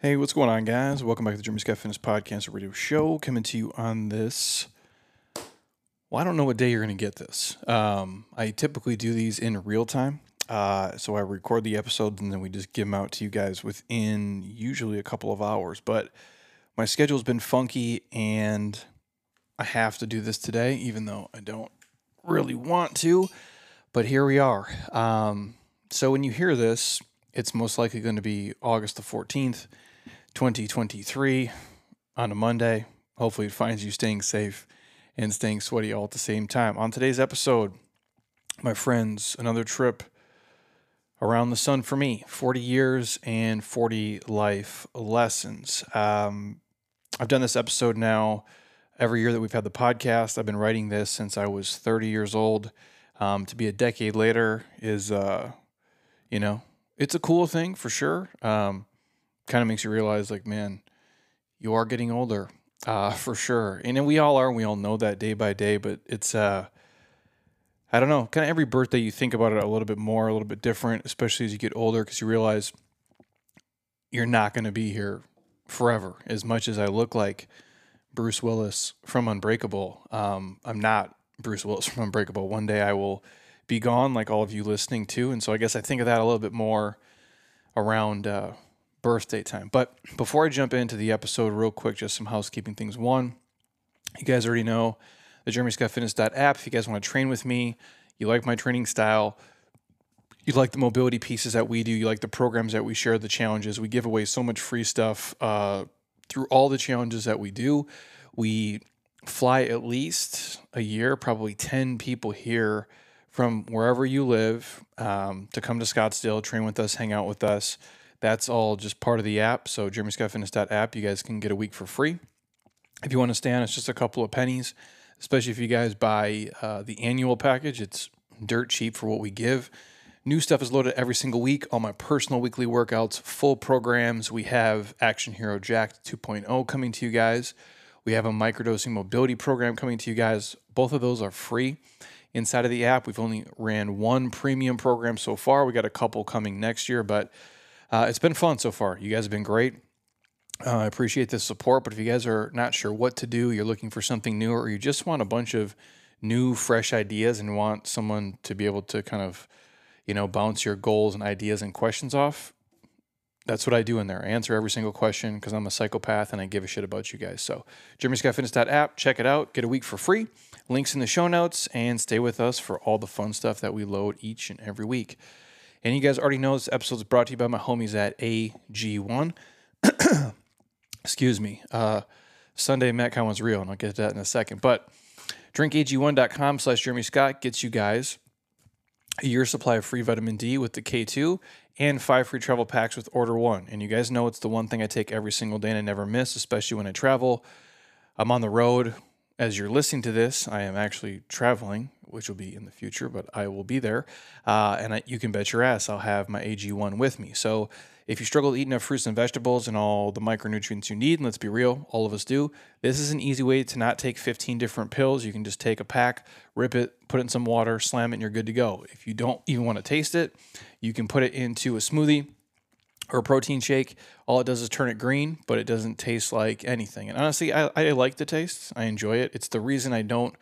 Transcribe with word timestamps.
Hey, 0.00 0.16
what's 0.16 0.32
going 0.32 0.48
on, 0.48 0.64
guys? 0.64 1.02
Welcome 1.02 1.24
back 1.24 1.34
to 1.34 1.38
the 1.38 1.42
Jeremy 1.42 1.58
Scott 1.58 1.78
Fitness 1.78 1.98
Podcast 1.98 2.54
Radio 2.54 2.70
Show. 2.70 3.18
Coming 3.18 3.42
to 3.42 3.58
you 3.58 3.72
on 3.76 4.10
this. 4.10 4.68
Well, 6.08 6.20
I 6.20 6.22
don't 6.22 6.36
know 6.36 6.44
what 6.44 6.56
day 6.56 6.70
you're 6.70 6.84
going 6.84 6.96
to 6.96 7.04
get 7.04 7.16
this. 7.16 7.56
Um, 7.66 8.24
I 8.36 8.52
typically 8.52 8.94
do 8.94 9.12
these 9.12 9.40
in 9.40 9.60
real 9.64 9.84
time. 9.84 10.20
Uh, 10.48 10.96
so 10.98 11.16
I 11.16 11.20
record 11.20 11.64
the 11.64 11.76
episodes 11.76 12.22
and 12.22 12.32
then 12.32 12.38
we 12.38 12.48
just 12.48 12.72
give 12.72 12.86
them 12.86 12.94
out 12.94 13.10
to 13.10 13.24
you 13.24 13.28
guys 13.28 13.64
within 13.64 14.44
usually 14.44 15.00
a 15.00 15.02
couple 15.02 15.32
of 15.32 15.42
hours. 15.42 15.80
But 15.80 16.10
my 16.76 16.84
schedule's 16.84 17.24
been 17.24 17.40
funky 17.40 18.02
and 18.12 18.78
I 19.58 19.64
have 19.64 19.98
to 19.98 20.06
do 20.06 20.20
this 20.20 20.38
today, 20.38 20.76
even 20.76 21.06
though 21.06 21.28
I 21.34 21.40
don't 21.40 21.72
really 22.22 22.54
want 22.54 22.94
to. 22.98 23.26
But 23.92 24.04
here 24.04 24.24
we 24.24 24.38
are. 24.38 24.68
Um, 24.92 25.54
so 25.90 26.12
when 26.12 26.22
you 26.22 26.30
hear 26.30 26.54
this, 26.54 27.02
it's 27.32 27.52
most 27.52 27.78
likely 27.78 27.98
going 27.98 28.14
to 28.14 28.22
be 28.22 28.52
August 28.62 28.94
the 28.94 29.02
14th. 29.02 29.66
2023 30.34 31.50
on 32.16 32.32
a 32.32 32.34
Monday. 32.34 32.86
Hopefully, 33.16 33.48
it 33.48 33.52
finds 33.52 33.84
you 33.84 33.90
staying 33.90 34.22
safe 34.22 34.66
and 35.16 35.32
staying 35.32 35.60
sweaty 35.60 35.92
all 35.92 36.04
at 36.04 36.12
the 36.12 36.18
same 36.18 36.46
time. 36.46 36.78
On 36.78 36.90
today's 36.90 37.18
episode, 37.18 37.72
my 38.62 38.74
friends, 38.74 39.36
another 39.38 39.64
trip 39.64 40.02
around 41.20 41.50
the 41.50 41.56
sun 41.56 41.82
for 41.82 41.96
me 41.96 42.24
40 42.26 42.60
years 42.60 43.18
and 43.24 43.64
40 43.64 44.20
life 44.28 44.86
lessons. 44.94 45.84
Um, 45.94 46.60
I've 47.18 47.28
done 47.28 47.40
this 47.40 47.56
episode 47.56 47.96
now 47.96 48.44
every 48.98 49.20
year 49.20 49.32
that 49.32 49.40
we've 49.40 49.52
had 49.52 49.64
the 49.64 49.70
podcast. 49.70 50.38
I've 50.38 50.46
been 50.46 50.56
writing 50.56 50.88
this 50.88 51.10
since 51.10 51.36
I 51.36 51.46
was 51.46 51.76
30 51.76 52.08
years 52.08 52.34
old. 52.34 52.70
Um, 53.20 53.46
to 53.46 53.56
be 53.56 53.66
a 53.66 53.72
decade 53.72 54.14
later 54.14 54.64
is, 54.80 55.10
uh, 55.10 55.50
you 56.30 56.38
know, 56.38 56.62
it's 56.96 57.16
a 57.16 57.18
cool 57.18 57.48
thing 57.48 57.74
for 57.74 57.90
sure. 57.90 58.30
Um, 58.42 58.86
kind 59.48 59.62
of 59.62 59.68
makes 59.68 59.84
you 59.84 59.90
realize 59.90 60.30
like 60.30 60.46
man 60.46 60.80
you 61.58 61.74
are 61.74 61.84
getting 61.84 62.10
older 62.10 62.48
uh, 62.86 63.10
for 63.10 63.34
sure. 63.34 63.80
And 63.84 64.06
we 64.06 64.18
all 64.18 64.36
are 64.36 64.52
we 64.52 64.64
all 64.64 64.76
know 64.76 64.96
that 64.96 65.18
day 65.18 65.34
by 65.34 65.52
day 65.52 65.76
but 65.76 66.00
it's 66.06 66.34
uh 66.34 66.66
i 67.92 68.00
don't 68.00 68.08
know 68.08 68.28
kind 68.30 68.44
of 68.44 68.50
every 68.50 68.64
birthday 68.64 68.98
you 68.98 69.10
think 69.10 69.34
about 69.34 69.52
it 69.52 69.62
a 69.62 69.66
little 69.66 69.86
bit 69.86 69.98
more 69.98 70.28
a 70.28 70.32
little 70.32 70.46
bit 70.46 70.62
different 70.62 71.04
especially 71.04 71.46
as 71.46 71.52
you 71.52 71.58
get 71.58 71.72
older 71.74 72.04
because 72.04 72.20
you 72.20 72.26
realize 72.26 72.72
you're 74.10 74.26
not 74.26 74.54
going 74.54 74.64
to 74.64 74.72
be 74.72 74.90
here 74.90 75.22
forever. 75.66 76.14
As 76.26 76.44
much 76.44 76.68
as 76.68 76.78
i 76.78 76.86
look 76.86 77.14
like 77.14 77.48
bruce 78.14 78.42
willis 78.42 78.94
from 79.04 79.28
unbreakable 79.28 80.06
um, 80.10 80.58
i'm 80.64 80.80
not 80.80 81.14
bruce 81.40 81.64
willis 81.64 81.86
from 81.88 82.04
unbreakable. 82.04 82.48
One 82.48 82.66
day 82.66 82.80
i 82.80 82.92
will 82.92 83.24
be 83.66 83.80
gone 83.80 84.14
like 84.14 84.30
all 84.30 84.42
of 84.42 84.52
you 84.52 84.64
listening 84.64 85.04
to 85.06 85.30
and 85.30 85.42
so 85.42 85.52
i 85.52 85.56
guess 85.56 85.74
i 85.74 85.80
think 85.80 86.00
of 86.00 86.06
that 86.06 86.20
a 86.20 86.24
little 86.24 86.38
bit 86.38 86.52
more 86.52 86.98
around 87.76 88.26
uh, 88.26 88.52
birthday 89.02 89.42
time. 89.42 89.68
But 89.72 89.98
before 90.16 90.46
I 90.46 90.48
jump 90.48 90.74
into 90.74 90.96
the 90.96 91.12
episode, 91.12 91.48
real 91.50 91.70
quick, 91.70 91.96
just 91.96 92.16
some 92.16 92.26
housekeeping 92.26 92.74
things. 92.74 92.98
One, 92.98 93.36
you 94.18 94.24
guys 94.24 94.46
already 94.46 94.62
know 94.62 94.96
the 95.44 95.50
JeremyScottFitness.app. 95.50 96.56
If 96.56 96.66
you 96.66 96.72
guys 96.72 96.88
want 96.88 97.02
to 97.02 97.08
train 97.08 97.28
with 97.28 97.44
me, 97.44 97.76
you 98.18 98.26
like 98.26 98.44
my 98.44 98.54
training 98.54 98.86
style, 98.86 99.38
you 100.44 100.52
like 100.52 100.72
the 100.72 100.78
mobility 100.78 101.18
pieces 101.18 101.52
that 101.52 101.68
we 101.68 101.82
do, 101.82 101.92
you 101.92 102.06
like 102.06 102.20
the 102.20 102.28
programs 102.28 102.72
that 102.72 102.84
we 102.84 102.94
share, 102.94 103.18
the 103.18 103.28
challenges. 103.28 103.78
We 103.78 103.88
give 103.88 104.06
away 104.06 104.24
so 104.24 104.42
much 104.42 104.60
free 104.60 104.84
stuff 104.84 105.34
uh, 105.40 105.84
through 106.28 106.46
all 106.46 106.68
the 106.68 106.78
challenges 106.78 107.24
that 107.24 107.38
we 107.38 107.50
do. 107.50 107.86
We 108.34 108.80
fly 109.24 109.62
at 109.64 109.84
least 109.84 110.60
a 110.72 110.80
year, 110.80 111.16
probably 111.16 111.54
10 111.54 111.98
people 111.98 112.30
here 112.30 112.88
from 113.30 113.66
wherever 113.66 114.04
you 114.04 114.26
live 114.26 114.84
um, 114.96 115.48
to 115.52 115.60
come 115.60 115.78
to 115.78 115.84
Scottsdale, 115.84 116.42
train 116.42 116.64
with 116.64 116.80
us, 116.80 116.96
hang 116.96 117.12
out 117.12 117.26
with 117.26 117.44
us. 117.44 117.78
That's 118.20 118.48
all 118.48 118.76
just 118.76 119.00
part 119.00 119.18
of 119.18 119.24
the 119.24 119.40
app. 119.40 119.68
So 119.68 119.88
jeremyscottfitness.app, 119.88 120.96
you 120.96 121.02
guys 121.02 121.22
can 121.22 121.40
get 121.40 121.52
a 121.52 121.56
week 121.56 121.72
for 121.72 121.86
free. 121.86 122.18
If 123.04 123.12
you 123.12 123.18
want 123.18 123.30
to 123.30 123.34
stay 123.34 123.52
on, 123.52 123.62
it's 123.62 123.74
just 123.74 123.88
a 123.88 123.94
couple 123.94 124.24
of 124.24 124.30
pennies, 124.30 124.74
especially 125.20 125.52
if 125.52 125.58
you 125.58 125.68
guys 125.68 125.94
buy 125.94 126.50
uh, 126.60 126.82
the 126.82 127.00
annual 127.00 127.36
package. 127.36 127.80
It's 127.80 128.10
dirt 128.44 128.70
cheap 128.70 128.96
for 128.96 129.06
what 129.06 129.20
we 129.20 129.30
give. 129.30 129.70
New 130.24 130.40
stuff 130.40 130.60
is 130.60 130.72
loaded 130.72 130.94
every 130.94 131.14
single 131.14 131.40
week. 131.40 131.64
All 131.70 131.80
my 131.80 131.92
personal 131.92 132.40
weekly 132.40 132.66
workouts, 132.66 133.20
full 133.20 133.56
programs. 133.56 134.32
We 134.32 134.42
have 134.42 134.94
Action 135.00 135.32
Hero 135.34 135.58
Jacked 135.58 136.04
2.0 136.04 136.66
coming 136.66 136.92
to 136.92 137.06
you 137.06 137.12
guys. 137.12 137.54
We 138.04 138.12
have 138.12 138.26
a 138.26 138.30
microdosing 138.30 138.90
mobility 138.90 139.36
program 139.36 139.76
coming 139.76 139.96
to 139.98 140.10
you 140.10 140.16
guys. 140.16 140.56
Both 140.74 140.92
of 140.92 141.00
those 141.00 141.22
are 141.22 141.30
free 141.30 141.76
inside 142.34 142.64
of 142.64 142.70
the 142.70 142.84
app. 142.84 143.06
We've 143.06 143.18
only 143.18 143.44
ran 143.56 143.98
one 143.98 144.30
premium 144.30 144.76
program 144.76 145.16
so 145.16 145.36
far. 145.36 145.64
We 145.64 145.72
got 145.72 145.84
a 145.84 145.90
couple 145.90 146.24
coming 146.24 146.58
next 146.60 146.88
year, 146.88 147.02
but 147.02 147.32
uh, 147.90 148.06
it's 148.08 148.18
been 148.18 148.34
fun 148.34 148.58
so 148.58 148.70
far. 148.70 148.98
You 149.00 149.10
guys 149.10 149.24
have 149.24 149.30
been 149.30 149.42
great. 149.42 149.74
Uh, 150.66 150.78
I 150.78 150.86
appreciate 150.86 151.28
the 151.28 151.38
support, 151.38 151.84
but 151.84 151.92
if 151.92 151.98
you 151.98 152.04
guys 152.04 152.26
are 152.26 152.50
not 152.52 152.74
sure 152.74 152.92
what 152.92 153.16
to 153.16 153.26
do, 153.26 153.50
you're 153.50 153.64
looking 153.64 153.90
for 153.90 154.02
something 154.02 154.38
new, 154.38 154.52
or 154.52 154.68
you 154.68 154.78
just 154.78 155.06
want 155.06 155.22
a 155.22 155.24
bunch 155.24 155.54
of 155.54 155.76
new, 156.20 156.54
fresh 156.54 156.92
ideas 156.92 157.38
and 157.38 157.56
want 157.56 157.86
someone 157.86 158.38
to 158.42 158.54
be 158.54 158.66
able 158.66 158.82
to 158.82 159.02
kind 159.02 159.22
of, 159.22 159.46
you 160.04 160.14
know, 160.14 160.26
bounce 160.26 160.64
your 160.64 160.74
goals 160.74 161.14
and 161.14 161.22
ideas 161.22 161.62
and 161.62 161.72
questions 161.72 162.14
off, 162.14 162.52
that's 163.48 163.66
what 163.66 163.72
I 163.72 163.82
do 163.82 163.98
in 163.98 164.08
there. 164.08 164.22
I 164.22 164.28
answer 164.28 164.54
every 164.54 164.70
single 164.70 164.92
question 164.92 165.36
because 165.36 165.54
I'm 165.54 165.66
a 165.66 165.70
psychopath 165.70 166.32
and 166.32 166.42
I 166.42 166.46
give 166.46 166.64
a 166.64 166.66
shit 166.66 166.84
about 166.84 167.12
you 167.12 167.18
guys. 167.18 167.40
So, 167.40 167.64
JeremyScottFitness.app, 167.98 168.96
check 168.96 169.18
it 169.18 169.24
out. 169.24 169.54
Get 169.54 169.64
a 169.64 169.68
week 169.68 169.84
for 169.84 169.96
free. 169.96 170.26
Links 170.68 170.92
in 170.92 171.00
the 171.00 171.06
show 171.06 171.28
notes 171.28 171.66
and 171.68 171.98
stay 171.98 172.18
with 172.18 172.40
us 172.40 172.58
for 172.58 172.78
all 172.80 172.98
the 172.98 173.06
fun 173.06 173.32
stuff 173.32 173.58
that 173.60 173.72
we 173.72 173.86
load 173.86 174.16
each 174.20 174.50
and 174.50 174.60
every 174.60 174.84
week. 174.84 175.18
And 175.84 175.94
you 175.94 176.00
guys 176.00 176.18
already 176.18 176.38
know 176.38 176.54
this 176.54 176.68
episode 176.72 176.96
is 176.96 177.04
brought 177.04 177.28
to 177.28 177.32
you 177.32 177.36
by 177.36 177.46
my 177.46 177.58
homies 177.58 177.94
at 177.94 178.18
AG1. 178.18 179.32
Excuse 181.04 181.40
me. 181.40 181.62
Uh, 181.70 182.02
Sunday 182.54 182.90
Metcon 182.90 183.26
was 183.26 183.40
real, 183.40 183.60
and 183.60 183.70
I'll 183.70 183.76
get 183.76 183.94
to 183.96 184.02
that 184.02 184.12
in 184.12 184.18
a 184.18 184.24
second. 184.24 184.60
But 184.60 184.88
drinkag1.com 185.54 186.58
slash 186.58 186.82
Jeremy 186.82 187.02
Scott 187.02 187.40
gets 187.40 187.62
you 187.62 187.70
guys 187.70 188.18
a 189.22 189.26
year 189.26 189.44
supply 189.44 189.76
of 189.76 189.84
free 189.84 190.02
vitamin 190.02 190.36
D 190.36 190.58
with 190.58 190.72
the 190.72 190.82
K2 190.82 191.38
and 191.78 192.02
five 192.02 192.28
free 192.28 192.40
travel 192.40 192.66
packs 192.66 192.96
with 192.96 193.08
order 193.12 193.38
one. 193.38 193.66
And 193.70 193.80
you 193.80 193.88
guys 193.88 194.10
know 194.10 194.26
it's 194.26 194.40
the 194.40 194.48
one 194.48 194.68
thing 194.68 194.82
I 194.82 194.86
take 194.86 195.12
every 195.12 195.32
single 195.32 195.58
day 195.58 195.70
and 195.70 195.78
I 195.78 195.82
never 195.82 196.06
miss, 196.06 196.36
especially 196.36 196.76
when 196.76 196.86
I 196.86 196.92
travel. 196.92 197.44
I'm 198.16 198.32
on 198.32 198.40
the 198.40 198.50
road 198.50 198.94
as 199.38 199.56
you're 199.56 199.70
listening 199.70 200.02
to 200.02 200.12
this, 200.12 200.48
I 200.48 200.62
am 200.62 200.76
actually 200.76 201.22
traveling, 201.28 201.90
which 202.00 202.28
will 202.28 202.36
be 202.36 202.54
in 202.54 202.64
the 202.64 202.72
future, 202.72 203.08
but 203.08 203.26
I 203.32 203.46
will 203.46 203.62
be 203.62 203.78
there. 203.78 204.04
Uh, 204.44 204.76
and 204.80 204.94
I, 204.94 205.02
you 205.06 205.18
can 205.18 205.30
bet 205.30 205.52
your 205.52 205.62
ass 205.62 205.88
I'll 205.88 205.98
have 205.98 206.28
my 206.28 206.42
AG1 206.42 206.98
with 206.98 207.20
me. 207.20 207.32
So 207.34 207.70
if 208.08 208.18
you 208.18 208.26
struggle 208.26 208.52
to 208.52 208.56
eat 208.56 208.66
enough 208.66 208.82
fruits 208.82 209.06
and 209.06 209.14
vegetables 209.14 209.68
and 209.68 209.76
all 209.76 210.10
the 210.10 210.20
micronutrients 210.20 210.90
you 210.90 210.96
need, 210.96 211.20
and 211.20 211.24
let's 211.24 211.38
be 211.38 211.48
real, 211.48 211.86
all 211.90 212.04
of 212.04 212.12
us 212.12 212.24
do, 212.24 212.50
this 212.80 212.98
is 212.98 213.12
an 213.12 213.20
easy 213.20 213.44
way 213.44 213.62
to 213.62 213.78
not 213.78 213.98
take 213.98 214.18
15 214.18 214.58
different 214.58 214.90
pills. 214.90 215.24
You 215.24 215.32
can 215.32 215.44
just 215.44 215.60
take 215.60 215.78
a 215.78 215.84
pack, 215.84 216.26
rip 216.56 216.74
it, 216.74 216.96
put 217.06 217.18
it 217.18 217.22
in 217.22 217.28
some 217.28 217.44
water, 217.44 217.78
slam 217.78 218.12
it, 218.12 218.16
and 218.16 218.22
you're 218.22 218.30
good 218.30 218.46
to 218.46 218.52
go. 218.52 218.84
If 218.90 219.06
you 219.06 219.14
don't 219.14 219.40
even 219.46 219.64
want 219.64 219.76
to 219.76 219.82
taste 219.82 220.16
it, 220.16 220.34
you 220.80 220.92
can 220.92 221.06
put 221.06 221.22
it 221.22 221.32
into 221.32 221.76
a 221.76 221.80
smoothie 221.80 222.26
or 223.10 223.20
a 223.20 223.22
protein 223.22 223.60
shake, 223.60 223.96
all 224.26 224.40
it 224.40 224.44
does 224.44 224.60
is 224.60 224.68
turn 224.68 224.88
it 224.88 224.98
green, 224.98 225.38
but 225.46 225.58
it 225.58 225.64
doesn't 225.64 225.98
taste 225.98 226.32
like 226.32 226.64
anything. 226.64 227.08
And 227.08 227.18
honestly, 227.18 227.52
I, 227.52 227.70
I 227.74 227.90
like 227.92 228.16
the 228.16 228.24
taste. 228.24 228.72
I 228.76 228.84
enjoy 228.84 229.16
it. 229.16 229.30
It's 229.34 229.48
the 229.48 229.60
reason 229.60 229.92
I 229.92 230.02
don't 230.02 230.34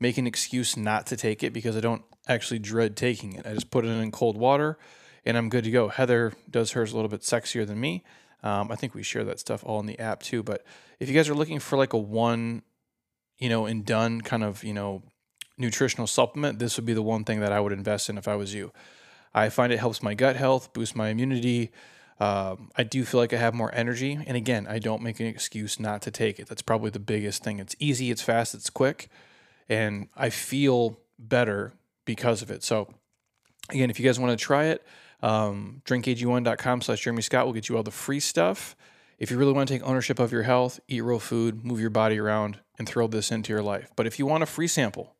make 0.00 0.18
an 0.18 0.26
excuse 0.26 0.76
not 0.76 1.06
to 1.06 1.16
take 1.16 1.42
it 1.42 1.52
because 1.52 1.76
I 1.76 1.80
don't 1.80 2.02
actually 2.26 2.58
dread 2.58 2.96
taking 2.96 3.34
it. 3.34 3.46
I 3.46 3.54
just 3.54 3.70
put 3.70 3.84
it 3.84 3.88
in 3.88 4.10
cold 4.10 4.36
water 4.36 4.78
and 5.24 5.36
I'm 5.36 5.48
good 5.48 5.64
to 5.64 5.70
go. 5.70 5.88
Heather 5.88 6.32
does 6.50 6.72
hers 6.72 6.92
a 6.92 6.96
little 6.96 7.08
bit 7.08 7.22
sexier 7.22 7.66
than 7.66 7.80
me. 7.80 8.04
Um, 8.42 8.70
I 8.70 8.76
think 8.76 8.94
we 8.94 9.02
share 9.02 9.24
that 9.24 9.40
stuff 9.40 9.64
all 9.64 9.80
in 9.80 9.86
the 9.86 9.98
app 9.98 10.22
too. 10.22 10.42
But 10.42 10.64
if 11.00 11.08
you 11.08 11.14
guys 11.14 11.28
are 11.28 11.34
looking 11.34 11.58
for 11.58 11.76
like 11.76 11.92
a 11.92 11.98
one, 11.98 12.62
you 13.38 13.48
know, 13.48 13.66
and 13.66 13.84
done 13.84 14.20
kind 14.20 14.42
of, 14.42 14.64
you 14.64 14.72
know, 14.72 15.02
nutritional 15.56 16.06
supplement, 16.06 16.58
this 16.58 16.76
would 16.76 16.86
be 16.86 16.94
the 16.94 17.02
one 17.02 17.24
thing 17.24 17.40
that 17.40 17.52
I 17.52 17.60
would 17.60 17.72
invest 17.72 18.08
in 18.08 18.18
if 18.18 18.28
I 18.28 18.36
was 18.36 18.54
you. 18.54 18.72
I 19.34 19.48
find 19.48 19.72
it 19.72 19.78
helps 19.78 20.02
my 20.02 20.14
gut 20.14 20.36
health, 20.36 20.72
boost 20.72 20.96
my 20.96 21.08
immunity, 21.08 21.70
um, 22.20 22.70
I 22.76 22.82
do 22.82 23.04
feel 23.04 23.20
like 23.20 23.32
I 23.32 23.36
have 23.36 23.54
more 23.54 23.72
energy. 23.74 24.18
And 24.26 24.36
again, 24.36 24.66
I 24.68 24.78
don't 24.78 25.02
make 25.02 25.20
an 25.20 25.26
excuse 25.26 25.78
not 25.78 26.02
to 26.02 26.10
take 26.10 26.38
it. 26.40 26.48
That's 26.48 26.62
probably 26.62 26.90
the 26.90 26.98
biggest 26.98 27.44
thing. 27.44 27.58
It's 27.60 27.76
easy, 27.78 28.10
it's 28.10 28.22
fast, 28.22 28.54
it's 28.54 28.70
quick, 28.70 29.08
and 29.68 30.08
I 30.16 30.30
feel 30.30 30.98
better 31.18 31.74
because 32.04 32.42
of 32.42 32.50
it. 32.50 32.64
So, 32.64 32.92
again, 33.70 33.90
if 33.90 34.00
you 34.00 34.06
guys 34.06 34.18
want 34.18 34.36
to 34.36 34.42
try 34.42 34.66
it, 34.66 34.84
um, 35.22 35.82
drinkag1.com 35.84 36.80
slash 36.82 37.00
Jeremy 37.00 37.22
Scott 37.22 37.46
will 37.46 37.52
get 37.52 37.68
you 37.68 37.76
all 37.76 37.82
the 37.82 37.90
free 37.90 38.20
stuff. 38.20 38.76
If 39.18 39.30
you 39.30 39.38
really 39.38 39.52
want 39.52 39.68
to 39.68 39.74
take 39.74 39.82
ownership 39.82 40.20
of 40.20 40.30
your 40.30 40.44
health, 40.44 40.78
eat 40.86 41.02
real 41.02 41.18
food, 41.18 41.64
move 41.64 41.80
your 41.80 41.90
body 41.90 42.18
around, 42.18 42.60
and 42.78 42.88
throw 42.88 43.08
this 43.08 43.32
into 43.32 43.52
your 43.52 43.62
life. 43.62 43.90
But 43.96 44.06
if 44.06 44.18
you 44.18 44.26
want 44.26 44.44
a 44.44 44.46
free 44.46 44.68
sample, 44.68 45.16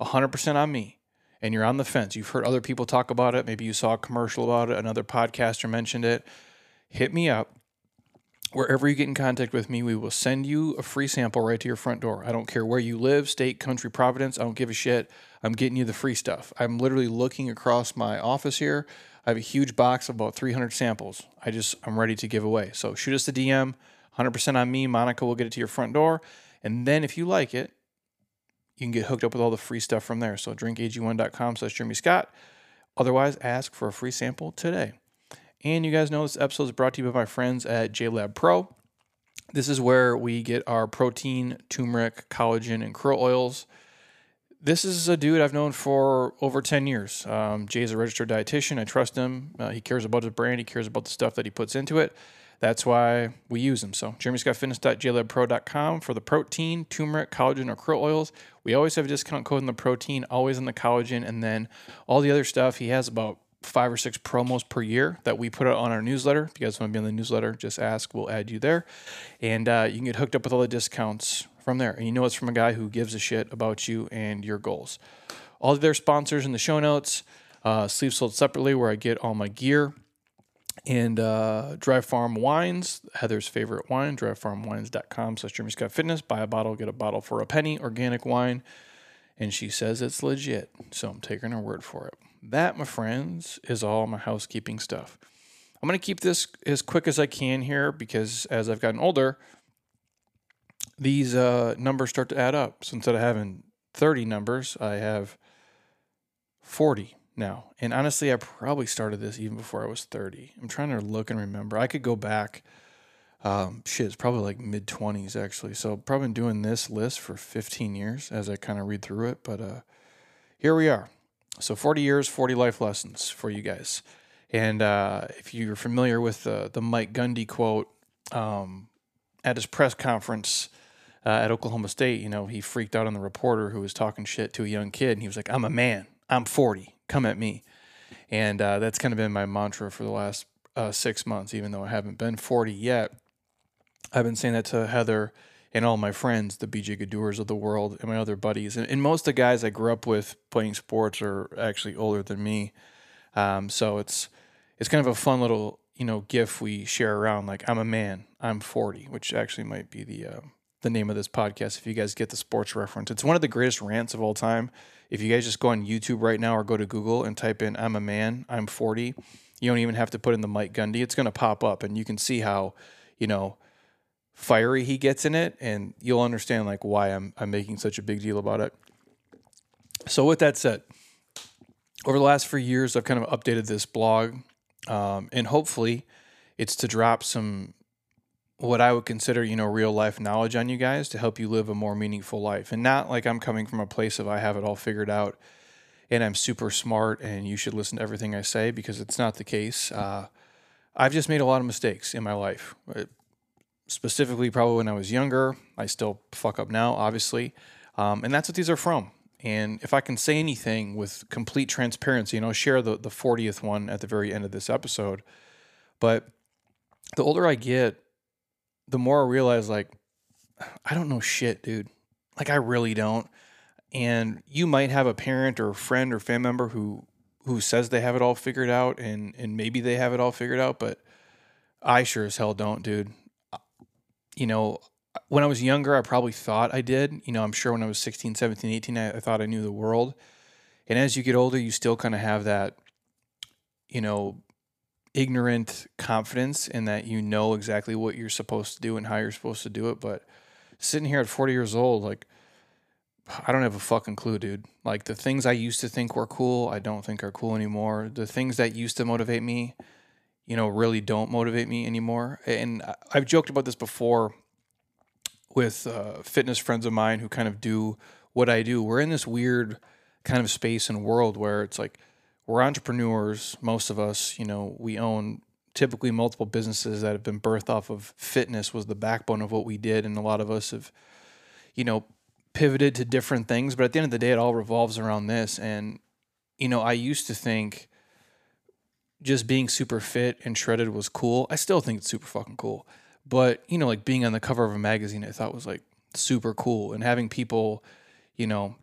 100% 0.00 0.54
on 0.54 0.70
me, 0.70 0.98
and 1.42 1.52
you're 1.52 1.64
on 1.64 1.76
the 1.76 1.84
fence, 1.84 2.14
you've 2.14 2.28
heard 2.28 2.44
other 2.44 2.60
people 2.60 2.86
talk 2.86 3.10
about 3.10 3.34
it, 3.34 3.46
maybe 3.46 3.64
you 3.64 3.72
saw 3.72 3.94
a 3.94 3.98
commercial 3.98 4.44
about 4.44 4.70
it, 4.70 4.78
another 4.78 5.02
podcaster 5.02 5.68
mentioned 5.68 6.04
it, 6.04 6.24
hit 6.90 7.14
me 7.14 7.30
up. 7.30 7.56
Wherever 8.52 8.88
you 8.88 8.96
get 8.96 9.06
in 9.06 9.14
contact 9.14 9.52
with 9.52 9.70
me, 9.70 9.80
we 9.82 9.94
will 9.94 10.10
send 10.10 10.44
you 10.44 10.72
a 10.72 10.82
free 10.82 11.06
sample 11.06 11.40
right 11.42 11.60
to 11.60 11.68
your 11.68 11.76
front 11.76 12.00
door. 12.00 12.24
I 12.26 12.32
don't 12.32 12.48
care 12.48 12.66
where 12.66 12.80
you 12.80 12.98
live, 12.98 13.30
state, 13.30 13.60
country, 13.60 13.90
providence. 13.90 14.38
I 14.38 14.42
don't 14.42 14.56
give 14.56 14.68
a 14.68 14.74
shit. 14.74 15.08
I'm 15.42 15.52
getting 15.52 15.76
you 15.76 15.84
the 15.84 15.92
free 15.92 16.16
stuff. 16.16 16.52
I'm 16.58 16.78
literally 16.78 17.06
looking 17.06 17.48
across 17.48 17.94
my 17.94 18.18
office 18.18 18.58
here. 18.58 18.88
I 19.24 19.30
have 19.30 19.36
a 19.36 19.40
huge 19.40 19.76
box 19.76 20.08
of 20.08 20.16
about 20.16 20.34
300 20.34 20.72
samples. 20.72 21.22
I 21.44 21.52
just, 21.52 21.76
I'm 21.84 21.98
ready 21.98 22.16
to 22.16 22.26
give 22.26 22.42
away. 22.42 22.70
So 22.74 22.96
shoot 22.96 23.14
us 23.14 23.28
a 23.28 23.32
DM, 23.32 23.74
100% 24.18 24.56
on 24.56 24.70
me. 24.70 24.88
Monica 24.88 25.24
will 25.24 25.36
get 25.36 25.46
it 25.46 25.52
to 25.52 25.60
your 25.60 25.68
front 25.68 25.92
door. 25.92 26.20
And 26.64 26.88
then 26.88 27.04
if 27.04 27.16
you 27.16 27.26
like 27.26 27.54
it, 27.54 27.72
you 28.76 28.86
can 28.86 28.90
get 28.90 29.06
hooked 29.06 29.22
up 29.22 29.32
with 29.32 29.42
all 29.42 29.50
the 29.50 29.56
free 29.56 29.80
stuff 29.80 30.02
from 30.02 30.18
there. 30.18 30.36
So 30.36 30.54
drinkag1.com 30.54 31.56
slash 31.56 31.74
Jeremy 31.74 31.94
Scott. 31.94 32.34
Otherwise, 32.96 33.36
ask 33.42 33.74
for 33.74 33.86
a 33.88 33.92
free 33.92 34.10
sample 34.10 34.50
today. 34.52 34.99
And 35.62 35.84
you 35.84 35.92
guys 35.92 36.10
know 36.10 36.22
this 36.22 36.38
episode 36.38 36.64
is 36.64 36.72
brought 36.72 36.94
to 36.94 37.02
you 37.02 37.10
by 37.10 37.20
my 37.20 37.26
friends 37.26 37.66
at 37.66 37.92
Jaylab 37.92 38.34
Pro. 38.34 38.74
This 39.52 39.68
is 39.68 39.80
where 39.80 40.16
we 40.16 40.42
get 40.42 40.62
our 40.66 40.86
protein, 40.86 41.58
turmeric, 41.68 42.28
collagen, 42.30 42.82
and 42.82 42.94
krill 42.94 43.18
oils. 43.18 43.66
This 44.62 44.84
is 44.84 45.08
a 45.08 45.16
dude 45.16 45.40
I've 45.40 45.52
known 45.52 45.72
for 45.72 46.34
over 46.40 46.62
10 46.62 46.86
years. 46.86 47.26
Um, 47.26 47.66
Jay's 47.66 47.92
a 47.92 47.98
registered 47.98 48.30
dietitian. 48.30 48.78
I 48.78 48.84
trust 48.84 49.16
him. 49.16 49.50
Uh, 49.58 49.70
he 49.70 49.80
cares 49.82 50.04
about 50.04 50.22
his 50.22 50.32
brand, 50.32 50.60
he 50.60 50.64
cares 50.64 50.86
about 50.86 51.04
the 51.04 51.10
stuff 51.10 51.34
that 51.34 51.44
he 51.44 51.50
puts 51.50 51.74
into 51.74 51.98
it. 51.98 52.16
That's 52.60 52.84
why 52.86 53.30
we 53.48 53.60
use 53.60 53.80
them. 53.80 53.94
So, 53.94 54.12
jeremyscottfitness.jaylabpro.com 54.18 56.00
for 56.00 56.12
the 56.12 56.20
protein, 56.20 56.84
turmeric, 56.86 57.30
collagen, 57.30 57.70
or 57.70 57.76
krill 57.76 58.02
oils. 58.02 58.32
We 58.64 58.74
always 58.74 58.94
have 58.96 59.06
a 59.06 59.08
discount 59.08 59.46
code 59.46 59.60
in 59.62 59.66
the 59.66 59.72
protein, 59.72 60.24
always 60.30 60.58
in 60.58 60.66
the 60.66 60.74
collagen, 60.74 61.26
and 61.26 61.42
then 61.42 61.68
all 62.06 62.20
the 62.20 62.30
other 62.30 62.44
stuff. 62.44 62.76
He 62.76 62.88
has 62.88 63.08
about 63.08 63.38
five 63.62 63.92
or 63.92 63.96
six 63.96 64.16
promos 64.18 64.66
per 64.68 64.82
year 64.82 65.18
that 65.24 65.38
we 65.38 65.50
put 65.50 65.66
out 65.66 65.76
on 65.76 65.92
our 65.92 66.02
newsletter. 66.02 66.44
If 66.44 66.60
you 66.60 66.66
guys 66.66 66.80
want 66.80 66.92
to 66.92 66.98
be 66.98 66.98
on 66.98 67.04
the 67.04 67.12
newsletter, 67.12 67.52
just 67.52 67.78
ask. 67.78 68.14
We'll 68.14 68.30
add 68.30 68.50
you 68.50 68.58
there. 68.58 68.86
And 69.40 69.68
uh, 69.68 69.86
you 69.88 69.96
can 69.96 70.06
get 70.06 70.16
hooked 70.16 70.34
up 70.34 70.44
with 70.44 70.52
all 70.52 70.60
the 70.60 70.68
discounts 70.68 71.46
from 71.64 71.78
there. 71.78 71.92
And 71.92 72.06
you 72.06 72.12
know 72.12 72.24
it's 72.24 72.34
from 72.34 72.48
a 72.48 72.52
guy 72.52 72.72
who 72.72 72.88
gives 72.88 73.14
a 73.14 73.18
shit 73.18 73.52
about 73.52 73.86
you 73.86 74.08
and 74.10 74.44
your 74.44 74.58
goals. 74.58 74.98
All 75.60 75.72
of 75.72 75.80
their 75.80 75.94
sponsors 75.94 76.46
in 76.46 76.52
the 76.52 76.58
show 76.58 76.80
notes. 76.80 77.22
Uh, 77.62 77.86
sold 77.86 78.34
separately, 78.34 78.74
where 78.74 78.90
I 78.90 78.96
get 78.96 79.18
all 79.18 79.34
my 79.34 79.48
gear. 79.48 79.92
And 80.86 81.20
uh, 81.20 81.76
Dry 81.78 82.00
Farm 82.00 82.34
Wines, 82.34 83.02
Heather's 83.14 83.46
favorite 83.46 83.90
wine, 83.90 84.16
dryfarmwines.com 84.16 85.36
slash 85.36 85.52
Jeremy 85.52 85.70
Scott 85.72 85.92
Fitness. 85.92 86.22
Buy 86.22 86.40
a 86.40 86.46
bottle, 86.46 86.74
get 86.74 86.88
a 86.88 86.92
bottle 86.92 87.20
for 87.20 87.42
a 87.42 87.46
penny, 87.46 87.78
organic 87.78 88.24
wine. 88.24 88.62
And 89.38 89.52
she 89.52 89.68
says 89.68 90.00
it's 90.00 90.22
legit. 90.22 90.70
So 90.90 91.10
I'm 91.10 91.20
taking 91.20 91.50
her 91.50 91.60
word 91.60 91.84
for 91.84 92.06
it. 92.06 92.14
That, 92.42 92.78
my 92.78 92.84
friends, 92.84 93.58
is 93.64 93.82
all 93.82 94.06
my 94.06 94.18
housekeeping 94.18 94.78
stuff. 94.78 95.18
I'm 95.82 95.88
going 95.88 95.98
to 95.98 96.04
keep 96.04 96.20
this 96.20 96.46
as 96.66 96.82
quick 96.82 97.08
as 97.08 97.18
I 97.18 97.26
can 97.26 97.62
here 97.62 97.90
because 97.92 98.46
as 98.46 98.68
I've 98.68 98.80
gotten 98.80 99.00
older, 99.00 99.38
these 100.98 101.34
uh, 101.34 101.74
numbers 101.78 102.10
start 102.10 102.28
to 102.30 102.38
add 102.38 102.54
up. 102.54 102.84
So 102.84 102.96
instead 102.96 103.14
of 103.14 103.20
having 103.20 103.62
30 103.94 104.26
numbers, 104.26 104.76
I 104.80 104.94
have 104.94 105.38
40 106.62 107.16
now. 107.36 107.70
And 107.80 107.94
honestly, 107.94 108.32
I 108.32 108.36
probably 108.36 108.86
started 108.86 109.20
this 109.20 109.38
even 109.38 109.56
before 109.56 109.82
I 109.82 109.88
was 109.88 110.04
30. 110.04 110.52
I'm 110.60 110.68
trying 110.68 110.90
to 110.90 111.00
look 111.00 111.30
and 111.30 111.40
remember. 111.40 111.78
I 111.78 111.86
could 111.86 112.02
go 112.02 112.16
back. 112.16 112.62
Um, 113.42 113.82
shit, 113.86 114.06
it's 114.06 114.16
probably 114.16 114.42
like 114.42 114.60
mid 114.60 114.86
20s 114.86 115.34
actually. 115.34 115.72
So 115.72 115.96
probably 115.96 116.26
been 116.26 116.34
doing 116.34 116.62
this 116.62 116.90
list 116.90 117.20
for 117.20 117.36
15 117.36 117.94
years 117.94 118.30
as 118.30 118.50
I 118.50 118.56
kind 118.56 118.78
of 118.78 118.86
read 118.86 119.00
through 119.00 119.28
it. 119.28 119.38
But 119.42 119.60
uh, 119.60 119.80
here 120.58 120.74
we 120.74 120.90
are. 120.90 121.08
So 121.58 121.74
40 121.74 122.00
years, 122.00 122.28
40 122.28 122.54
life 122.54 122.80
lessons 122.80 123.28
for 123.28 123.50
you 123.50 123.62
guys. 123.62 124.02
And 124.52 124.82
uh, 124.82 125.26
if 125.38 125.54
you're 125.54 125.76
familiar 125.76 126.20
with 126.20 126.44
the, 126.44 126.70
the 126.72 126.82
Mike 126.82 127.12
Gundy 127.12 127.46
quote 127.46 127.88
um, 128.32 128.88
at 129.44 129.56
his 129.56 129.66
press 129.66 129.94
conference 129.94 130.68
uh, 131.24 131.30
at 131.30 131.50
Oklahoma 131.50 131.88
State, 131.88 132.20
you 132.20 132.28
know, 132.28 132.46
he 132.46 132.60
freaked 132.60 132.96
out 132.96 133.06
on 133.06 133.14
the 133.14 133.20
reporter 133.20 133.70
who 133.70 133.80
was 133.80 133.92
talking 133.92 134.24
shit 134.24 134.52
to 134.54 134.64
a 134.64 134.68
young 134.68 134.90
kid. 134.90 135.12
And 135.12 135.22
he 135.22 135.28
was 135.28 135.36
like, 135.36 135.50
I'm 135.50 135.64
a 135.64 135.70
man. 135.70 136.06
I'm 136.28 136.44
40. 136.44 136.94
Come 137.08 137.26
at 137.26 137.38
me. 137.38 137.62
And 138.30 138.60
uh, 138.60 138.78
that's 138.78 138.98
kind 138.98 139.12
of 139.12 139.18
been 139.18 139.32
my 139.32 139.46
mantra 139.46 139.90
for 139.90 140.04
the 140.04 140.10
last 140.10 140.46
uh, 140.76 140.92
six 140.92 141.26
months, 141.26 141.52
even 141.52 141.72
though 141.72 141.84
I 141.84 141.88
haven't 141.88 142.18
been 142.18 142.36
40 142.36 142.72
yet. 142.72 143.12
I've 144.12 144.24
been 144.24 144.36
saying 144.36 144.54
that 144.54 144.64
to 144.66 144.86
Heather 144.86 145.32
and 145.72 145.84
all 145.84 145.96
my 145.96 146.12
friends, 146.12 146.56
the 146.56 146.66
BJ 146.66 147.00
Gadurs 147.00 147.38
of 147.38 147.46
the 147.46 147.54
world, 147.54 147.96
and 148.00 148.10
my 148.10 148.16
other 148.16 148.36
buddies. 148.36 148.76
And, 148.76 148.86
and, 148.88 149.00
most 149.00 149.22
of 149.22 149.26
the 149.26 149.32
guys 149.34 149.62
I 149.62 149.70
grew 149.70 149.92
up 149.92 150.06
with 150.06 150.36
playing 150.50 150.74
sports 150.74 151.22
are 151.22 151.48
actually 151.58 151.94
older 151.94 152.22
than 152.22 152.42
me. 152.42 152.72
Um, 153.36 153.68
so 153.68 153.98
it's 153.98 154.28
it's 154.78 154.88
kind 154.88 155.00
of 155.00 155.06
a 155.06 155.14
fun 155.14 155.40
little 155.40 155.78
you 155.94 156.04
know 156.04 156.22
gif 156.22 156.60
we 156.60 156.84
share 156.84 157.16
around. 157.16 157.46
Like 157.46 157.68
I'm 157.68 157.78
a 157.78 157.84
man, 157.84 158.24
I'm 158.40 158.60
40, 158.60 159.06
which 159.10 159.32
actually 159.32 159.64
might 159.64 159.90
be 159.90 160.02
the 160.02 160.26
uh, 160.26 160.40
the 160.82 160.90
name 160.90 161.10
of 161.10 161.16
this 161.16 161.28
podcast. 161.28 161.78
If 161.78 161.86
you 161.86 161.94
guys 161.94 162.14
get 162.14 162.30
the 162.30 162.36
sports 162.36 162.74
reference, 162.74 163.10
it's 163.10 163.22
one 163.22 163.36
of 163.36 163.42
the 163.42 163.48
greatest 163.48 163.80
rants 163.80 164.14
of 164.14 164.20
all 164.20 164.34
time. 164.34 164.70
If 165.10 165.20
you 165.20 165.32
guys 165.32 165.44
just 165.44 165.60
go 165.60 165.68
on 165.68 165.86
YouTube 165.86 166.22
right 166.22 166.40
now 166.40 166.56
or 166.56 166.64
go 166.64 166.76
to 166.76 166.86
Google 166.86 167.24
and 167.24 167.36
type 167.36 167.62
in 167.62 167.76
"I'm 167.76 167.94
a 167.94 168.00
man, 168.00 168.44
I'm 168.48 168.66
40," 168.66 169.14
you 169.60 169.70
don't 169.70 169.78
even 169.78 169.94
have 169.94 170.10
to 170.10 170.18
put 170.18 170.34
in 170.34 170.40
the 170.40 170.48
Mike 170.48 170.72
Gundy. 170.72 171.02
It's 171.02 171.14
going 171.14 171.26
to 171.26 171.32
pop 171.32 171.62
up, 171.62 171.82
and 171.82 171.96
you 171.96 172.04
can 172.04 172.18
see 172.18 172.40
how 172.40 172.74
you 173.18 173.26
know 173.26 173.56
fiery 174.40 174.84
he 174.84 174.96
gets 174.96 175.24
in 175.24 175.34
it, 175.34 175.56
and 175.60 175.94
you'll 176.00 176.22
understand 176.22 176.66
like 176.66 176.82
why 176.82 177.08
I'm 177.08 177.34
I'm 177.36 177.50
making 177.50 177.78
such 177.78 177.98
a 177.98 178.02
big 178.02 178.22
deal 178.22 178.38
about 178.38 178.60
it. 178.60 178.74
So 180.08 180.24
with 180.24 180.38
that 180.38 180.56
said, 180.56 180.82
over 182.06 182.18
the 182.18 182.24
last 182.24 182.46
few 182.46 182.58
years, 182.58 182.96
I've 182.96 183.04
kind 183.04 183.22
of 183.22 183.28
updated 183.28 183.66
this 183.66 183.84
blog, 183.84 184.36
um, 184.88 185.28
and 185.30 185.46
hopefully, 185.46 186.06
it's 186.56 186.74
to 186.76 186.88
drop 186.88 187.22
some 187.22 187.74
what 188.56 188.80
I 188.80 188.92
would 188.92 189.06
consider, 189.06 189.42
you 189.44 189.56
know, 189.56 189.66
real 189.66 189.92
life 189.92 190.18
knowledge 190.20 190.56
on 190.56 190.68
you 190.68 190.76
guys 190.76 191.08
to 191.10 191.18
help 191.18 191.38
you 191.38 191.48
live 191.48 191.68
a 191.68 191.74
more 191.74 191.94
meaningful 191.94 192.40
life, 192.40 192.72
and 192.72 192.82
not 192.82 193.10
like 193.10 193.26
I'm 193.26 193.40
coming 193.40 193.66
from 193.66 193.80
a 193.80 193.86
place 193.86 194.18
of 194.18 194.26
I 194.26 194.38
have 194.38 194.56
it 194.56 194.64
all 194.64 194.76
figured 194.76 195.10
out 195.10 195.38
and 196.10 196.24
I'm 196.24 196.34
super 196.34 196.70
smart 196.70 197.20
and 197.20 197.46
you 197.46 197.56
should 197.56 197.72
listen 197.72 197.98
to 197.98 198.02
everything 198.02 198.34
I 198.34 198.42
say 198.42 198.72
because 198.72 199.00
it's 199.00 199.16
not 199.16 199.36
the 199.36 199.44
case. 199.44 199.92
Uh, 199.92 200.26
I've 200.96 201.12
just 201.12 201.28
made 201.28 201.40
a 201.40 201.44
lot 201.44 201.60
of 201.60 201.66
mistakes 201.66 202.14
in 202.14 202.24
my 202.24 202.32
life 202.32 202.74
specifically 203.90 204.50
probably 204.50 204.76
when 204.76 204.88
I 204.88 204.92
was 204.92 205.10
younger. 205.10 205.56
I 205.76 205.86
still 205.86 206.20
fuck 206.30 206.60
up 206.60 206.70
now, 206.70 206.92
obviously. 206.94 207.52
Um, 207.98 208.22
and 208.22 208.32
that's 208.32 208.48
what 208.48 208.54
these 208.54 208.70
are 208.70 208.76
from. 208.76 209.10
And 209.40 209.82
if 209.82 209.92
I 209.92 210.00
can 210.00 210.16
say 210.16 210.38
anything 210.38 210.94
with 210.94 211.24
complete 211.28 211.68
transparency, 211.68 212.36
and 212.36 212.46
I'll 212.46 212.52
share 212.52 212.82
the, 212.82 212.96
the 212.96 213.08
40th 213.08 213.62
one 213.62 213.90
at 213.90 214.00
the 214.00 214.06
very 214.06 214.32
end 214.32 214.44
of 214.44 214.52
this 214.52 214.70
episode. 214.70 215.22
But 215.98 216.28
the 217.16 217.24
older 217.24 217.48
I 217.48 217.56
get, 217.56 218.00
the 218.86 218.98
more 218.98 219.24
I 219.24 219.28
realize, 219.28 219.68
like, 219.68 219.90
I 220.84 220.94
don't 220.94 221.08
know 221.08 221.20
shit, 221.20 221.62
dude. 221.62 221.88
Like, 222.38 222.48
I 222.48 222.56
really 222.56 222.94
don't. 222.94 223.26
And 223.92 224.40
you 224.46 224.68
might 224.68 224.90
have 224.90 225.08
a 225.08 225.14
parent 225.14 225.58
or 225.58 225.70
a 225.70 225.74
friend 225.74 226.14
or 226.14 226.20
family 226.20 226.44
member 226.44 226.68
who 226.68 227.06
who 227.46 227.60
says 227.60 227.88
they 227.88 228.02
have 228.02 228.14
it 228.14 228.22
all 228.22 228.36
figured 228.36 228.70
out, 228.70 229.00
and 229.00 229.34
and 229.36 229.56
maybe 229.56 229.80
they 229.80 229.96
have 229.96 230.12
it 230.12 230.20
all 230.20 230.30
figured 230.30 230.60
out, 230.60 230.78
but 230.78 231.00
I 231.82 232.04
sure 232.04 232.24
as 232.24 232.36
hell 232.36 232.54
don't, 232.54 232.82
dude 232.82 233.10
you 234.40 234.46
know, 234.46 234.78
when 235.28 235.44
I 235.44 235.46
was 235.46 235.62
younger, 235.62 235.94
I 235.94 236.00
probably 236.00 236.32
thought 236.32 236.72
I 236.72 236.80
did. 236.80 237.20
You 237.24 237.32
know, 237.34 237.44
I'm 237.44 237.52
sure 237.52 237.72
when 237.72 237.82
I 237.82 237.86
was 237.86 237.98
16, 237.98 238.34
17, 238.36 238.70
18, 238.70 238.96
I, 238.96 239.10
I 239.10 239.20
thought 239.20 239.42
I 239.42 239.46
knew 239.46 239.62
the 239.62 239.70
world. 239.70 240.14
And 240.88 240.98
as 240.98 241.14
you 241.14 241.22
get 241.22 241.34
older, 241.34 241.58
you 241.58 241.70
still 241.70 241.94
kind 241.94 242.14
of 242.14 242.22
have 242.22 242.44
that, 242.44 242.78
you 243.90 244.00
know, 244.00 244.42
ignorant 245.12 245.86
confidence 245.98 246.68
in 246.68 246.86
that 246.86 247.06
you 247.06 247.20
know 247.20 247.52
exactly 247.52 247.94
what 247.94 248.16
you're 248.16 248.30
supposed 248.30 248.76
to 248.76 248.80
do 248.80 248.96
and 248.96 249.08
how 249.08 249.18
you're 249.18 249.30
supposed 249.30 249.62
to 249.64 249.68
do 249.68 249.90
it. 249.90 250.00
But 250.00 250.24
sitting 250.78 251.08
here 251.08 251.20
at 251.20 251.28
40 251.28 251.52
years 251.52 251.74
old, 251.74 252.02
like, 252.02 252.26
I 253.46 253.52
don't 253.52 253.62
have 253.62 253.76
a 253.76 253.80
fucking 253.80 254.16
clue, 254.16 254.38
dude. 254.38 254.64
Like, 254.84 255.04
the 255.04 255.14
things 255.14 255.44
I 255.44 255.52
used 255.52 255.80
to 255.80 255.88
think 255.88 256.16
were 256.16 256.26
cool, 256.26 256.68
I 256.70 256.78
don't 256.78 257.04
think 257.04 257.22
are 257.22 257.30
cool 257.30 257.54
anymore. 257.54 258.10
The 258.12 258.26
things 258.26 258.56
that 258.56 258.74
used 258.74 258.96
to 258.96 259.04
motivate 259.04 259.42
me, 259.42 259.74
you 260.50 260.56
know, 260.56 260.66
really 260.66 261.00
don't 261.00 261.30
motivate 261.30 261.68
me 261.68 261.86
anymore. 261.86 262.40
And 262.44 262.82
I've 263.14 263.24
joked 263.24 263.50
about 263.50 263.66
this 263.66 263.76
before 263.76 264.34
with 265.54 265.86
uh, 265.86 266.22
fitness 266.22 266.58
friends 266.58 266.84
of 266.84 266.92
mine 266.92 267.20
who 267.20 267.28
kind 267.28 267.46
of 267.46 267.60
do 267.60 267.96
what 268.32 268.48
I 268.48 268.64
do. 268.64 268.82
We're 268.82 268.98
in 268.98 269.10
this 269.10 269.28
weird 269.28 269.78
kind 270.24 270.40
of 270.40 270.50
space 270.50 270.90
and 270.90 271.04
world 271.04 271.36
where 271.36 271.62
it's 271.62 271.78
like 271.78 272.00
we're 272.48 272.62
entrepreneurs, 272.62 273.56
most 273.60 273.90
of 273.90 274.00
us, 274.00 274.40
you 274.40 274.44
know, 274.44 274.74
we 274.80 274.98
own 274.98 275.42
typically 275.72 276.10
multiple 276.10 276.46
businesses 276.46 277.02
that 277.02 277.12
have 277.12 277.22
been 277.22 277.38
birthed 277.38 277.70
off 277.70 277.88
of 277.88 278.12
fitness 278.16 278.74
was 278.74 278.86
the 278.86 278.96
backbone 278.96 279.42
of 279.42 279.52
what 279.52 279.64
we 279.64 279.78
did 279.78 280.04
and 280.04 280.16
a 280.16 280.20
lot 280.20 280.40
of 280.40 280.50
us 280.50 280.72
have 280.72 280.90
you 281.76 281.84
know 281.84 282.04
pivoted 282.54 282.92
to 282.96 283.04
different 283.04 283.46
things 283.46 283.76
but 283.76 283.84
at 283.84 283.92
the 283.92 284.00
end 284.00 284.04
of 284.04 284.10
the 284.10 284.18
day 284.18 284.32
it 284.32 284.38
all 284.38 284.52
revolves 284.52 284.98
around 284.98 285.28
this 285.28 285.60
and 285.60 286.00
you 286.58 286.68
know 286.68 286.80
I 286.80 286.92
used 286.94 287.28
to 287.28 287.34
think 287.34 287.88
just 289.22 289.46
being 289.46 289.68
super 289.68 290.00
fit 290.00 290.38
and 290.44 290.56
shredded 290.56 290.88
was 290.90 291.08
cool. 291.08 291.46
I 291.50 291.56
still 291.56 291.80
think 291.80 291.98
it's 291.98 292.08
super 292.10 292.26
fucking 292.26 292.56
cool. 292.56 292.86
But, 293.26 293.62
you 293.68 293.78
know, 293.78 293.86
like 293.86 294.04
being 294.04 294.24
on 294.24 294.32
the 294.32 294.40
cover 294.40 294.64
of 294.64 294.72
a 294.72 294.78
magazine, 294.78 295.24
I 295.24 295.30
thought 295.30 295.54
was 295.54 295.66
like 295.66 295.82
super 296.14 296.54
cool. 296.54 296.92
And 296.92 297.02
having 297.04 297.28
people, 297.28 297.84
you 298.36 298.46
know, 298.46 298.76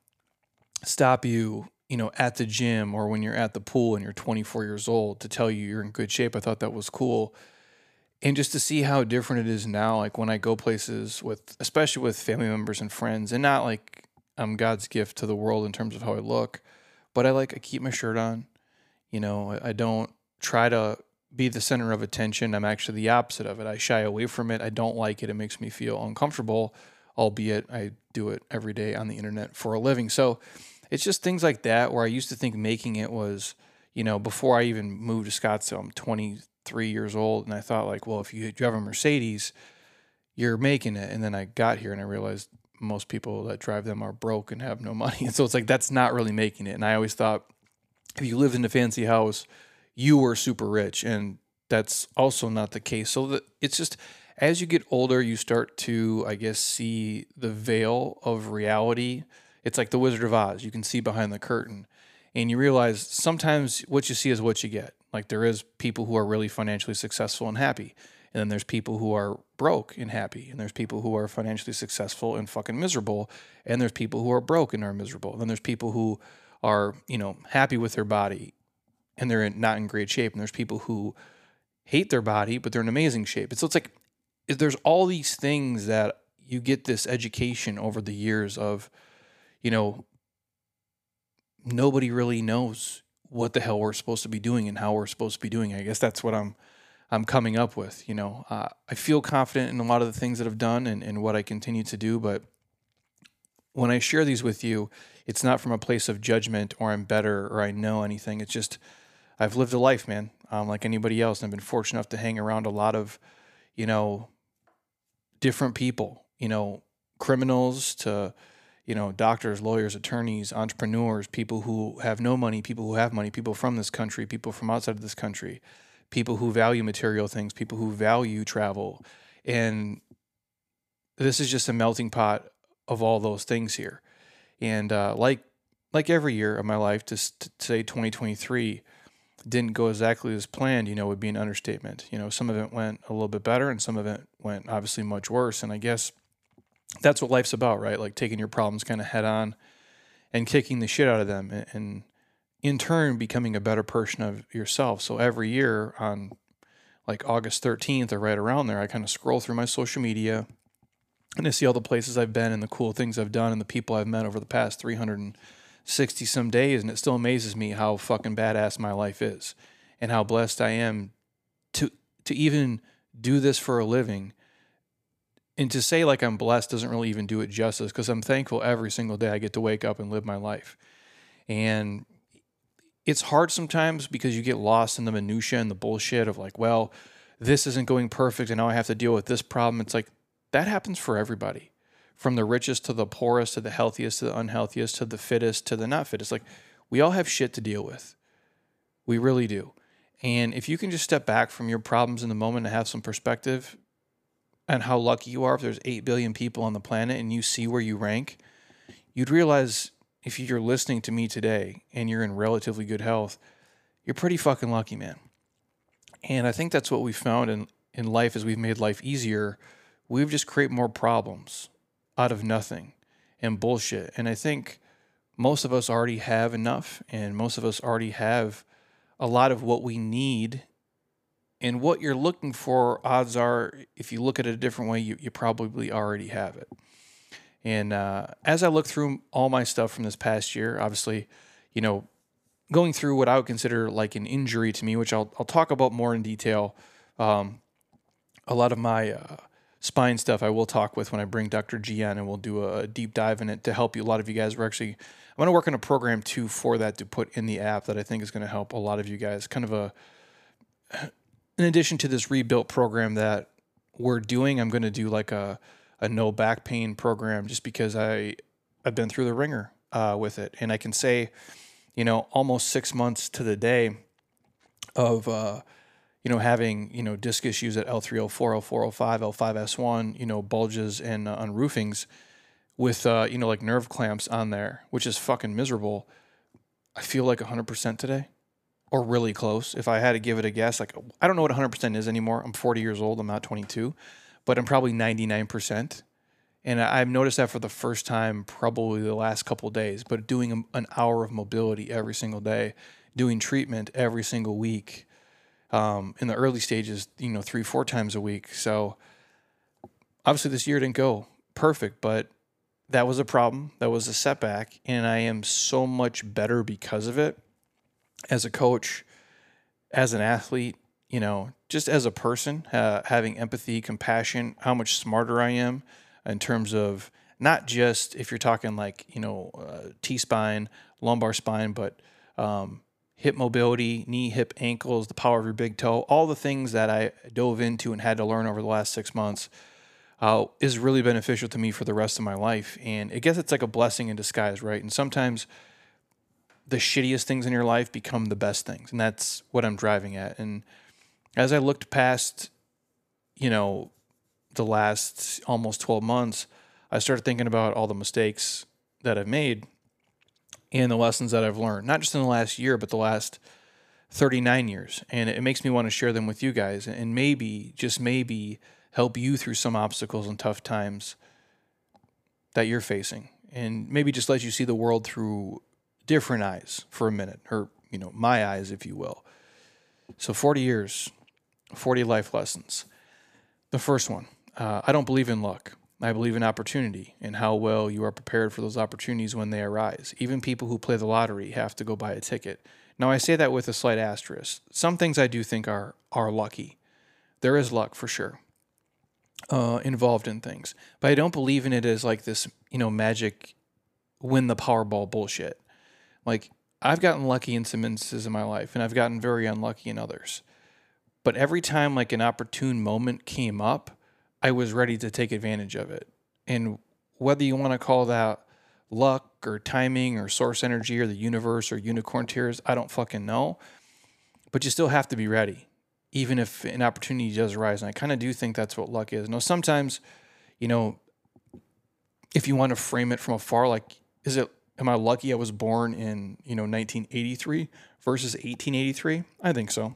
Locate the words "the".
2.36-2.46, 3.54-3.62, 15.26-15.36, 21.50-21.62, 22.96-23.10, 29.08-29.18, 52.72-52.80, 57.36-57.50, 59.90-59.98, 61.34-61.40, 88.02-88.14, 93.54-93.60, 100.14-100.20, 150.80-150.88, 161.74-161.82, 162.64-162.68, 163.62-163.66, 164.40-164.46, 185.06-185.12, 185.72-185.76, 192.36-192.44, 192.94-193.06, 193.62-193.70, 194.26-194.38, 195.06-195.18, 195.78-195.88, 202.30-202.36, 206.74-206.80, 257.46-257.60, 269.26-269.34, 273.44-273.56, 297.60-297.70, 299.02-299.16, 306.28-306.34, 335.08-335.14, 336.28-336.36, 338.62-338.68, 341.86-341.94, 346.68-346.78, 348.26-348.36, 354.56-354.66, 357.86-357.94, 360.92-360.98, 362.22-362.28, 362.90-362.98, 374.64-374.76, 383.72-383.80, 390.96-391.08, 404.48-404.56, 421.08-421.16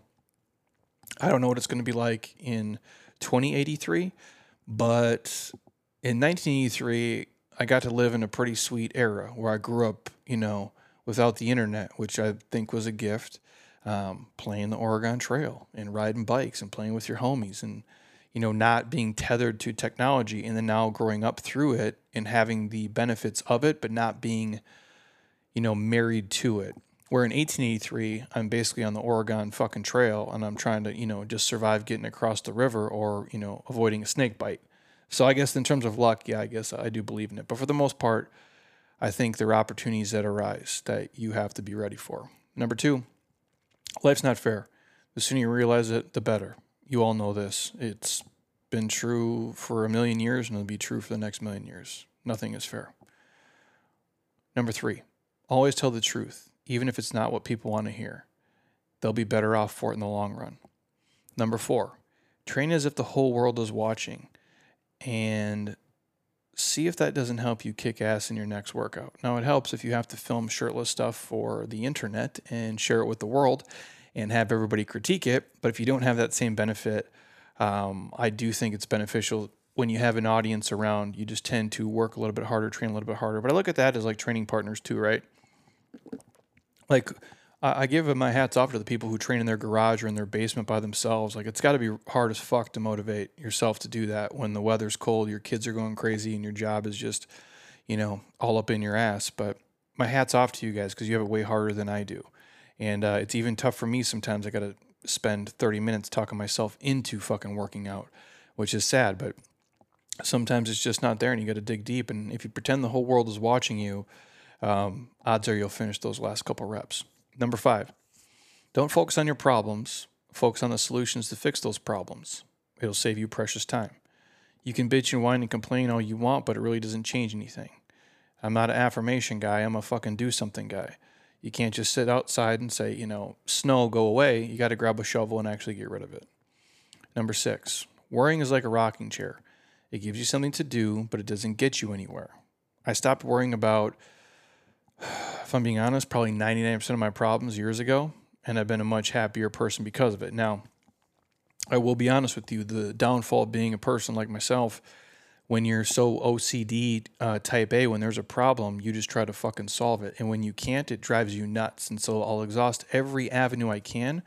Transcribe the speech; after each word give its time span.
I 1.20 1.30
don't 1.30 1.42
know 1.42 1.48
what 1.48 1.58
it's 1.58 1.68
going 1.68 1.84
to 1.84 1.84
be 1.84 1.92
like 1.92 2.36
in 2.40 2.80
2083, 3.22 4.12
but 4.68 5.52
in 6.04 6.20
1983, 6.20 7.28
I 7.60 7.66
got 7.66 7.84
to 7.84 7.90
live 7.90 8.14
in 8.14 8.24
a 8.24 8.28
pretty 8.28 8.56
sweet 8.56 8.92
era 8.96 9.32
where 9.36 9.54
I 9.54 9.58
grew 9.58 9.88
up, 9.88 10.10
you 10.26 10.38
know, 10.38 10.72
without 11.06 11.38
the 11.38 11.50
internet, 11.50 11.92
which 11.98 12.20
I 12.20 12.36
think 12.52 12.74
was 12.74 12.86
a 12.86 12.92
gift. 12.92 13.40
Um, 13.84 14.28
playing 14.38 14.70
the 14.70 14.78
Oregon 14.78 15.18
Trail 15.18 15.68
and 15.74 15.92
riding 15.92 16.24
bikes 16.24 16.62
and 16.62 16.72
playing 16.72 16.94
with 16.94 17.10
your 17.10 17.18
homies 17.18 17.64
and 17.64 17.82
you 18.32 18.40
know 18.40 18.52
not 18.52 18.90
being 18.90 19.14
tethered 19.14 19.60
to 19.62 19.74
technology 19.74 20.46
and 20.46 20.56
then 20.56 20.66
now 20.66 20.90
growing 20.90 21.24
up 21.24 21.40
through 21.40 21.74
it 21.74 22.00
and 22.14 22.28
having 22.28 22.70
the 22.70 22.88
benefits 22.90 23.42
of 23.48 23.64
it 23.64 23.82
but 23.82 23.92
not 23.92 24.22
being 24.22 24.62
you 25.54 25.62
know 25.62 25.76
married 25.76 26.30
to 26.30 26.60
it 26.60 26.76
where 27.12 27.26
in 27.26 27.32
1883, 27.32 28.24
I'm 28.36 28.48
basically 28.48 28.86
on 28.86 28.94
the 28.94 29.02
Oregon 29.02 29.52
fucking 29.52 29.84
trail 29.84 30.32
and 30.32 30.46
I'm 30.46 30.56
trying 30.56 30.86
to, 30.86 30.98
you 30.98 31.06
know, 31.06 31.26
just 31.26 31.46
survive 31.46 31.84
getting 31.84 32.06
across 32.06 32.40
the 32.40 32.54
river 32.54 32.88
or, 32.88 33.28
you 33.34 33.38
know, 33.38 33.66
avoiding 33.68 34.02
a 34.02 34.06
snake 34.06 34.38
bite. 34.38 34.62
So 35.10 35.26
I 35.26 35.34
guess 35.34 35.54
in 35.58 35.66
terms 35.66 35.84
of 35.84 35.98
luck, 35.98 36.30
yeah, 36.30 36.40
I 36.40 36.46
guess 36.46 36.72
I 36.72 36.88
do 36.88 37.04
believe 37.04 37.30
in 37.30 37.38
it. 37.38 37.50
But 37.50 37.58
for 37.58 37.66
the 37.66 37.74
most 37.74 38.00
part, 38.00 38.32
I 39.02 39.12
think 39.12 39.36
there 39.36 39.50
are 39.50 39.56
opportunities 39.56 40.12
that 40.12 40.24
arise 40.24 40.84
that 40.86 41.10
you 41.20 41.34
have 41.34 41.54
to 41.56 41.62
be 41.62 41.76
ready 41.76 41.98
for. 41.98 42.30
Number 42.56 42.76
two, 42.76 43.04
life's 44.04 44.24
not 44.24 44.38
fair. 44.38 44.70
The 45.14 45.20
sooner 45.20 45.42
you 45.42 45.50
realize 45.50 45.92
it, 45.92 46.14
the 46.14 46.22
better. 46.22 46.56
You 46.88 47.04
all 47.04 47.14
know 47.14 47.34
this. 47.34 47.74
It's 47.78 48.24
been 48.70 48.88
true 48.88 49.52
for 49.58 49.84
a 49.84 49.90
million 49.90 50.22
years 50.22 50.48
and 50.48 50.56
it'll 50.56 50.66
be 50.66 50.78
true 50.78 51.02
for 51.02 51.12
the 51.12 51.20
next 51.20 51.42
million 51.42 51.68
years. 51.68 52.06
Nothing 52.24 52.54
is 52.54 52.64
fair. 52.64 52.94
Number 54.56 54.72
three, 54.72 55.02
always 55.50 55.76
tell 55.76 55.92
the 55.92 56.00
truth 56.00 56.51
even 56.66 56.88
if 56.88 56.98
it's 57.00 57.14
not 57.14 57.32
what 57.32 57.44
people 57.44 57.72
want 57.72 57.88
to 57.88 57.92
hear. 57.92 58.26
They'll 59.02 59.14
be 59.14 59.24
better 59.24 59.56
off 59.56 59.74
for 59.74 59.92
it 59.92 59.96
in 59.96 60.00
the 60.00 60.08
long 60.08 60.34
run. 60.34 60.58
Number 61.38 61.58
four, 61.58 62.00
train 62.46 62.72
as 62.72 62.86
if 62.86 62.96
the 62.96 63.04
whole 63.04 63.34
world 63.34 63.60
is 63.60 63.72
watching 63.72 64.28
and 65.00 65.76
see 66.56 66.88
if 66.88 66.96
that 66.98 67.14
doesn't 67.14 67.40
help 67.40 67.66
you 67.66 67.74
kick 67.74 68.02
ass 68.02 68.30
in 68.30 68.38
your 68.38 68.46
next 68.46 68.76
workout. 68.76 69.16
Now, 69.24 69.38
it 69.38 69.44
helps 69.44 69.74
if 69.74 69.84
you 69.84 69.94
have 69.94 70.08
to 70.10 70.18
film 70.18 70.48
shirtless 70.48 70.90
stuff 70.90 71.16
for 71.16 71.66
the 71.68 71.86
internet 71.86 72.40
and 72.50 72.80
share 72.80 73.02
it 73.02 73.08
with 73.08 73.20
the 73.20 73.26
world 73.26 73.64
and 74.14 74.32
have 74.32 74.52
everybody 74.52 74.86
critique 74.86 75.26
it. 75.26 75.48
But 75.62 75.70
if 75.70 75.80
you 75.80 75.86
don't 75.86 76.04
have 76.04 76.18
that 76.18 76.34
same 76.34 76.56
benefit, 76.56 77.12
um, 77.60 78.12
I 78.18 78.30
do 78.30 78.52
think 78.52 78.76
it's 78.76 78.86
beneficial 78.86 79.52
when 79.76 79.90
you 79.90 79.98
have 80.00 80.18
an 80.18 80.26
audience 80.26 80.72
around. 80.72 81.16
You 81.16 81.26
just 81.26 81.46
tend 81.46 81.72
to 81.74 81.88
work 81.88 82.18
a 82.18 82.20
little 82.20 82.34
bit 82.34 82.46
harder, 82.46 82.70
train 82.70 82.92
a 82.92 82.94
little 82.94 83.08
bit 83.08 83.18
harder. 83.18 83.42
But 83.42 83.52
I 83.52 83.54
look 83.54 83.68
at 83.68 83.76
that 83.76 83.96
as 83.96 84.06
like 84.06 84.18
training 84.18 84.46
partners 84.46 84.80
too, 84.80 84.98
right? 84.98 85.24
Like 86.92 87.10
I, 87.64 87.86
give 87.86 88.16
my 88.16 88.32
hats 88.32 88.58
off 88.58 88.72
to 88.72 88.80
the 88.80 88.86
people 88.86 89.10
who 89.10 89.18
train 89.18 89.40
in 89.40 89.46
their 89.46 89.58
garage 89.58 90.04
or 90.04 90.08
in 90.08 90.16
their 90.16 90.26
basement 90.26 90.68
by 90.68 90.80
themselves. 90.80 91.36
Like 91.36 91.46
it's 91.46 91.62
got 91.62 91.74
to 91.74 91.80
be 91.80 91.96
hard 92.08 92.32
as 92.32 92.40
fuck 92.40 92.74
to 92.74 92.80
motivate 92.80 93.38
yourself 93.38 93.80
to 93.80 93.88
do 93.88 94.08
that 94.08 94.36
when 94.36 94.54
the 94.54 94.62
weather's 94.62 94.96
cold, 94.96 95.30
your 95.30 95.40
kids 95.40 95.68
are 95.68 95.74
going 95.74 95.96
crazy, 95.96 96.36
and 96.36 96.44
your 96.44 96.54
job 96.54 96.86
is 96.88 96.98
just, 96.98 97.28
you 97.88 97.98
know, 97.98 98.22
all 98.40 98.58
up 98.58 98.70
in 98.70 98.82
your 98.82 98.96
ass. 98.96 99.30
But 99.30 99.58
my 99.98 100.08
hats 100.08 100.34
off 100.34 100.52
to 100.54 100.66
you 100.66 100.74
guys 100.74 100.94
because 100.94 101.08
you 101.08 101.16
have 101.16 101.24
it 101.26 101.30
way 101.30 101.44
harder 101.44 101.74
than 101.74 101.88
I 101.88 102.04
do, 102.04 102.28
and 102.80 103.04
uh, 103.04 103.20
it's 103.22 103.36
even 103.36 103.56
tough 103.56 103.76
for 103.76 103.88
me 103.88 104.04
sometimes. 104.04 104.46
I 104.46 104.50
got 104.50 104.60
to 104.60 104.76
spend 105.06 105.50
30 105.50 105.80
minutes 105.80 106.10
talking 106.10 106.38
myself 106.38 106.78
into 106.82 107.20
fucking 107.20 107.56
working 107.56 107.88
out, 107.88 108.08
which 108.56 108.74
is 108.74 108.86
sad, 108.86 109.18
but 109.18 109.36
sometimes 110.24 110.70
it's 110.70 110.84
just 110.84 111.04
not 111.04 111.20
there, 111.20 111.32
and 111.32 111.40
you 111.40 111.48
got 111.48 111.56
to 111.56 111.62
dig 111.62 111.86
deep. 111.86 112.10
And 112.10 112.34
if 112.34 112.44
you 112.44 112.50
pretend 112.50 112.84
the 112.84 112.90
whole 112.90 113.06
world 113.06 113.30
is 113.30 113.40
watching 113.40 113.78
you 113.78 114.08
um, 114.62 115.10
odds 115.26 115.48
are 115.48 115.56
you'll 115.56 115.70
finish 115.70 116.00
those 116.00 116.20
last 116.20 116.44
couple 116.44 116.68
reps. 116.68 117.04
Number 117.40 117.58
five, 117.58 117.92
don't 118.74 118.92
focus 118.92 119.18
on 119.18 119.26
your 119.26 119.36
problems, 119.36 120.08
focus 120.32 120.64
on 120.64 120.70
the 120.70 120.78
solutions 120.78 121.30
to 121.30 121.36
fix 121.36 121.60
those 121.60 121.78
problems. 121.78 122.44
It'll 122.82 122.94
save 122.94 123.18
you 123.18 123.28
precious 123.28 123.66
time. 123.66 123.92
You 124.64 124.74
can 124.74 124.90
bitch 124.90 125.14
and 125.14 125.24
whine 125.24 125.42
and 125.42 125.50
complain 125.50 125.90
all 125.90 126.02
you 126.02 126.16
want, 126.16 126.46
but 126.46 126.56
it 126.56 126.62
really 126.62 126.80
doesn't 126.80 127.04
change 127.04 127.34
anything. 127.34 127.70
I'm 128.44 128.54
not 128.54 128.70
an 128.70 128.76
affirmation 128.76 129.40
guy, 129.40 129.60
I'm 129.60 129.76
a 129.76 129.82
fucking 129.82 130.16
do 130.16 130.32
something 130.32 130.68
guy. 130.68 130.98
You 131.42 131.50
can't 131.50 131.74
just 131.74 131.92
sit 131.92 132.08
outside 132.08 132.60
and 132.60 132.72
say, 132.72 132.94
you 132.94 133.08
know, 133.08 133.36
snow, 133.46 133.90
go 133.90 134.06
away. 134.06 134.44
You 134.44 134.58
got 134.58 134.68
to 134.68 134.76
grab 134.76 135.00
a 135.00 135.04
shovel 135.04 135.40
and 135.40 135.48
actually 135.48 135.74
get 135.74 135.90
rid 135.90 136.04
of 136.04 136.14
it. 136.14 136.28
Number 137.16 137.34
six, 137.34 137.88
worrying 138.12 138.42
is 138.42 138.52
like 138.52 138.64
a 138.64 138.70
rocking 138.70 139.10
chair. 139.10 139.42
It 139.90 140.00
gives 140.00 140.20
you 140.20 140.26
something 140.26 140.52
to 140.54 140.64
do, 140.64 141.08
but 141.10 141.20
it 141.20 141.26
doesn't 141.26 141.56
get 141.56 141.82
you 141.82 141.94
anywhere. 141.94 142.30
I 142.86 142.94
stopped 142.94 143.24
worrying 143.24 143.54
about 143.54 143.96
if 145.44 145.54
I'm 145.54 145.64
being 145.64 145.80
honest, 145.80 146.10
probably 146.10 146.32
99% 146.32 146.90
of 146.90 147.00
my 147.00 147.10
problems 147.10 147.58
years 147.58 147.80
ago, 147.80 148.14
and 148.46 148.58
I've 148.58 148.68
been 148.68 148.82
a 148.82 148.86
much 148.86 149.12
happier 149.12 149.50
person 149.50 149.84
because 149.84 150.14
of 150.14 150.22
it. 150.24 150.34
Now, 150.34 150.64
I 151.70 151.78
will 151.78 151.96
be 151.96 152.10
honest 152.10 152.36
with 152.36 152.52
you, 152.52 152.64
the 152.64 152.94
downfall 152.94 153.44
of 153.44 153.52
being 153.52 153.74
a 153.74 153.78
person 153.78 154.16
like 154.16 154.30
myself, 154.30 154.82
when 155.48 155.66
you're 155.66 155.84
so 155.84 156.18
OCD 156.20 157.06
uh, 157.20 157.40
type 157.40 157.74
A, 157.74 157.88
when 157.88 158.00
there's 158.00 158.18
a 158.18 158.24
problem, 158.24 158.80
you 158.80 158.94
just 158.94 159.10
try 159.10 159.26
to 159.26 159.34
fucking 159.34 159.68
solve 159.68 160.02
it. 160.02 160.16
And 160.18 160.30
when 160.30 160.44
you 160.44 160.54
can't, 160.54 160.90
it 160.92 161.02
drives 161.02 161.36
you 161.36 161.46
nuts. 161.46 161.90
And 161.90 162.02
so 162.02 162.24
I'll 162.24 162.42
exhaust 162.42 162.86
every 162.94 163.30
avenue 163.30 163.70
I 163.70 163.82
can 163.82 164.24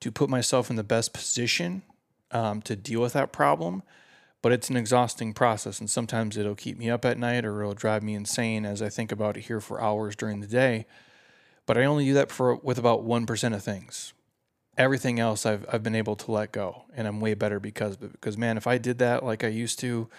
to 0.00 0.10
put 0.10 0.30
myself 0.30 0.70
in 0.70 0.76
the 0.76 0.82
best 0.82 1.12
position 1.12 1.82
um, 2.30 2.62
to 2.62 2.76
deal 2.76 3.02
with 3.02 3.12
that 3.12 3.30
problem. 3.30 3.82
But 4.44 4.52
it's 4.52 4.68
an 4.68 4.76
exhausting 4.76 5.32
process, 5.32 5.80
and 5.80 5.88
sometimes 5.88 6.36
it'll 6.36 6.54
keep 6.54 6.76
me 6.76 6.90
up 6.90 7.06
at 7.06 7.16
night 7.16 7.46
or 7.46 7.62
it'll 7.62 7.72
drive 7.72 8.02
me 8.02 8.12
insane 8.12 8.66
as 8.66 8.82
I 8.82 8.90
think 8.90 9.10
about 9.10 9.38
it 9.38 9.44
here 9.44 9.58
for 9.58 9.80
hours 9.80 10.14
during 10.14 10.40
the 10.40 10.46
day. 10.46 10.84
But 11.64 11.78
I 11.78 11.86
only 11.86 12.04
do 12.04 12.12
that 12.12 12.30
for 12.30 12.56
with 12.56 12.76
about 12.76 13.04
one 13.04 13.24
percent 13.24 13.54
of 13.54 13.62
things. 13.62 14.12
Everything 14.76 15.18
else 15.18 15.46
I've 15.46 15.64
I've 15.72 15.82
been 15.82 15.94
able 15.94 16.14
to 16.16 16.30
let 16.30 16.52
go, 16.52 16.84
and 16.94 17.08
I'm 17.08 17.22
way 17.22 17.32
better 17.32 17.58
because. 17.58 17.96
Because 17.96 18.36
man, 18.36 18.58
if 18.58 18.66
I 18.66 18.76
did 18.76 18.98
that 18.98 19.24
like 19.24 19.44
I 19.44 19.48
used 19.48 19.78
to, 19.78 20.10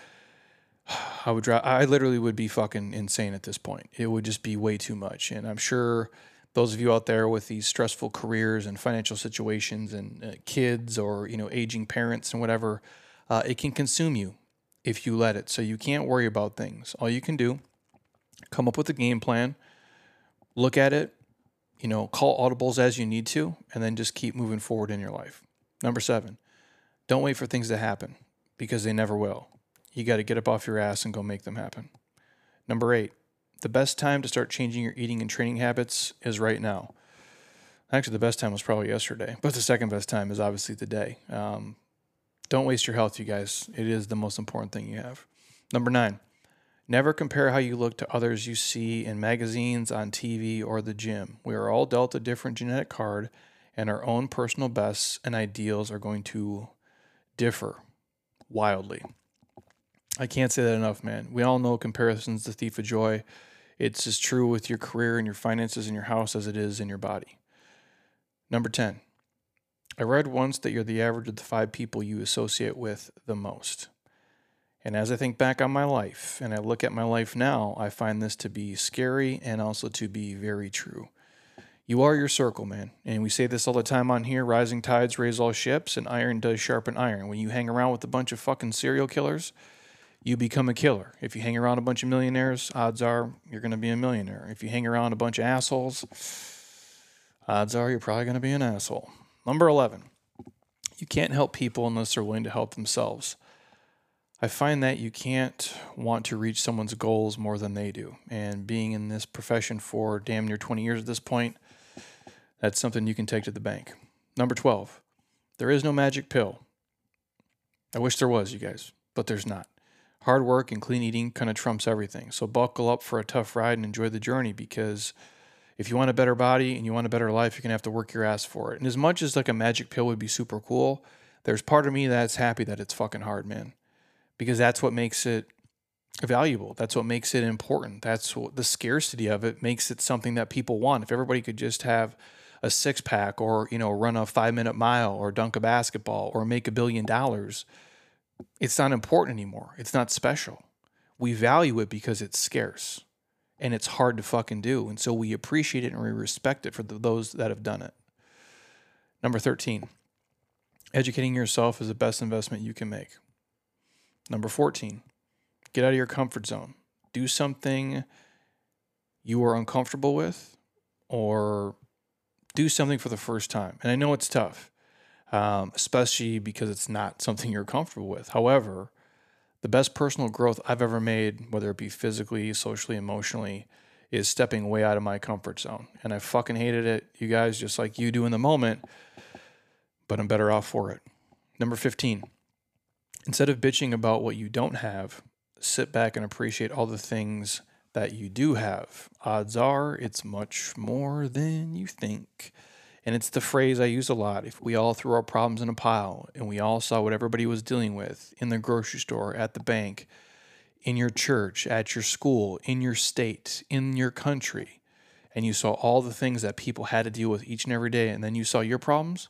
I 1.28 1.30
would 1.30 1.44
drive. 1.44 1.62
I 1.64 1.86
literally 1.86 2.18
would 2.18 2.36
be 2.36 2.48
fucking 2.48 2.96
insane 2.96 3.36
at 3.36 3.44
this 3.44 3.60
point. 3.60 3.92
It 3.96 4.08
would 4.08 4.26
just 4.26 4.42
be 4.42 4.58
way 4.58 4.80
too 4.80 4.96
much, 4.96 5.30
and 5.30 5.48
I'm 5.48 5.58
sure 5.58 6.10
those 6.56 6.74
of 6.74 6.82
you 6.82 6.92
out 6.92 7.06
there 7.06 7.30
with 7.30 7.48
these 7.48 7.68
stressful 7.68 8.10
careers 8.10 8.66
and 8.66 8.80
financial 8.80 9.18
situations 9.18 9.94
and 9.94 10.26
uh, 10.26 10.32
kids 10.46 10.98
or 10.98 11.28
you 11.28 11.38
know 11.38 11.50
aging 11.52 11.86
parents 11.86 12.32
and 12.32 12.42
whatever 12.42 12.82
uh, 13.30 13.44
it 13.46 13.58
can 13.58 13.72
consume 13.72 14.16
you 14.16 14.36
if 14.84 15.06
you 15.06 15.18
let 15.18 15.36
it. 15.36 15.50
So 15.50 15.62
you 15.62 15.78
can't 15.78 16.06
worry 16.06 16.26
about 16.26 16.56
things. 16.56 16.96
All 17.00 17.10
you 17.10 17.22
can 17.22 17.36
do 17.36 17.60
come 18.52 18.68
up 18.68 18.78
with 18.78 18.90
a 18.90 18.94
game 18.94 19.20
plan 19.20 19.56
look 20.56 20.78
at 20.78 20.94
it 20.94 21.14
you 21.80 21.90
know 21.90 22.08
call 22.08 22.38
audibles 22.40 22.78
as 22.78 22.98
you 22.98 23.06
need 23.06 23.26
to 23.26 23.56
and 23.74 23.84
then 23.84 23.96
just 23.96 24.14
keep 24.14 24.36
moving 24.36 24.60
forward 24.60 24.92
in 24.92 25.00
your 25.00 25.12
life. 25.12 25.42
Number 25.84 26.00
seven 26.00 26.38
don't 27.08 27.22
wait 27.22 27.38
for 27.38 27.46
things 27.46 27.68
to 27.68 27.78
happen 27.78 28.16
because 28.58 28.84
they 28.84 28.94
never 28.94 29.18
will. 29.18 29.48
You 29.94 30.04
got 30.04 30.18
to 30.18 30.24
get 30.24 30.38
up 30.38 30.48
off 30.48 30.68
your 30.68 30.80
ass 30.80 31.06
and 31.06 31.14
go 31.14 31.24
make 31.24 31.44
them 31.44 31.56
happen. 31.56 31.90
Number 32.68 32.94
eight 32.94 33.14
the 33.62 33.70
best 33.70 33.98
time 33.98 34.22
to 34.22 34.28
start 34.28 34.50
changing 34.50 34.84
your 34.84 34.94
eating 34.96 35.22
and 35.22 35.30
training 35.30 35.58
habits 35.58 36.14
is 36.22 36.40
right 36.40 36.62
now. 36.62 36.94
Actually, 37.92 38.14
the 38.14 38.20
best 38.20 38.40
time 38.40 38.52
was 38.52 38.62
probably 38.62 38.90
yesterday, 38.90 39.38
but 39.42 39.54
the 39.54 39.62
second 39.62 39.90
best 39.90 40.10
time 40.10 40.32
is 40.32 40.40
obviously 40.40 40.76
today. 40.76 41.18
Um, 41.30 41.76
don't 42.50 42.66
waste 42.66 42.88
your 42.88 42.96
health, 42.96 43.20
you 43.20 43.26
guys. 43.26 43.70
It 43.76 43.88
is 43.88 44.08
the 44.08 44.16
most 44.16 44.38
important 44.38 44.72
thing 44.72 44.88
you 44.90 44.98
have. 44.98 45.26
Number 45.74 45.90
nine, 45.90 46.20
never 46.88 47.14
compare 47.14 47.52
how 47.52 47.58
you 47.58 47.76
look 47.76 47.98
to 47.98 48.14
others 48.14 48.48
you 48.48 48.56
see 48.56 49.06
in 49.06 49.20
magazines, 49.20 49.92
on 49.92 50.12
TV, 50.12 50.66
or 50.66 50.82
the 50.82 50.94
gym. 50.94 51.38
We 51.44 51.56
are 51.56 51.70
all 51.70 51.86
dealt 51.86 52.16
a 52.16 52.20
different 52.20 52.58
genetic 52.58 52.90
card, 52.90 53.30
and 53.76 53.90
our 53.90 54.06
own 54.06 54.28
personal 54.28 54.70
bests 54.70 55.20
and 55.24 55.34
ideals 55.34 55.92
are 55.92 56.00
going 56.00 56.24
to 56.24 56.70
differ 57.38 57.82
wildly. 58.50 59.02
I 60.18 60.28
can't 60.28 60.52
say 60.52 60.64
that 60.64 60.76
enough, 60.76 61.04
man. 61.04 61.30
We 61.32 61.44
all 61.44 61.60
know 61.60 61.78
comparison's 61.78 62.46
the 62.46 62.54
thief 62.54 62.80
of 62.80 62.86
joy. 62.86 63.24
It's 63.78 64.08
as 64.08 64.18
true 64.18 64.48
with 64.48 64.70
your 64.70 64.78
career 64.78 65.18
and 65.18 65.26
your 65.26 65.34
finances 65.34 65.88
and 65.88 65.96
your 65.96 66.06
house 66.06 66.36
as 66.36 66.48
it 66.48 66.56
is 66.56 66.80
in 66.80 66.88
your 66.88 66.98
body. 66.98 67.38
Number 68.50 68.70
10. 68.70 69.02
I 69.98 70.04
read 70.04 70.28
once 70.28 70.58
that 70.60 70.72
you're 70.72 70.84
the 70.84 71.02
average 71.02 71.30
of 71.30 71.38
the 71.38 71.44
five 71.44 71.72
people 71.72 72.04
you 72.04 72.22
associate 72.22 72.76
with 72.76 73.12
the 73.26 73.36
most. 73.36 73.88
And 74.84 74.96
as 74.96 75.12
I 75.12 75.16
think 75.16 75.38
back 75.38 75.62
on 75.62 75.72
my 75.72 75.86
life 75.86 76.40
and 76.42 76.54
I 76.54 76.58
look 76.58 76.84
at 76.84 76.92
my 76.92 77.04
life 77.04 77.36
now, 77.36 77.76
I 77.78 77.90
find 77.90 78.22
this 78.22 78.36
to 78.38 78.50
be 78.50 78.76
scary 78.76 79.40
and 79.44 79.62
also 79.62 79.88
to 79.88 80.08
be 80.08 80.36
very 80.36 80.70
true. 80.70 81.10
You 81.88 82.02
are 82.02 82.16
your 82.16 82.28
circle, 82.28 82.66
man. 82.66 82.92
And 83.06 83.24
we 83.24 83.30
say 83.30 83.48
this 83.48 83.68
all 83.68 83.74
the 83.74 83.84
time 83.84 84.12
on 84.12 84.26
here 84.26 84.44
rising 84.44 84.82
tides 84.82 85.18
raise 85.18 85.40
all 85.40 85.52
ships, 85.52 85.98
and 85.98 86.08
iron 86.08 86.40
does 86.40 86.60
sharpen 86.60 86.98
iron. 86.98 87.28
When 87.28 87.40
you 87.40 87.50
hang 87.50 87.70
around 87.70 87.92
with 87.92 88.04
a 88.04 88.08
bunch 88.08 88.32
of 88.32 88.40
fucking 88.40 88.74
serial 88.74 89.08
killers, 89.08 89.54
you 90.24 90.36
become 90.36 90.68
a 90.68 90.74
killer. 90.74 91.14
If 91.22 91.36
you 91.36 91.44
hang 91.44 91.56
around 91.56 91.78
a 91.78 91.82
bunch 91.82 92.02
of 92.02 92.10
millionaires, 92.10 92.72
odds 92.74 93.02
are 93.02 93.34
you're 93.50 93.62
going 93.62 93.72
to 93.72 93.78
be 93.78 93.90
a 93.90 93.96
millionaire. 93.96 94.48
If 94.50 94.64
you 94.64 94.70
hang 94.70 94.88
around 94.88 95.14
a 95.14 95.16
bunch 95.16 95.38
of 95.38 95.46
assholes, 95.46 96.04
odds 97.48 97.76
are 97.76 97.90
you're 97.92 98.00
probably 98.00 98.26
going 98.26 98.34
to 98.34 98.40
be 98.40 98.52
an 98.52 98.64
asshole. 98.64 99.10
Number 99.46 99.68
11, 99.68 100.04
you 100.98 101.06
can't 101.08 101.32
help 101.32 101.54
people 101.54 101.86
unless 101.86 102.16
they're 102.16 102.24
willing 102.24 102.44
to 102.46 102.50
help 102.50 102.74
themselves. 102.76 103.36
I 104.42 104.48
find 104.48 104.82
that 104.84 104.98
you 104.98 105.12
can't 105.12 105.78
want 105.96 106.26
to 106.26 106.38
reach 106.38 106.62
someone's 106.62 106.94
goals 106.96 107.38
more 107.38 107.58
than 107.58 107.74
they 107.74 107.92
do. 107.92 108.18
And 108.30 108.66
being 108.66 108.92
in 108.92 109.08
this 109.08 109.26
profession 109.26 109.80
for 109.80 110.20
damn 110.20 110.48
near 110.48 110.58
20 110.58 110.84
years 110.84 111.00
at 111.02 111.06
this 111.06 111.20
point, 111.20 111.58
that's 112.60 112.80
something 112.80 113.06
you 113.08 113.16
can 113.16 113.26
take 113.26 113.44
to 113.44 113.52
the 113.52 113.60
bank. 113.60 113.94
Number 114.36 114.56
12, 114.56 115.00
there 115.58 115.70
is 115.70 115.84
no 115.84 115.94
magic 115.94 116.28
pill. 116.28 116.60
I 117.96 118.00
wish 118.00 118.18
there 118.18 118.28
was, 118.28 118.52
you 118.52 118.60
guys, 118.60 118.92
but 119.14 119.28
there's 119.28 119.46
not 119.46 119.68
hard 120.24 120.44
work 120.44 120.72
and 120.72 120.82
clean 120.82 121.04
eating 121.04 121.32
kind 121.32 121.52
of 121.52 121.56
trumps 121.56 121.88
everything. 121.88 122.32
So 122.32 122.48
buckle 122.48 122.90
up 122.90 123.04
for 123.04 123.20
a 123.20 123.24
tough 123.24 123.56
ride 123.56 123.78
and 123.78 123.86
enjoy 123.86 124.10
the 124.10 124.20
journey 124.20 124.54
because 124.54 125.14
if 125.78 125.90
you 125.90 125.98
want 125.98 126.10
a 126.10 126.14
better 126.14 126.36
body 126.36 126.76
and 126.76 126.86
you 126.86 126.94
want 126.94 127.08
a 127.08 127.10
better 127.10 127.32
life, 127.32 127.56
you're 127.56 127.62
going 127.62 127.70
to 127.70 127.74
have 127.74 127.82
to 127.84 127.92
work 127.92 128.14
your 128.14 128.24
ass 128.24 128.46
for 128.46 128.74
it. 128.74 128.80
And 128.80 128.88
as 128.88 128.98
much 128.98 129.22
as 129.22 129.36
like 129.36 129.50
a 129.50 129.54
magic 129.54 129.90
pill 129.90 130.06
would 130.06 130.20
be 130.20 130.28
super 130.28 130.60
cool, 130.60 131.04
there's 131.44 131.62
part 131.62 131.86
of 131.86 131.94
me 131.94 132.08
that's 132.08 132.38
happy 132.38 132.64
that 132.64 132.80
it's 132.80 132.94
fucking 132.94 133.22
hard, 133.22 133.46
man. 133.46 133.74
Because 134.38 134.58
that's 134.58 134.82
what 134.82 134.94
makes 134.94 135.26
it 135.26 135.46
valuable. 136.24 136.74
That's 136.74 136.96
what 136.96 137.06
makes 137.06 137.36
it 137.36 137.44
important. 137.44 138.02
That's 138.02 138.36
what 138.36 138.56
the 138.56 138.64
scarcity 138.64 139.28
of 139.28 139.44
it 139.44 139.62
makes 139.62 139.92
it 139.92 140.02
something 140.02 140.36
that 140.36 140.50
people 140.50 140.80
want. 140.80 141.04
If 141.04 141.12
everybody 141.12 141.42
could 141.42 141.58
just 141.58 141.84
have 141.84 142.16
a 142.64 142.70
six 142.70 143.02
pack 143.02 143.40
or, 143.40 143.68
you 143.70 143.78
know, 143.78 143.92
run 143.92 144.16
a 144.16 144.22
5-minute 144.22 144.76
mile 144.76 145.14
or 145.14 145.32
dunk 145.32 145.56
a 145.56 145.60
basketball 145.60 146.32
or 146.34 146.46
make 146.46 146.68
a 146.68 146.72
billion 146.72 147.06
dollars, 147.06 147.66
it's 148.60 148.80
not 148.80 148.92
important 148.92 149.36
anymore. 149.36 149.76
It's 149.78 149.94
not 149.94 150.12
special. 150.12 150.64
We 151.18 151.34
value 151.34 151.80
it 151.80 151.90
because 151.90 152.22
it's 152.22 152.40
scarce 152.40 153.05
and 153.60 153.74
it's 153.74 153.88
hard 153.88 154.18
to 154.18 154.24
fucking 154.24 154.62
do. 154.62 154.90
And 154.90 155.00
so 155.00 155.14
we 155.14 155.34
appreciate 155.34 155.84
it 155.84 155.94
and 155.94 156.02
we 156.02 156.10
respect 156.10 156.66
it 156.66 156.74
for 156.74 156.84
the, 156.84 156.98
those 156.98 157.34
that 157.34 157.50
have 157.50 157.64
done 157.64 157.82
it. 157.82 157.94
Number 159.24 159.40
13, 159.40 159.88
educating 160.94 161.36
yourself 161.36 161.82
is 161.82 161.88
the 161.88 161.96
best 161.96 162.22
investment 162.22 162.64
you 162.64 162.74
can 162.74 162.90
make. 162.90 163.10
Number 164.30 164.48
14, 164.48 165.02
get 165.74 165.86
out 165.86 165.90
of 165.90 165.96
your 165.96 166.06
comfort 166.06 166.46
zone. 166.46 166.76
Do 167.14 167.28
something 167.28 168.04
you 169.24 169.44
are 169.44 169.56
uncomfortable 169.56 170.16
with 170.16 170.58
or 171.08 171.76
do 172.56 172.70
something 172.70 173.00
for 173.00 173.10
the 173.10 173.18
first 173.18 173.50
time. 173.50 173.80
And 173.82 173.92
I 173.92 173.96
know 173.96 174.14
it's 174.14 174.28
tough 174.28 174.72
um, 175.32 175.72
especially 175.76 176.40
because 176.40 176.70
it's 176.70 176.88
not 176.88 177.22
something 177.22 177.52
you're 177.52 177.66
comfortable 177.66 178.08
with. 178.08 178.30
However, 178.30 178.92
the 179.66 179.70
best 179.70 179.96
personal 179.96 180.30
growth 180.30 180.62
I've 180.68 180.84
ever 180.84 181.00
made, 181.00 181.52
whether 181.52 181.72
it 181.72 181.78
be 181.78 181.90
physically, 181.90 182.54
socially, 182.54 182.98
emotionally, 182.98 183.66
is 184.12 184.28
stepping 184.28 184.70
way 184.70 184.84
out 184.84 184.96
of 184.96 185.02
my 185.02 185.18
comfort 185.18 185.60
zone. 185.60 185.88
And 186.04 186.14
I 186.14 186.20
fucking 186.20 186.56
hated 186.56 186.86
it, 186.86 187.08
you 187.18 187.28
guys, 187.28 187.60
just 187.60 187.80
like 187.80 187.98
you 187.98 188.12
do 188.12 188.28
in 188.28 188.32
the 188.32 188.38
moment, 188.38 188.86
but 190.08 190.20
I'm 190.20 190.28
better 190.28 190.52
off 190.52 190.68
for 190.68 190.92
it. 190.92 191.02
Number 191.60 191.76
15, 191.76 192.26
instead 193.26 193.50
of 193.50 193.60
bitching 193.60 193.92
about 193.92 194.22
what 194.22 194.36
you 194.36 194.50
don't 194.50 194.76
have, 194.76 195.24
sit 195.60 195.92
back 195.92 196.16
and 196.16 196.24
appreciate 196.24 196.72
all 196.72 196.86
the 196.86 197.00
things 197.00 197.64
that 197.94 198.14
you 198.14 198.30
do 198.30 198.54
have. 198.54 199.10
Odds 199.22 199.58
are 199.58 199.96
it's 199.96 200.24
much 200.24 200.78
more 200.78 201.28
than 201.28 201.76
you 201.76 201.88
think. 201.88 202.52
And 203.06 203.16
it's 203.16 203.30
the 203.30 203.42
phrase 203.42 203.80
I 203.80 203.86
use 203.86 204.10
a 204.10 204.16
lot. 204.16 204.46
If 204.46 204.62
we 204.62 204.76
all 204.76 204.94
threw 204.94 205.14
our 205.14 205.24
problems 205.24 205.62
in 205.62 205.70
a 205.70 205.76
pile 205.76 206.28
and 206.34 206.48
we 206.48 206.60
all 206.60 206.82
saw 206.82 207.02
what 207.02 207.14
everybody 207.14 207.46
was 207.46 207.62
dealing 207.62 207.94
with 207.94 208.34
in 208.40 208.50
the 208.50 208.58
grocery 208.58 209.00
store, 209.00 209.36
at 209.36 209.54
the 209.54 209.60
bank, 209.60 210.08
in 210.82 210.98
your 210.98 211.10
church, 211.10 211.68
at 211.68 211.96
your 211.96 212.04
school, 212.04 212.60
in 212.64 212.82
your 212.82 212.96
state, 212.96 213.64
in 213.70 213.96
your 213.96 214.12
country, 214.12 214.82
and 215.36 215.46
you 215.46 215.54
saw 215.54 215.74
all 215.74 216.02
the 216.02 216.14
things 216.14 216.42
that 216.42 216.56
people 216.56 216.86
had 216.86 217.04
to 217.04 217.12
deal 217.12 217.30
with 217.30 217.48
each 217.48 217.66
and 217.66 217.74
every 217.74 217.90
day, 217.90 218.10
and 218.10 218.24
then 218.24 218.36
you 218.36 218.44
saw 218.44 218.62
your 218.62 218.80
problems, 218.80 219.30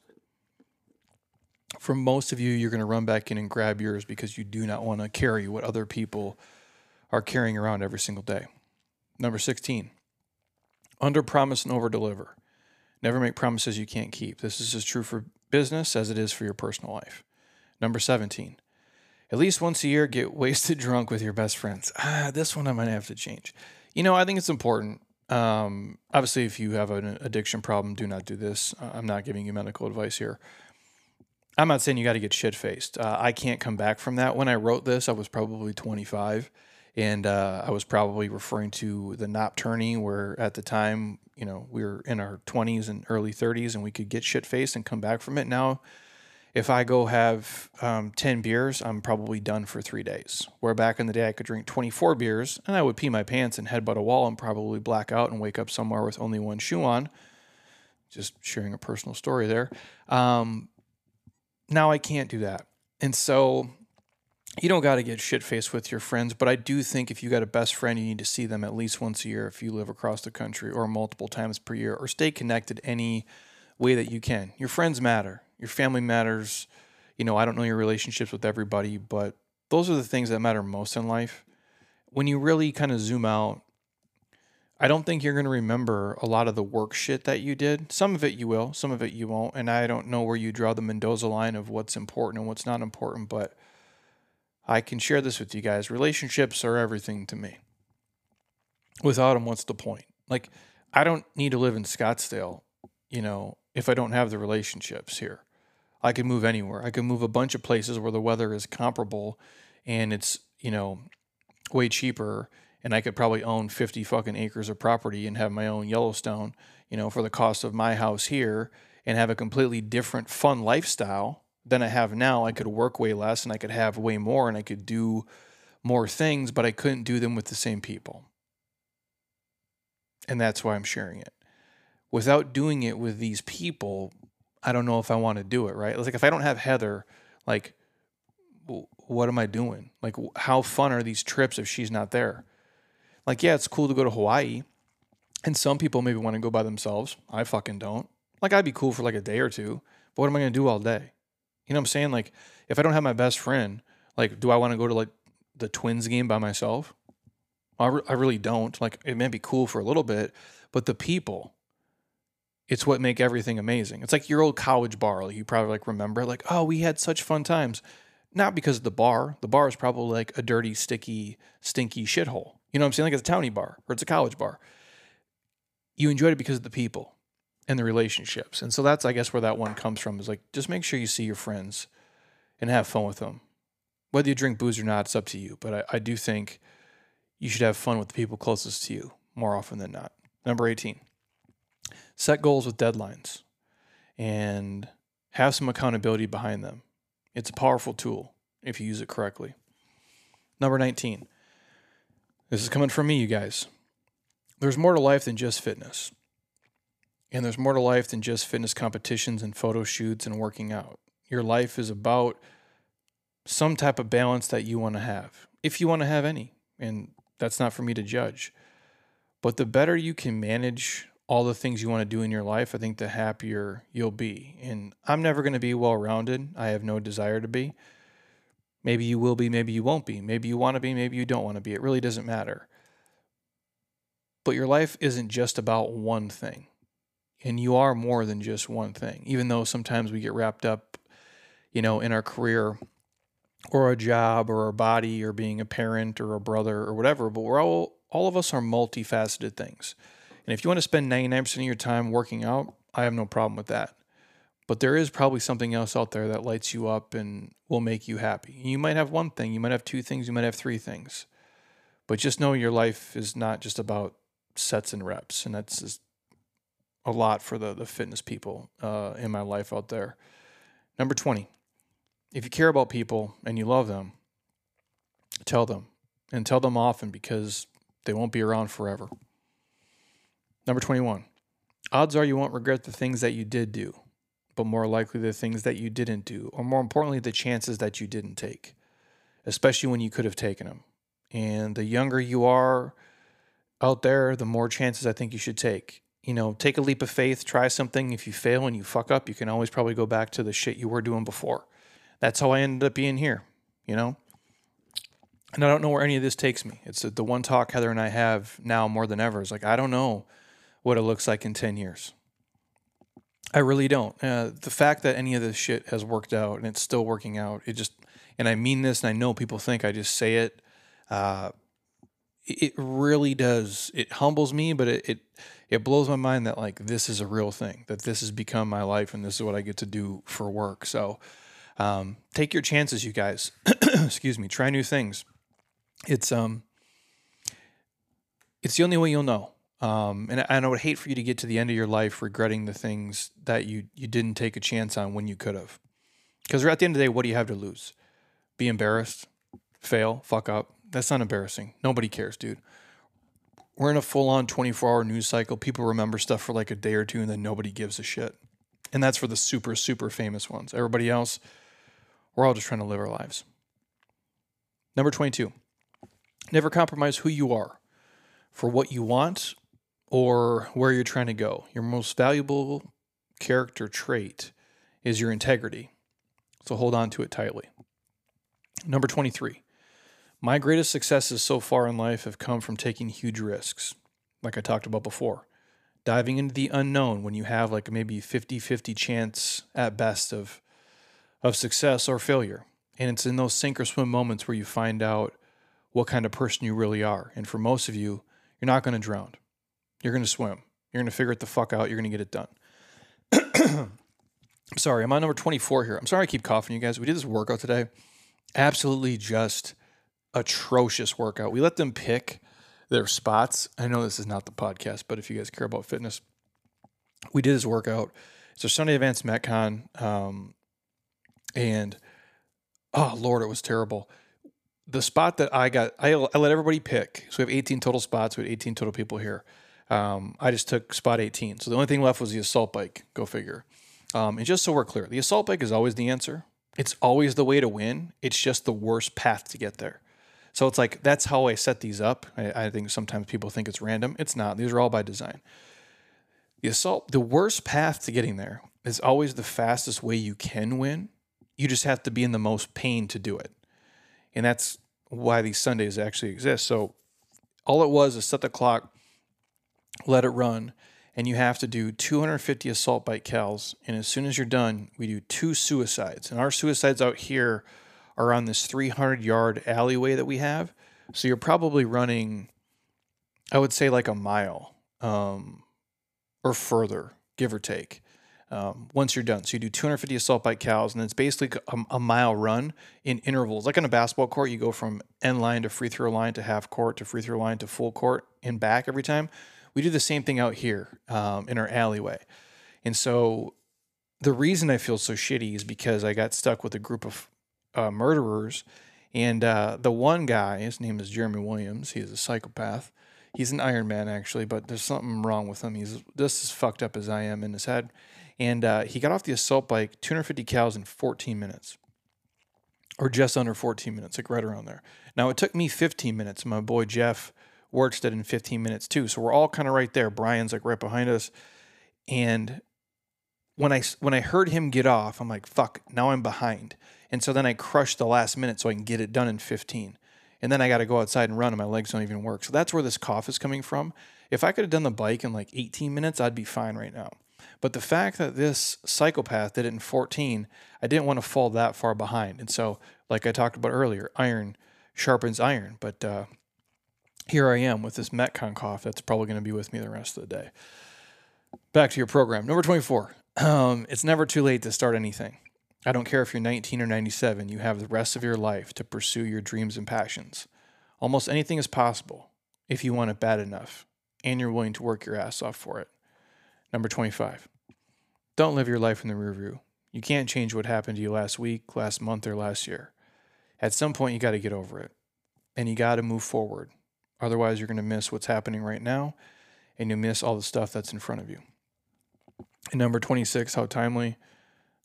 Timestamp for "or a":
243.71-243.95, 244.49-244.73, 246.19-246.41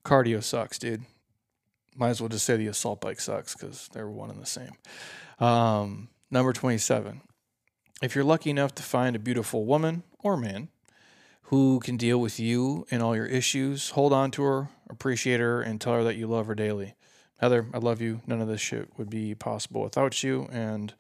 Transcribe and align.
Cardio 0.05 0.43
sucks, 0.43 0.79
dude. 0.79 1.05
Might 1.97 2.11
as 2.11 2.21
well 2.21 2.29
just 2.29 2.47
say 2.47 2.57
the 2.57 2.69
assault 2.69 3.01
bike 3.01 3.21
sucks 3.21 3.55
because 3.55 3.89
they're 3.93 4.09
one 4.09 4.31
and 4.31 4.41
the 4.41 4.47
same. 4.47 4.73
Um, 5.39 6.09
number 6.31 6.53
27. 6.53 7.23
If 8.03 8.15
you're 8.15 8.25
lucky 8.25 8.51
enough 8.51 8.75
to 8.77 8.83
find 8.83 9.15
a 9.15 9.19
beautiful 9.19 9.65
woman 9.65 10.05
or 10.21 10.37
man 10.37 10.69
who 11.45 11.81
can 11.81 11.97
deal 11.97 12.19
with 12.21 12.39
you 12.39 12.87
and 12.91 13.03
all 13.03 13.17
your 13.17 13.27
issues, 13.27 13.91
hold 13.91 14.13
on 14.13 14.31
to 14.33 14.43
her, 14.43 14.69
appreciate 14.89 15.41
her, 15.41 15.61
and 15.61 15.81
tell 15.81 15.95
her 15.95 16.05
that 16.05 16.17
you 16.17 16.27
love 16.27 16.47
her 16.47 16.55
daily. 16.55 16.95
Heather, 17.41 17.67
I 17.75 17.79
love 17.79 18.01
you. 18.01 18.21
None 18.27 18.41
of 18.41 18.49
this 18.49 18.61
shit 18.61 18.89
would 18.97 19.11
be 19.11 19.35
possible 19.35 19.83
without 19.83 20.23
you. 20.23 20.49
And 20.53 20.95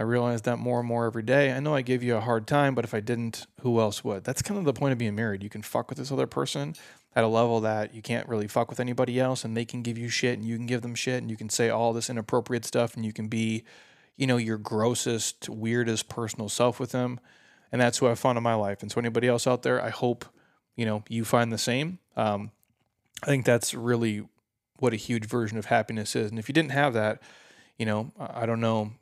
I 0.00 0.02
realize 0.02 0.40
that 0.42 0.56
more 0.58 0.78
and 0.78 0.88
more 0.88 1.04
every 1.04 1.22
day. 1.22 1.52
I 1.52 1.60
know 1.60 1.74
I 1.74 1.82
gave 1.82 2.02
you 2.02 2.16
a 2.16 2.22
hard 2.22 2.46
time, 2.46 2.74
but 2.74 2.86
if 2.86 2.94
I 2.94 3.00
didn't, 3.00 3.46
who 3.60 3.78
else 3.80 4.02
would? 4.02 4.24
That's 4.24 4.40
kind 4.40 4.56
of 4.56 4.64
the 4.64 4.72
point 4.72 4.92
of 4.92 4.98
being 4.98 5.14
married. 5.14 5.42
You 5.42 5.50
can 5.50 5.60
fuck 5.60 5.90
with 5.90 5.98
this 5.98 6.10
other 6.10 6.26
person 6.26 6.74
at 7.14 7.22
a 7.22 7.26
level 7.26 7.60
that 7.60 7.94
you 7.94 8.00
can't 8.00 8.26
really 8.26 8.48
fuck 8.48 8.70
with 8.70 8.80
anybody 8.80 9.20
else 9.20 9.44
and 9.44 9.54
they 9.54 9.66
can 9.66 9.82
give 9.82 9.98
you 9.98 10.08
shit 10.08 10.38
and 10.38 10.48
you 10.48 10.56
can 10.56 10.64
give 10.64 10.80
them 10.80 10.94
shit 10.94 11.20
and 11.20 11.30
you 11.30 11.36
can 11.36 11.50
say 11.50 11.68
all 11.68 11.92
this 11.92 12.08
inappropriate 12.08 12.64
stuff 12.64 12.96
and 12.96 13.04
you 13.04 13.12
can 13.12 13.28
be, 13.28 13.62
you 14.16 14.26
know, 14.26 14.38
your 14.38 14.56
grossest, 14.56 15.50
weirdest 15.50 16.08
personal 16.08 16.48
self 16.48 16.80
with 16.80 16.92
them. 16.92 17.20
And 17.70 17.78
that's 17.78 17.98
who 17.98 18.08
I 18.08 18.14
found 18.14 18.38
in 18.38 18.42
my 18.42 18.54
life. 18.54 18.80
And 18.80 18.90
so 18.90 19.00
anybody 19.00 19.28
else 19.28 19.46
out 19.46 19.64
there, 19.64 19.82
I 19.82 19.90
hope, 19.90 20.24
you 20.76 20.86
know, 20.86 21.04
you 21.10 21.26
find 21.26 21.52
the 21.52 21.58
same. 21.58 21.98
Um, 22.16 22.52
I 23.22 23.26
think 23.26 23.44
that's 23.44 23.74
really 23.74 24.26
what 24.78 24.94
a 24.94 24.96
huge 24.96 25.26
version 25.26 25.58
of 25.58 25.66
happiness 25.66 26.16
is. 26.16 26.30
And 26.30 26.38
if 26.38 26.48
you 26.48 26.54
didn't 26.54 26.72
have 26.72 26.94
that, 26.94 27.20
you 27.76 27.84
know, 27.84 28.12
I 28.18 28.46
don't 28.46 28.60
know 28.60 28.92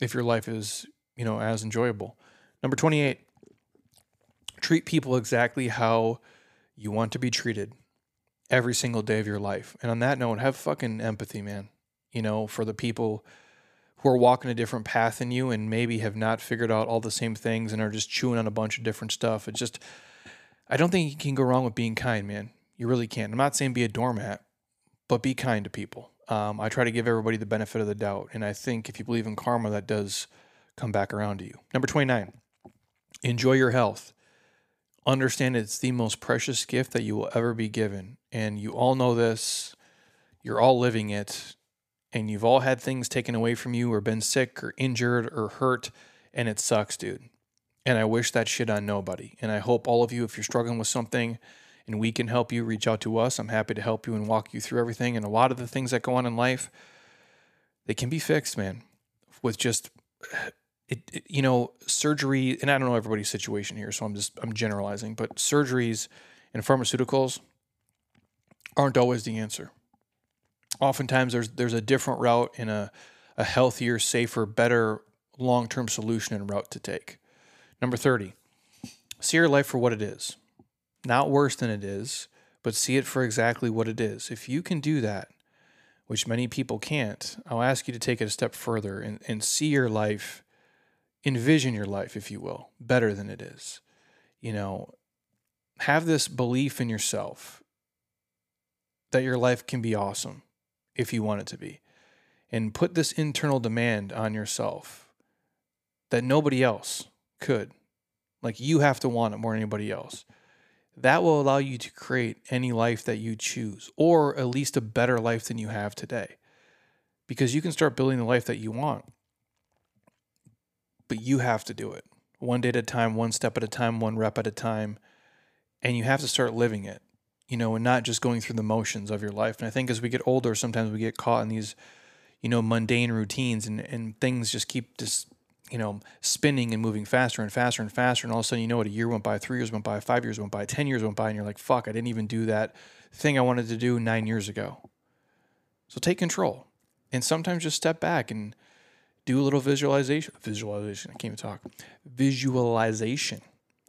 if 0.00 0.14
your 0.14 0.22
life 0.22 0.48
is, 0.48 0.86
you 1.16 1.24
know, 1.24 1.40
as 1.40 1.62
enjoyable. 1.62 2.16
Number 2.62 2.76
28, 2.76 3.20
treat 4.60 4.84
people 4.84 5.16
exactly 5.16 5.68
how 5.68 6.20
you 6.76 6.90
want 6.90 7.12
to 7.12 7.18
be 7.18 7.30
treated 7.30 7.72
every 8.50 8.74
single 8.74 9.02
day 9.02 9.20
of 9.20 9.26
your 9.26 9.38
life. 9.38 9.76
And 9.82 9.90
on 9.90 9.98
that 10.00 10.18
note, 10.18 10.38
have 10.38 10.56
fucking 10.56 11.00
empathy, 11.00 11.42
man. 11.42 11.68
You 12.12 12.22
know, 12.22 12.46
for 12.46 12.64
the 12.64 12.74
people 12.74 13.24
who 13.98 14.08
are 14.08 14.16
walking 14.16 14.50
a 14.50 14.54
different 14.54 14.84
path 14.84 15.18
than 15.18 15.30
you 15.30 15.50
and 15.50 15.68
maybe 15.68 15.98
have 15.98 16.16
not 16.16 16.40
figured 16.40 16.70
out 16.70 16.88
all 16.88 17.00
the 17.00 17.10
same 17.10 17.34
things 17.34 17.72
and 17.72 17.82
are 17.82 17.90
just 17.90 18.08
chewing 18.08 18.38
on 18.38 18.46
a 18.46 18.50
bunch 18.50 18.78
of 18.78 18.84
different 18.84 19.12
stuff. 19.12 19.48
It's 19.48 19.58
just, 19.58 19.78
I 20.68 20.76
don't 20.76 20.90
think 20.90 21.10
you 21.10 21.16
can 21.16 21.34
go 21.34 21.42
wrong 21.42 21.64
with 21.64 21.74
being 21.74 21.94
kind, 21.94 22.26
man. 22.26 22.50
You 22.76 22.86
really 22.86 23.08
can't. 23.08 23.32
I'm 23.32 23.38
not 23.38 23.56
saying 23.56 23.72
be 23.72 23.84
a 23.84 23.88
doormat, 23.88 24.44
but 25.08 25.22
be 25.22 25.34
kind 25.34 25.64
to 25.64 25.70
people. 25.70 26.12
Um, 26.28 26.60
I 26.60 26.68
try 26.68 26.84
to 26.84 26.90
give 26.90 27.08
everybody 27.08 27.36
the 27.36 27.46
benefit 27.46 27.80
of 27.80 27.86
the 27.86 27.94
doubt. 27.94 28.30
And 28.32 28.44
I 28.44 28.52
think 28.52 28.88
if 28.88 28.98
you 28.98 29.04
believe 29.04 29.26
in 29.26 29.36
karma, 29.36 29.70
that 29.70 29.86
does 29.86 30.26
come 30.76 30.92
back 30.92 31.12
around 31.12 31.38
to 31.38 31.44
you. 31.44 31.54
Number 31.72 31.86
29, 31.86 32.32
enjoy 33.22 33.52
your 33.52 33.70
health. 33.70 34.12
Understand 35.06 35.56
it's 35.56 35.78
the 35.78 35.92
most 35.92 36.20
precious 36.20 36.66
gift 36.66 36.92
that 36.92 37.02
you 37.02 37.16
will 37.16 37.30
ever 37.34 37.54
be 37.54 37.68
given. 37.68 38.18
And 38.30 38.58
you 38.58 38.72
all 38.72 38.94
know 38.94 39.14
this. 39.14 39.74
You're 40.42 40.60
all 40.60 40.78
living 40.78 41.10
it 41.10 41.56
and 42.12 42.30
you've 42.30 42.44
all 42.44 42.60
had 42.60 42.80
things 42.80 43.08
taken 43.08 43.34
away 43.34 43.54
from 43.54 43.74
you 43.74 43.92
or 43.92 44.00
been 44.00 44.20
sick 44.20 44.62
or 44.62 44.74
injured 44.76 45.30
or 45.32 45.48
hurt 45.48 45.90
and 46.32 46.48
it 46.48 46.60
sucks, 46.60 46.96
dude. 46.96 47.28
And 47.84 47.98
I 47.98 48.04
wish 48.04 48.30
that 48.32 48.48
shit 48.48 48.70
on 48.70 48.84
nobody. 48.84 49.34
And 49.40 49.50
I 49.50 49.58
hope 49.58 49.88
all 49.88 50.04
of 50.04 50.12
you, 50.12 50.24
if 50.24 50.36
you're 50.36 50.44
struggling 50.44 50.78
with 50.78 50.88
something 50.88 51.38
and 51.88 51.98
we 51.98 52.12
can 52.12 52.28
help 52.28 52.52
you, 52.52 52.62
reach 52.62 52.86
out 52.86 53.00
to 53.00 53.18
us. 53.18 53.38
I'm 53.38 53.48
happy 53.48 53.74
to 53.74 53.82
help 53.82 54.06
you 54.06 54.14
and 54.14 54.28
walk 54.28 54.54
you 54.54 54.60
through 54.60 54.80
everything. 54.80 55.16
And 55.16 55.24
a 55.24 55.28
lot 55.28 55.50
of 55.50 55.56
the 55.56 55.66
things 55.66 55.90
that 55.90 56.02
go 56.02 56.14
on 56.14 56.26
in 56.26 56.36
life, 56.36 56.70
they 57.86 57.94
can 57.94 58.08
be 58.08 58.20
fixed, 58.20 58.56
man, 58.56 58.82
with 59.42 59.58
just 59.58 59.90
it, 60.88 61.02
it, 61.12 61.24
you 61.28 61.42
know 61.42 61.72
surgery 61.86 62.56
and 62.62 62.70
i 62.70 62.78
don't 62.78 62.88
know 62.88 62.94
everybody's 62.94 63.28
situation 63.28 63.76
here 63.76 63.92
so 63.92 64.06
i'm 64.06 64.14
just 64.14 64.32
i'm 64.42 64.54
generalizing 64.54 65.12
but 65.12 65.36
surgeries 65.36 66.08
and 66.54 66.62
pharmaceuticals 66.62 67.40
aren't 68.74 68.96
always 68.96 69.24
the 69.24 69.36
answer 69.36 69.70
oftentimes 70.80 71.32
there's 71.32 71.50
there's 71.50 71.72
a 71.72 71.80
different 71.80 72.20
route 72.20 72.52
and 72.58 72.70
a, 72.70 72.90
a 73.36 73.44
healthier, 73.44 73.98
safer, 73.98 74.46
better 74.46 75.02
long-term 75.38 75.88
solution 75.88 76.34
and 76.34 76.50
route 76.50 76.70
to 76.72 76.80
take. 76.80 77.18
Number 77.80 77.96
30. 77.96 78.34
See 79.20 79.36
your 79.36 79.48
life 79.48 79.66
for 79.66 79.78
what 79.78 79.92
it 79.92 80.02
is. 80.02 80.36
Not 81.04 81.30
worse 81.30 81.56
than 81.56 81.70
it 81.70 81.84
is, 81.84 82.28
but 82.62 82.74
see 82.74 82.96
it 82.96 83.06
for 83.06 83.22
exactly 83.22 83.70
what 83.70 83.88
it 83.88 84.00
is. 84.00 84.30
If 84.30 84.48
you 84.48 84.62
can 84.62 84.80
do 84.80 85.00
that, 85.00 85.28
which 86.06 86.26
many 86.26 86.48
people 86.48 86.78
can't, 86.78 87.36
I'll 87.46 87.62
ask 87.62 87.86
you 87.86 87.92
to 87.92 88.00
take 88.00 88.20
it 88.20 88.24
a 88.26 88.30
step 88.30 88.54
further 88.54 89.00
and, 89.00 89.20
and 89.28 89.44
see 89.44 89.66
your 89.66 89.88
life, 89.88 90.42
envision 91.24 91.74
your 91.74 91.86
life, 91.86 92.16
if 92.16 92.30
you 92.30 92.40
will, 92.40 92.70
better 92.80 93.14
than 93.14 93.30
it 93.30 93.42
is. 93.42 93.80
You 94.40 94.52
know, 94.52 94.94
have 95.80 96.06
this 96.06 96.26
belief 96.26 96.80
in 96.80 96.88
yourself 96.88 97.62
that 99.12 99.22
your 99.22 99.38
life 99.38 99.66
can 99.66 99.80
be 99.80 99.94
awesome 99.94 100.42
if 100.96 101.12
you 101.12 101.22
want 101.22 101.42
it 101.42 101.46
to 101.48 101.58
be. 101.58 101.80
And 102.50 102.74
put 102.74 102.94
this 102.94 103.12
internal 103.12 103.60
demand 103.60 104.12
on 104.12 104.32
yourself 104.32 105.08
that 106.10 106.24
nobody 106.24 106.62
else 106.62 107.04
could. 107.40 107.72
Like 108.42 108.58
you 108.60 108.80
have 108.80 109.00
to 109.00 109.08
want 109.08 109.34
it 109.34 109.38
more 109.38 109.52
than 109.52 109.60
anybody 109.60 109.90
else. 109.90 110.24
That 111.02 111.22
will 111.22 111.40
allow 111.40 111.58
you 111.58 111.78
to 111.78 111.92
create 111.92 112.38
any 112.50 112.72
life 112.72 113.04
that 113.04 113.18
you 113.18 113.36
choose, 113.36 113.90
or 113.96 114.36
at 114.36 114.46
least 114.46 114.76
a 114.76 114.80
better 114.80 115.18
life 115.18 115.44
than 115.44 115.58
you 115.58 115.68
have 115.68 115.94
today. 115.94 116.36
Because 117.26 117.54
you 117.54 117.62
can 117.62 117.72
start 117.72 117.96
building 117.96 118.18
the 118.18 118.24
life 118.24 118.46
that 118.46 118.58
you 118.58 118.70
want. 118.70 119.04
But 121.08 121.20
you 121.20 121.38
have 121.38 121.64
to 121.64 121.74
do 121.74 121.92
it 121.92 122.04
one 122.38 122.60
day 122.60 122.70
at 122.70 122.76
a 122.76 122.82
time, 122.82 123.14
one 123.14 123.32
step 123.32 123.56
at 123.56 123.64
a 123.64 123.68
time, 123.68 124.00
one 124.00 124.16
rep 124.16 124.38
at 124.38 124.46
a 124.46 124.50
time. 124.50 124.98
And 125.82 125.96
you 125.96 126.04
have 126.04 126.20
to 126.20 126.28
start 126.28 126.54
living 126.54 126.84
it 126.84 127.02
you 127.48 127.56
know, 127.56 127.74
and 127.74 127.82
not 127.82 128.02
just 128.02 128.20
going 128.20 128.40
through 128.40 128.56
the 128.56 128.62
motions 128.62 129.10
of 129.10 129.22
your 129.22 129.32
life. 129.32 129.58
And 129.58 129.66
I 129.66 129.70
think 129.70 129.90
as 129.90 130.02
we 130.02 130.10
get 130.10 130.20
older, 130.26 130.54
sometimes 130.54 130.92
we 130.92 130.98
get 130.98 131.16
caught 131.16 131.42
in 131.42 131.48
these, 131.48 131.74
you 132.42 132.48
know, 132.48 132.60
mundane 132.60 133.10
routines 133.10 133.66
and, 133.66 133.80
and 133.80 134.20
things 134.20 134.52
just 134.52 134.68
keep 134.68 134.98
just, 134.98 135.32
you 135.70 135.78
know, 135.78 136.00
spinning 136.20 136.72
and 136.72 136.82
moving 136.82 137.04
faster 137.04 137.42
and 137.42 137.52
faster 137.52 137.82
and 137.82 137.92
faster. 137.92 138.26
And 138.26 138.32
all 138.32 138.40
of 138.40 138.44
a 138.44 138.48
sudden, 138.48 138.62
you 138.62 138.68
know 138.68 138.76
what, 138.76 138.86
a 138.86 138.90
year 138.90 139.08
went 139.08 139.22
by, 139.22 139.38
three 139.38 139.58
years 139.58 139.72
went 139.72 139.84
by, 139.84 140.00
five 140.00 140.24
years 140.24 140.38
went 140.38 140.52
by, 140.52 140.64
10 140.64 140.86
years 140.86 141.02
went 141.02 141.16
by, 141.16 141.28
and 141.28 141.36
you're 141.36 141.44
like, 141.44 141.58
fuck, 141.58 141.88
I 141.88 141.92
didn't 141.92 142.08
even 142.08 142.26
do 142.26 142.46
that 142.46 142.74
thing 143.12 143.38
I 143.38 143.42
wanted 143.42 143.68
to 143.68 143.76
do 143.76 143.98
nine 143.98 144.26
years 144.26 144.48
ago. 144.48 144.90
So 145.88 145.98
take 145.98 146.18
control. 146.18 146.66
And 147.10 147.24
sometimes 147.24 147.62
just 147.62 147.76
step 147.76 148.00
back 148.00 148.30
and 148.30 148.54
do 149.24 149.40
a 149.40 149.42
little 149.42 149.60
visualization. 149.60 150.34
Visualization, 150.42 151.10
I 151.10 151.14
can't 151.14 151.32
even 151.32 151.36
talk. 151.36 151.62
Visualization 152.06 153.40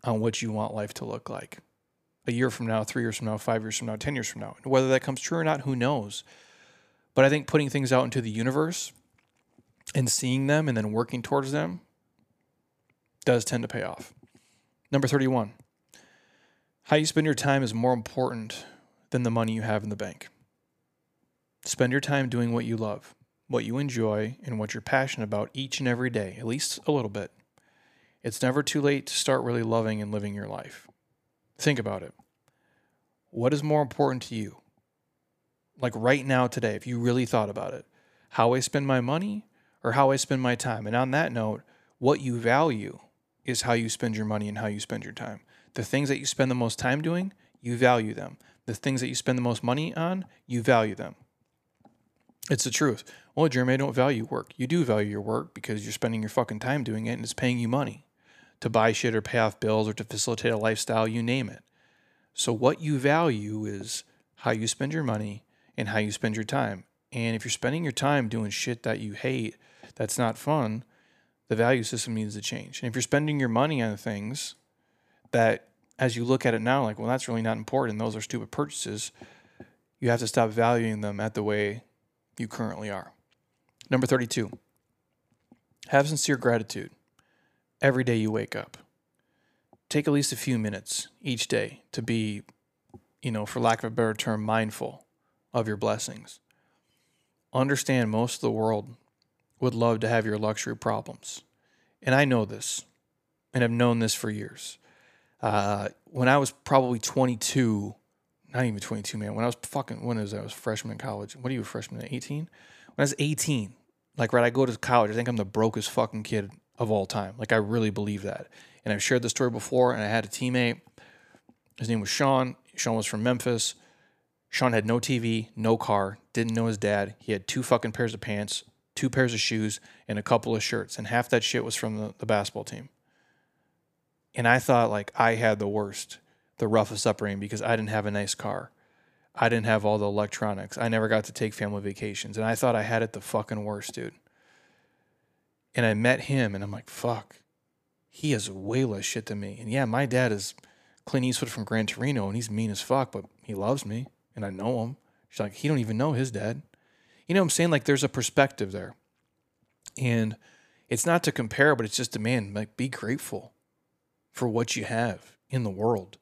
on 0.04 0.22
what 0.22 0.42
you 0.42 0.52
want 0.52 0.74
life 0.74 0.94
to 0.96 1.06
look 1.06 1.30
like 1.30 1.60
a 2.28 2.32
year 2.32 2.50
from 2.50 2.68
now, 2.68 2.84
three 2.84 3.02
years 3.02 3.18
from 3.18 3.26
now, 3.26 3.38
five 3.38 3.62
years 3.62 3.78
from 3.78 3.88
now, 3.88 3.96
10 3.96 4.16
years 4.16 4.28
from 4.28 4.42
now. 4.42 4.56
Whether 4.64 4.88
that 4.90 5.02
comes 5.02 5.20
true 5.20 5.40
or 5.40 5.44
not, 5.44 5.62
who 5.62 5.76
knows? 5.76 6.24
But 7.16 7.26
I 7.26 7.30
think 7.30 7.48
putting 7.48 7.70
things 7.70 7.92
out 7.92 8.06
into 8.06 8.22
the 8.22 8.30
universe 8.30 8.94
and 9.94 10.10
seeing 10.10 10.48
them 10.48 10.68
and 10.68 10.78
then 10.78 10.92
working 10.92 11.22
towards 11.22 11.52
them 11.52 11.82
does 13.26 13.46
tend 13.46 13.64
to 13.64 13.68
pay 13.68 13.84
off. 13.84 14.14
Number 14.92 15.08
31. 15.08 15.54
How 16.84 16.96
you 16.96 17.06
spend 17.06 17.26
your 17.26 17.36
time 17.36 17.62
is 17.62 17.74
more 17.74 17.94
important 17.94 18.66
than 19.12 19.24
the 19.24 19.32
money 19.32 19.54
you 19.54 19.62
have 19.62 19.84
in 19.84 19.90
the 19.90 19.96
bank. 19.96 20.30
Spend 21.66 21.92
your 21.92 22.02
time 22.02 22.30
doing 22.30 22.54
what 22.54 22.66
you 22.66 22.78
love, 22.78 23.16
what 23.48 23.66
you 23.66 23.78
enjoy, 23.78 24.38
and 24.44 24.58
what 24.58 24.74
you're 24.74 24.82
passionate 24.82 25.26
about 25.26 25.52
each 25.54 25.80
and 25.80 25.88
every 25.88 26.10
day, 26.10 26.36
at 26.40 26.48
least 26.48 26.80
a 26.88 26.92
little 26.92 27.10
bit. 27.10 27.32
It's 28.24 28.42
never 28.42 28.64
too 28.64 28.82
late 28.82 29.06
to 29.08 29.14
start 29.14 29.44
really 29.44 29.64
loving 29.64 30.02
and 30.02 30.12
living 30.12 30.34
your 30.34 30.48
life. 30.48 30.88
Think 31.58 31.80
about 31.80 32.04
it. 32.04 32.14
What 33.30 33.54
is 33.54 33.64
more 33.64 33.82
important 33.82 34.24
to 34.24 34.36
you? 34.36 34.58
Like 35.80 35.94
right 35.96 36.26
now, 36.26 36.48
today, 36.48 36.76
if 36.76 36.88
you 36.88 37.00
really 37.00 37.26
thought 37.26 37.50
about 37.50 37.74
it, 37.74 37.86
how 38.30 38.54
I 38.54 38.60
spend 38.60 38.88
my 38.88 39.02
money 39.02 39.46
or 39.84 39.94
how 39.94 40.12
I 40.12 40.16
spend 40.16 40.42
my 40.42 40.56
time? 40.56 40.88
And 40.88 40.96
on 40.96 41.12
that 41.12 41.32
note, 41.32 41.62
what 41.98 42.22
you 42.22 42.38
value 42.38 43.00
is 43.46 43.64
how 43.64 43.74
you 43.74 43.90
spend 43.90 44.16
your 44.16 44.26
money 44.26 44.48
and 44.48 44.58
how 44.58 44.68
you 44.68 44.80
spend 44.80 45.04
your 45.04 45.14
time. 45.14 45.42
The 45.74 45.84
things 45.84 46.10
that 46.10 46.20
you 46.20 46.26
spend 46.26 46.50
the 46.50 46.56
most 46.56 46.80
time 46.80 47.02
doing, 47.02 47.34
you 47.62 47.78
value 47.78 48.14
them. 48.14 48.38
The 48.66 48.74
things 48.74 49.02
that 49.02 49.08
you 49.08 49.16
spend 49.16 49.38
the 49.38 49.44
most 49.44 49.64
money 49.64 49.96
on, 49.96 50.26
you 50.46 50.62
value 50.62 50.96
them. 50.96 51.16
It's 52.50 52.64
the 52.64 52.72
truth. 52.72 53.04
Well, 53.36 53.48
Jeremy, 53.48 53.74
I 53.74 53.78
don't 53.78 53.94
value 53.94 54.26
work. 54.26 54.52
You 54.58 54.68
do 54.68 54.84
value 54.84 55.10
your 55.10 55.22
work 55.22 55.54
because 55.54 55.84
you're 55.84 55.94
spending 55.94 56.22
your 56.22 56.30
fucking 56.30 56.60
time 56.60 56.84
doing 56.84 57.06
it 57.06 57.14
and 57.14 57.24
it's 57.24 57.34
paying 57.34 57.60
you 57.60 57.68
money 57.68 58.06
to 58.62 58.70
buy 58.70 58.92
shit 58.92 59.16
or 59.16 59.22
pay 59.22 59.38
off 59.38 59.60
bills 59.60 59.88
or 59.88 59.94
to 59.94 60.04
facilitate 60.04 60.52
a 60.52 60.58
lifestyle, 60.58 61.08
you 61.08 61.24
name 61.24 61.50
it. 61.50 61.64
So, 62.34 62.54
what 62.54 62.82
you 62.82 62.98
value 62.98 63.66
is 63.66 64.04
how 64.36 64.52
you 64.52 64.68
spend 64.68 64.94
your 64.94 65.04
money 65.04 65.44
and 65.78 65.90
how 65.90 66.00
you 66.00 66.12
spend 66.12 66.36
your 66.36 66.44
time. 66.44 66.86
And 67.12 67.36
if 67.36 67.44
you're 67.44 67.52
spending 67.52 67.84
your 67.84 67.92
time 67.92 68.28
doing 68.28 68.52
shit 68.52 68.84
that 68.84 69.00
you 69.00 69.14
hate, 69.14 69.56
that's 70.00 70.18
not 70.18 70.38
fun, 70.38 70.86
the 71.50 71.58
value 71.58 71.84
system 71.84 72.16
needs 72.16 72.34
to 72.34 72.42
change. 72.42 72.82
And 72.82 72.88
if 72.88 72.96
you're 72.96 73.02
spending 73.02 73.38
your 73.38 73.50
money 73.50 73.82
on 73.82 73.98
things 73.98 74.56
that, 75.32 75.68
as 76.00 76.16
you 76.16 76.24
look 76.24 76.46
at 76.46 76.54
it 76.54 76.62
now, 76.62 76.84
like, 76.84 76.98
well, 76.98 77.10
that's 77.10 77.28
really 77.28 77.42
not 77.42 77.58
important, 77.58 78.00
those 78.00 78.16
are 78.16 78.22
stupid 78.22 78.50
purchases, 78.50 79.12
you 80.00 80.10
have 80.10 80.22
to 80.22 80.28
stop 80.28 80.52
valuing 80.52 81.02
them 81.02 81.20
at 81.20 81.34
the 81.34 81.44
way 81.44 81.84
you 82.38 82.48
currently 82.48 82.90
are. 82.90 83.12
Number 83.90 84.08
32, 84.08 84.50
have 85.90 86.08
sincere 86.08 86.38
gratitude 86.38 86.92
every 87.82 88.06
day 88.06 88.16
you 88.16 88.32
wake 88.32 88.56
up. 88.56 88.78
Take 89.90 90.08
at 90.08 90.14
least 90.14 90.32
a 90.32 90.38
few 90.38 90.58
minutes 90.58 91.10
each 91.22 91.50
day 91.50 91.84
to 91.92 92.02
be, 92.02 92.44
you 93.22 93.32
know, 93.32 93.46
for 93.46 93.60
lack 93.60 93.80
of 93.80 93.92
a 93.92 93.96
better 93.96 94.14
term, 94.14 94.44
mindful 94.44 95.06
of 95.54 95.68
your 95.68 95.76
blessings. 95.76 96.40
Understand 97.52 98.12
most 98.12 98.36
of 98.36 98.42
the 98.42 98.52
world 98.52 98.96
would 99.60 99.74
love 99.74 100.00
to 100.02 100.08
have 100.08 100.26
your 100.26 100.38
luxury 100.38 100.76
problems. 100.76 101.44
And 102.02 102.16
I 102.16 102.26
know 102.26 102.46
this 102.46 102.86
and 103.54 103.62
have 103.62 103.72
known 103.72 104.00
this 104.00 104.14
for 104.16 104.30
years. 104.30 104.78
Uh, 105.42 105.90
when 106.06 106.28
I 106.28 106.38
was 106.38 106.52
probably 106.52 107.00
22, 107.00 107.96
not 108.54 108.66
even 108.66 108.80
22, 108.80 109.18
man, 109.18 109.36
when 109.36 109.44
I 109.44 109.48
was 109.48 109.58
fucking, 109.62 110.06
when 110.06 110.18
was 110.18 110.34
I? 110.34 110.40
I 110.40 110.44
was 110.44 110.54
freshman 110.54 110.94
in 110.94 110.98
college. 110.98 111.36
What 111.36 111.50
are 111.52 111.54
you, 111.54 111.62
a 111.62 111.66
freshman 111.66 112.02
at 112.02 112.12
18? 112.12 112.38
When 112.38 112.48
I 112.98 113.02
was 113.02 113.16
18, 113.20 113.74
like, 114.18 114.34
right, 114.34 114.44
I 114.44 114.50
go 114.50 114.66
to 114.66 114.78
college, 114.78 115.12
I 115.12 115.14
think 115.14 115.28
I'm 115.28 115.38
the 115.38 115.46
brokest 115.46 115.90
fucking 115.92 116.24
kid 116.24 116.52
of 116.78 116.92
all 116.92 117.06
time. 117.06 117.36
Like 117.38 117.52
I 117.52 117.58
really 117.58 117.90
believe 117.90 118.24
that. 118.24 118.48
And 118.84 118.94
I've 118.94 119.04
shared 119.04 119.22
the 119.22 119.30
story 119.30 119.50
before, 119.50 119.94
and 119.94 120.02
I 120.02 120.08
had 120.08 120.26
a 120.26 120.30
teammate. 120.30 120.80
His 121.78 121.90
name 121.90 122.00
was 122.00 122.10
Sean. 122.10 122.56
Sean 122.76 122.96
was 122.96 123.06
from 123.06 123.24
Memphis. 123.24 123.76
Sean 124.50 124.74
had 124.74 124.86
no 124.86 125.00
TV, 125.00 125.50
no 125.56 125.78
car, 125.78 126.18
didn't 126.34 126.56
know 126.56 126.66
his 126.66 126.78
dad. 126.78 127.16
He 127.20 127.34
had 127.34 127.48
two 127.48 127.62
fucking 127.62 127.92
pairs 127.92 128.14
of 128.14 128.22
pants, 128.22 128.64
two 129.00 129.10
pairs 129.10 129.34
of 129.34 129.40
shoes, 129.40 129.80
and 130.10 130.20
a 130.20 130.22
couple 130.22 130.54
of 130.54 130.62
shirts. 130.62 130.98
And 130.98 131.08
half 131.08 131.30
that 131.30 131.42
shit 131.42 131.64
was 131.64 131.74
from 131.74 131.96
the, 131.96 132.14
the 132.18 132.26
basketball 132.26 132.66
team. 132.66 132.90
And 134.36 134.46
I 134.46 134.60
thought 134.60 134.90
like 134.90 135.14
I 135.16 135.36
had 135.36 135.58
the 135.58 135.70
worst, 135.70 136.20
the 136.58 136.68
roughest 136.68 137.08
upbringing 137.08 137.40
because 137.40 137.62
I 137.62 137.78
didn't 137.78 137.90
have 137.90 138.06
a 138.06 138.12
nice 138.12 138.36
car. 138.36 138.72
I 139.34 139.48
didn't 139.48 139.68
have 139.68 139.86
all 139.86 139.98
the 139.98 140.06
electronics. 140.06 140.78
I 140.78 140.90
never 140.90 141.08
got 141.08 141.24
to 141.26 141.32
take 141.32 141.54
family 141.54 141.82
vacations. 141.82 142.38
And 142.38 142.46
I 142.46 142.56
thought 142.56 142.76
I 142.76 142.82
had 142.82 143.02
it 143.02 143.14
the 143.14 143.22
fucking 143.22 143.64
worst, 143.64 143.94
dude. 143.94 144.14
And 145.74 145.86
I 145.86 145.94
met 145.94 146.22
him 146.22 146.54
and 146.54 146.64
I'm 146.64 146.72
like, 146.72 146.90
fuck, 146.90 147.38
he 148.10 148.32
has 148.32 148.52
way 148.52 148.84
less 148.84 149.06
shit 149.06 149.28
than 149.28 149.40
me. 149.40 149.60
And 149.62 149.72
yeah, 149.72 149.86
my 149.86 150.06
dad 150.06 150.34
is 150.34 150.56
Clint 151.06 151.26
Eastwood 151.26 151.52
from 151.52 151.64
Gran 151.64 151.86
Torino 151.86 152.28
and 152.28 152.36
he's 152.36 152.52
mean 152.52 152.70
as 152.70 152.82
fuck, 152.82 153.14
but 153.14 153.24
he 153.42 153.54
loves 153.54 153.86
me 153.86 154.08
and 154.36 154.46
I 154.46 154.50
know 154.50 154.84
him. 154.84 154.98
She's 155.30 155.40
like, 155.40 155.54
he 155.54 155.70
don't 155.70 155.80
even 155.80 155.98
know 155.98 156.12
his 156.12 156.32
dad. 156.32 156.64
You 157.30 157.36
know 157.36 157.42
what 157.42 157.46
I'm 157.46 157.50
saying? 157.52 157.70
Like 157.70 157.84
there's 157.84 158.04
a 158.04 158.10
perspective 158.10 158.72
there. 158.72 158.96
And 159.98 160.36
it's 160.90 161.06
not 161.06 161.24
to 161.24 161.32
compare, 161.32 161.76
but 161.76 161.86
it's 161.86 161.96
just 161.96 162.14
to 162.14 162.20
man, 162.20 162.56
like 162.56 162.76
be 162.76 162.90
grateful 162.90 163.54
for 164.32 164.48
what 164.48 164.76
you 164.76 164.84
have 164.84 165.38
in 165.48 165.64
the 165.64 165.70
world. 165.70 166.18